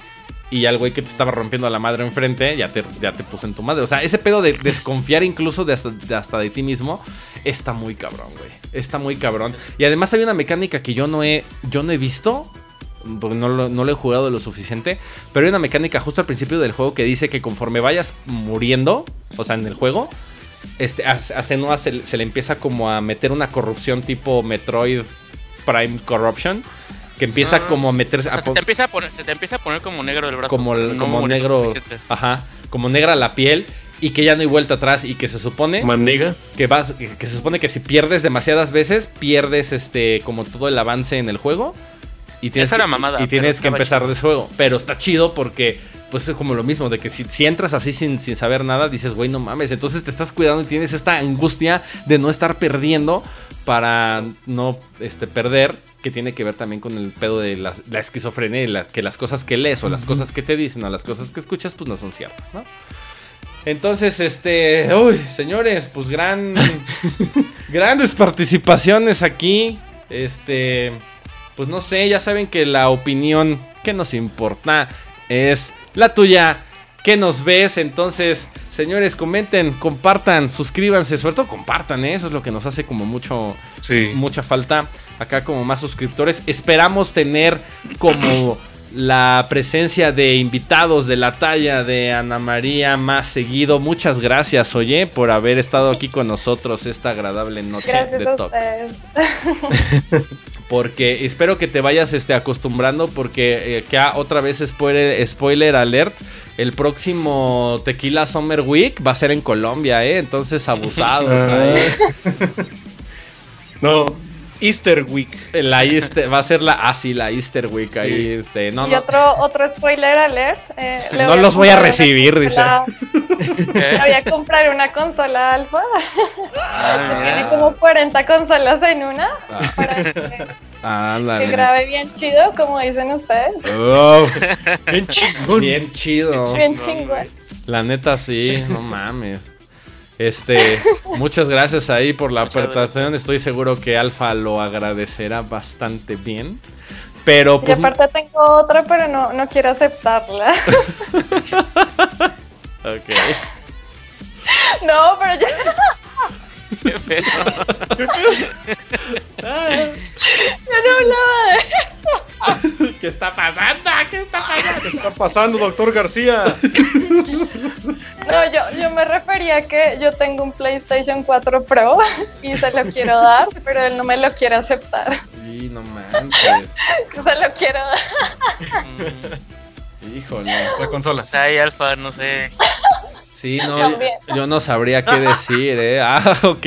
Y 0.49 0.61
ya 0.61 0.69
el 0.69 0.77
güey 0.77 0.93
que 0.93 1.01
te 1.01 1.09
estaba 1.09 1.31
rompiendo 1.31 1.69
la 1.69 1.79
madre 1.79 2.05
enfrente 2.05 2.55
ya 2.55 2.71
te, 2.71 2.83
ya 3.01 3.11
te 3.11 3.23
puso 3.23 3.47
en 3.47 3.53
tu 3.53 3.63
madre. 3.63 3.83
O 3.83 3.87
sea, 3.87 4.01
ese 4.01 4.17
pedo 4.17 4.41
de 4.41 4.53
desconfiar 4.53 5.23
incluso 5.23 5.65
de 5.65 5.73
hasta, 5.73 5.89
de 5.89 6.15
hasta 6.15 6.37
de 6.37 6.49
ti 6.49 6.63
mismo 6.63 7.03
está 7.43 7.73
muy 7.73 7.95
cabrón, 7.95 8.29
güey. 8.37 8.49
Está 8.71 8.97
muy 8.97 9.17
cabrón. 9.17 9.55
Y 9.77 9.83
además 9.83 10.13
hay 10.13 10.23
una 10.23 10.33
mecánica 10.33 10.81
que 10.81 10.93
yo 10.93 11.07
no 11.07 11.23
he, 11.23 11.43
yo 11.69 11.83
no 11.83 11.91
he 11.91 11.97
visto. 11.97 12.51
Porque 13.21 13.37
no 13.37 13.47
lo, 13.47 13.69
no 13.69 13.85
lo 13.85 13.91
he 13.91 13.95
jugado 13.95 14.29
lo 14.29 14.39
suficiente. 14.39 14.97
Pero 15.33 15.45
hay 15.45 15.49
una 15.49 15.59
mecánica 15.59 15.99
justo 15.99 16.21
al 16.21 16.27
principio 16.27 16.59
del 16.59 16.71
juego 16.71 16.93
que 16.93 17.03
dice 17.03 17.29
que 17.29 17.41
conforme 17.41 17.79
vayas 17.79 18.13
muriendo, 18.25 19.05
o 19.37 19.43
sea, 19.45 19.55
en 19.55 19.65
el 19.65 19.75
juego, 19.75 20.09
este, 20.77 21.05
a, 21.05 21.13
a 21.13 21.43
Senua 21.43 21.77
se, 21.77 22.05
se 22.05 22.17
le 22.17 22.23
empieza 22.23 22.59
como 22.59 22.89
a 22.89 22.99
meter 22.99 23.31
una 23.31 23.49
corrupción 23.49 24.01
tipo 24.01 24.43
Metroid 24.43 25.03
Prime 25.65 25.99
Corruption. 26.05 26.63
Que 27.19 27.25
empieza 27.25 27.57
Ah. 27.57 27.67
como 27.67 27.89
a 27.89 27.93
meterse 27.93 28.27
O 28.29 28.31
sea, 28.31 28.39
a 28.39 28.43
se 28.43 28.51
te 28.51 28.59
empieza 28.59 28.83
a 28.83 28.87
poner, 28.89 29.11
se 29.11 29.23
te 29.23 29.31
empieza 29.31 29.55
a 29.55 29.59
poner 29.59 29.81
como 29.81 30.03
negro 30.03 30.29
el 30.29 30.35
brazo. 30.35 30.49
como, 30.49 30.75
el- 30.75 30.95
no 30.97 31.03
como 31.03 31.27
negro. 31.27 31.59
suficiente. 31.65 31.97
Ajá. 32.09 32.43
Como 32.69 32.89
negra 32.89 33.15
la 33.15 33.33
piel. 33.35 33.65
Y 33.99 34.11
que 34.11 34.23
ya 34.23 34.35
no 34.35 34.41
hay 34.41 34.47
vuelta 34.47 34.75
atrás. 34.75 35.03
Y 35.05 35.15
que 35.15 35.27
se 35.27 35.39
supone 35.39 35.83
Maniga. 35.83 36.35
que 36.55 36.67
vas. 36.67 36.93
Que 36.93 37.27
se 37.27 37.35
supone 37.35 37.59
que 37.59 37.67
si 37.69 37.79
pierdes 37.79 38.21
demasiadas 38.21 38.71
veces, 38.71 39.09
pierdes 39.19 39.71
este. 39.73 40.21
como 40.23 40.43
todo 40.45 40.67
el 40.67 40.77
avance 40.77 41.17
en 41.17 41.29
el 41.29 41.37
juego. 41.37 41.73
Y 42.39 42.51
tienes, 42.51 42.67
Esa 42.69 42.75
era 42.75 42.85
que, 42.85 42.91
mamada, 42.91 43.23
y 43.23 43.25
tienes 43.27 43.59
que 43.59 43.69
empezar 43.69 44.03
chido. 44.03 44.13
de 44.13 44.19
juego. 44.21 44.49
Pero 44.57 44.77
está 44.77 44.97
chido 44.99 45.33
porque. 45.33 45.79
Pues 46.11 46.27
es 46.29 46.35
como 46.35 46.53
lo 46.55 46.63
mismo, 46.63 46.87
de 46.87 46.99
que 46.99 47.09
si, 47.09 47.25
si 47.25 47.45
entras 47.45 47.73
así 47.73 47.91
sin, 47.91 48.17
sin 48.19 48.37
saber 48.37 48.63
nada, 48.63 48.87
dices, 48.87 49.13
güey, 49.13 49.29
no 49.29 49.39
mames. 49.39 49.71
Entonces 49.71 50.03
te 50.05 50.11
estás 50.11 50.31
cuidando 50.31 50.63
y 50.63 50.65
tienes 50.65 50.93
esta 50.93 51.17
angustia 51.17 51.83
de 52.05 52.17
no 52.17 52.29
estar 52.29 52.57
perdiendo 52.59 53.23
para 53.65 54.23
no 54.45 54.79
este, 55.01 55.27
perder, 55.27 55.77
que 56.01 56.09
tiene 56.09 56.33
que 56.33 56.45
ver 56.45 56.55
también 56.55 56.79
con 56.79 56.97
el 56.97 57.11
pedo 57.11 57.39
de 57.41 57.57
las- 57.57 57.81
la 57.89 57.99
esquizofrenia 57.99 58.63
y 58.63 58.67
la- 58.67 58.87
que 58.87 59.01
las 59.01 59.17
cosas 59.17 59.43
que 59.43 59.57
lees 59.57 59.83
o 59.83 59.89
las 59.89 60.05
cosas 60.05 60.31
que 60.31 60.41
te 60.41 60.55
dicen 60.55 60.81
o 60.85 60.89
las 60.89 61.03
cosas 61.03 61.29
que 61.31 61.41
escuchas, 61.41 61.75
pues 61.75 61.89
no 61.89 61.97
son 61.97 62.13
ciertas, 62.13 62.53
¿no? 62.53 62.63
Entonces, 63.65 64.21
este, 64.21 64.87
uy, 64.95 65.19
señores, 65.29 65.87
pues 65.93 66.07
gran, 66.07 66.53
grandes 67.69 68.13
participaciones 68.13 69.23
aquí. 69.23 69.77
Este, 70.09 70.93
pues 71.57 71.67
no 71.67 71.81
sé, 71.81 72.07
ya 72.07 72.21
saben 72.21 72.47
que 72.47 72.65
la 72.65 72.87
opinión 72.89 73.59
que 73.83 73.91
nos 73.93 74.13
importa 74.13 74.87
es 75.27 75.73
la 75.97 76.13
tuya 76.13 76.59
que 77.03 77.17
nos 77.17 77.43
ves. 77.43 77.77
Entonces, 77.77 78.49
señores, 78.71 79.15
comenten, 79.15 79.73
compartan, 79.73 80.49
suscríbanse, 80.49 81.17
sobre 81.17 81.35
todo 81.35 81.47
compartan, 81.47 82.05
¿eh? 82.05 82.13
eso 82.13 82.27
es 82.27 82.33
lo 82.33 82.43
que 82.43 82.51
nos 82.51 82.65
hace 82.65 82.85
como 82.85 83.05
mucho, 83.05 83.55
Sí. 83.81 84.11
mucha 84.13 84.43
falta 84.43 84.87
acá 85.19 85.43
como 85.43 85.65
más 85.65 85.79
suscriptores. 85.79 86.43
Esperamos 86.45 87.11
tener 87.13 87.59
como 87.97 88.57
la 88.93 89.47
presencia 89.49 90.11
de 90.11 90.35
invitados 90.35 91.07
de 91.07 91.17
la 91.17 91.33
talla 91.33 91.83
de 91.83 92.13
Ana 92.13 92.39
María 92.39 92.95
más 92.95 93.27
seguido. 93.27 93.79
Muchas 93.79 94.19
gracias, 94.19 94.75
oye, 94.75 95.07
por 95.07 95.31
haber 95.31 95.57
estado 95.57 95.91
aquí 95.91 96.09
con 96.09 96.27
nosotros 96.27 96.85
esta 96.85 97.09
agradable 97.09 97.63
noche 97.63 97.89
Gracias 97.91 98.19
de 98.19 98.29
a 98.29 98.35
Talks. 98.35 98.57
Porque 100.69 101.25
espero 101.25 101.57
que 101.57 101.67
te 101.67 101.79
vayas 101.79 102.11
este, 102.13 102.33
acostumbrando 102.33 103.07
porque 103.07 103.77
eh, 103.77 103.85
que 103.89 103.97
ah, 103.97 104.13
otra 104.15 104.41
vez 104.41 104.61
spoiler, 104.65 105.25
spoiler 105.25 105.75
alert. 105.75 106.15
El 106.57 106.73
próximo 106.73 107.81
Tequila 107.85 108.25
Summer 108.25 108.61
Week 108.61 109.05
va 109.05 109.11
a 109.11 109.15
ser 109.15 109.31
en 109.31 109.41
Colombia, 109.41 110.03
¿eh? 110.03 110.17
Entonces 110.17 110.67
abusados 110.67 111.29
Ah. 111.49 111.73
No, 113.79 114.17
Easter 114.61 115.03
Week. 115.07 115.29
La 115.53 115.83
Easter- 115.83 116.31
va 116.31 116.39
a 116.39 116.43
ser 116.43 116.61
la, 116.61 116.73
ah, 116.73 116.93
sí, 116.93 117.13
la 117.13 117.29
Easter 117.31 117.67
Week 117.67 117.91
Sí. 117.91 117.99
ahí. 117.99 118.27
Este, 118.39 118.71
no, 118.71 118.87
y 118.87 118.91
no. 118.91 118.97
otro, 118.99 119.33
otro 119.39 119.69
spoiler 119.69 120.17
alert. 120.17 120.59
eh, 120.77 120.99
le 121.11 121.25
No 121.25 121.35
los 121.37 121.55
voy 121.55 121.69
a 121.69 121.77
recibir, 121.79 122.39
dice. 122.39 122.61
Le 123.73 123.99
voy 123.99 124.11
a 124.11 124.23
comprar 124.29 124.73
una 124.73 124.91
consola 124.91 125.51
alfa. 125.51 125.81
Ah, 126.57 127.21
Tiene 127.23 127.49
como 127.49 127.75
40 127.75 128.25
consolas 128.25 128.81
en 128.83 129.03
una. 129.03 129.27
Ah. 129.51 129.59
Para 129.75 129.93
que, 129.95 130.13
que 130.13 130.47
Ándale. 130.83 131.47
grabe 131.47 131.85
bien 131.85 132.13
chido, 132.13 132.53
como 132.55 132.79
dicen 132.79 133.11
ustedes. 133.11 133.55
Uf, 133.65 134.31
Bien 134.91 135.07
chingón. 135.07 135.61
bien 135.61 135.91
chido. 135.91 136.53
Bien 136.53 136.77
chingón. 136.79 137.27
La 137.65 137.83
neta 137.83 138.15
sí, 138.17 138.63
no 138.69 138.81
mames. 138.81 139.39
Este, 140.17 140.81
muchas 141.17 141.47
gracias 141.49 141.89
ahí 141.89 142.13
por 142.13 142.31
la 142.31 142.43
aportación. 142.43 143.15
Estoy 143.15 143.39
seguro 143.39 143.79
que 143.79 143.97
Alfa 143.97 144.33
lo 144.33 144.61
agradecerá 144.61 145.41
bastante 145.41 146.15
bien. 146.15 146.59
Pero 147.23 147.55
Y 147.55 147.65
pues 147.65 147.77
aparte 147.77 148.07
tengo 148.07 148.39
otra, 148.39 148.83
pero 148.83 149.07
no, 149.09 149.33
no 149.33 149.47
quiero 149.47 149.69
aceptarla. 149.69 150.51
ok. 152.83 153.09
no, 154.85 155.19
pero 155.19 155.33
ya, 155.41 155.47
ya 156.87 157.21
no 160.83 160.91
hablaba 160.97 161.37
de 162.79 162.93
¿Qué 162.99 163.07
está 163.07 163.33
pasando? 163.33 163.89
¿Qué 164.09 164.21
está 164.21 164.39
pasando? 164.39 164.81
¿Qué 164.81 164.87
está 164.87 165.09
pasando, 165.11 165.57
doctor 165.57 165.91
García? 165.91 166.55
No, 168.27 168.51
yo, 168.51 168.61
yo 168.79 168.89
me 168.91 169.05
refería 169.05 169.57
a 169.57 169.61
que 169.61 169.97
yo 170.01 170.11
tengo 170.11 170.43
un 170.43 170.51
PlayStation 170.51 171.23
4 171.23 171.63
Pro 171.63 171.97
y 172.41 172.55
se 172.55 172.71
lo 172.71 172.83
quiero 172.91 173.21
dar, 173.21 173.47
pero 173.63 173.81
él 173.83 173.97
no 173.97 174.03
me 174.03 174.17
lo 174.17 174.33
quiere 174.33 174.55
aceptar. 174.55 175.17
Y 175.45 175.69
no 175.69 175.81
manches. 175.81 176.69
Se 177.23 177.35
lo 177.35 177.53
quiero 177.57 177.79
dar. 177.79 179.39
Híjole. 180.15 180.53
La 180.79 180.87
consola. 180.87 181.25
Ay, 181.31 181.57
Alfa, 181.57 181.95
no 181.95 182.11
sé. 182.11 182.51
Sí, 183.33 183.59
no, 183.67 183.77
También. 183.77 184.13
yo 184.35 184.47
no 184.47 184.59
sabría 184.59 185.05
qué 185.05 185.19
decir, 185.19 185.77
¿eh? 185.79 186.01
Ah, 186.01 186.37
ok. 186.43 186.65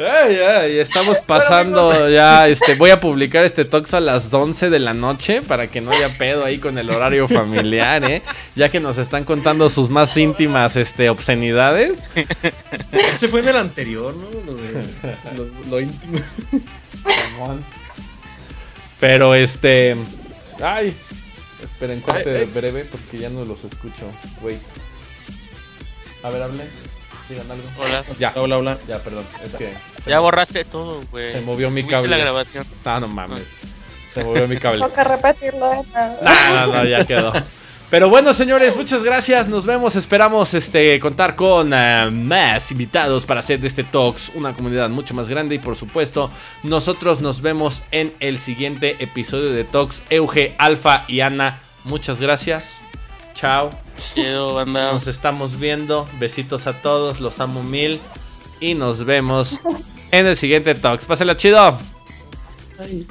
Ay, 0.00 0.36
ay, 0.36 0.78
estamos 0.78 1.20
pasando 1.20 2.08
ya, 2.08 2.48
este, 2.48 2.74
voy 2.74 2.88
a 2.90 3.00
publicar 3.00 3.44
este 3.44 3.66
Tox 3.66 3.92
a 3.92 4.00
las 4.00 4.32
11 4.32 4.70
de 4.70 4.78
la 4.78 4.94
noche 4.94 5.42
para 5.42 5.66
que 5.66 5.82
no 5.82 5.90
haya 5.90 6.08
pedo 6.16 6.42
ahí 6.44 6.58
con 6.58 6.78
el 6.78 6.88
horario 6.88 7.28
familiar, 7.28 8.02
¿eh? 8.10 8.22
Ya 8.56 8.70
que 8.70 8.80
nos 8.80 8.96
están 8.96 9.24
contando 9.24 9.68
sus 9.68 9.90
más 9.90 10.16
íntimas, 10.16 10.76
este, 10.76 11.10
obscenidades. 11.10 12.04
Ese 12.92 13.28
fue 13.28 13.40
en 13.40 13.48
el 13.48 13.56
anterior, 13.56 14.14
¿no? 14.16 14.30
Lo, 14.52 14.54
de, 14.54 14.86
lo, 15.36 15.68
lo 15.68 15.80
íntimo. 15.80 16.18
Pero, 18.98 19.34
este, 19.34 19.96
ay, 20.62 20.96
esperen, 21.62 22.00
corte 22.00 22.30
Ay, 22.30 22.42
ay. 22.42 22.50
breve 22.54 22.86
porque 22.86 23.18
ya 23.18 23.28
no 23.28 23.44
los 23.44 23.64
escucho, 23.64 24.10
güey. 24.40 24.56
A 26.22 26.30
ver, 26.30 26.42
hablen, 26.42 26.68
digan 27.30 27.50
algo. 27.50 27.64
Hola. 27.78 28.04
Ya, 28.18 28.32
Hola, 28.36 28.58
hola. 28.58 28.78
ya, 28.86 28.98
perdón, 28.98 29.24
es 29.42 29.54
que 29.54 29.72
Ya 30.06 30.18
borraste 30.20 30.64
todo, 30.64 31.00
güey. 31.10 31.32
se 31.32 31.40
movió 31.40 31.70
mi 31.70 31.84
cable. 31.84 32.08
la 32.10 32.18
grabación. 32.18 32.64
Ah, 32.84 32.98
no 33.00 33.08
mames. 33.08 33.44
Se 34.14 34.24
movió 34.24 34.46
mi 34.48 34.58
cable. 34.58 34.80
Toca 34.80 35.04
repetirlo 35.04 35.70
no, 35.94 36.66
no, 36.66 36.84
ya 36.84 37.04
quedó. 37.06 37.32
Pero 37.90 38.08
bueno, 38.08 38.32
señores, 38.34 38.76
muchas 38.76 39.02
gracias. 39.02 39.48
Nos 39.48 39.66
vemos. 39.66 39.96
Esperamos 39.96 40.54
este 40.54 41.00
contar 41.00 41.34
con 41.34 41.72
eh, 41.74 42.08
más 42.12 42.70
invitados 42.70 43.26
para 43.26 43.40
hacer 43.40 43.58
de 43.58 43.66
este 43.66 43.82
Talks 43.82 44.30
una 44.36 44.52
comunidad 44.52 44.88
mucho 44.90 45.12
más 45.12 45.28
grande. 45.28 45.56
Y 45.56 45.58
por 45.58 45.74
supuesto, 45.74 46.30
nosotros 46.62 47.20
nos 47.20 47.40
vemos 47.40 47.82
en 47.90 48.14
el 48.20 48.38
siguiente 48.38 48.94
episodio 49.00 49.50
de 49.50 49.64
Talks. 49.64 50.04
Euge, 50.08 50.54
Alfa 50.58 51.04
y 51.08 51.18
Ana, 51.20 51.60
muchas 51.82 52.20
gracias. 52.20 52.80
Chao. 53.34 53.70
Chido, 54.00 54.54
banda. 54.54 54.92
Nos 54.92 55.06
estamos 55.06 55.58
viendo. 55.58 56.08
Besitos 56.18 56.66
a 56.66 56.80
todos. 56.80 57.20
Los 57.20 57.40
amo 57.40 57.62
mil. 57.62 58.00
Y 58.60 58.74
nos 58.74 59.04
vemos 59.04 59.60
en 60.10 60.26
el 60.26 60.36
siguiente 60.36 60.74
Talks. 60.74 61.06
Pásenla 61.06 61.36
chido. 61.36 61.78
Ay. 62.78 63.06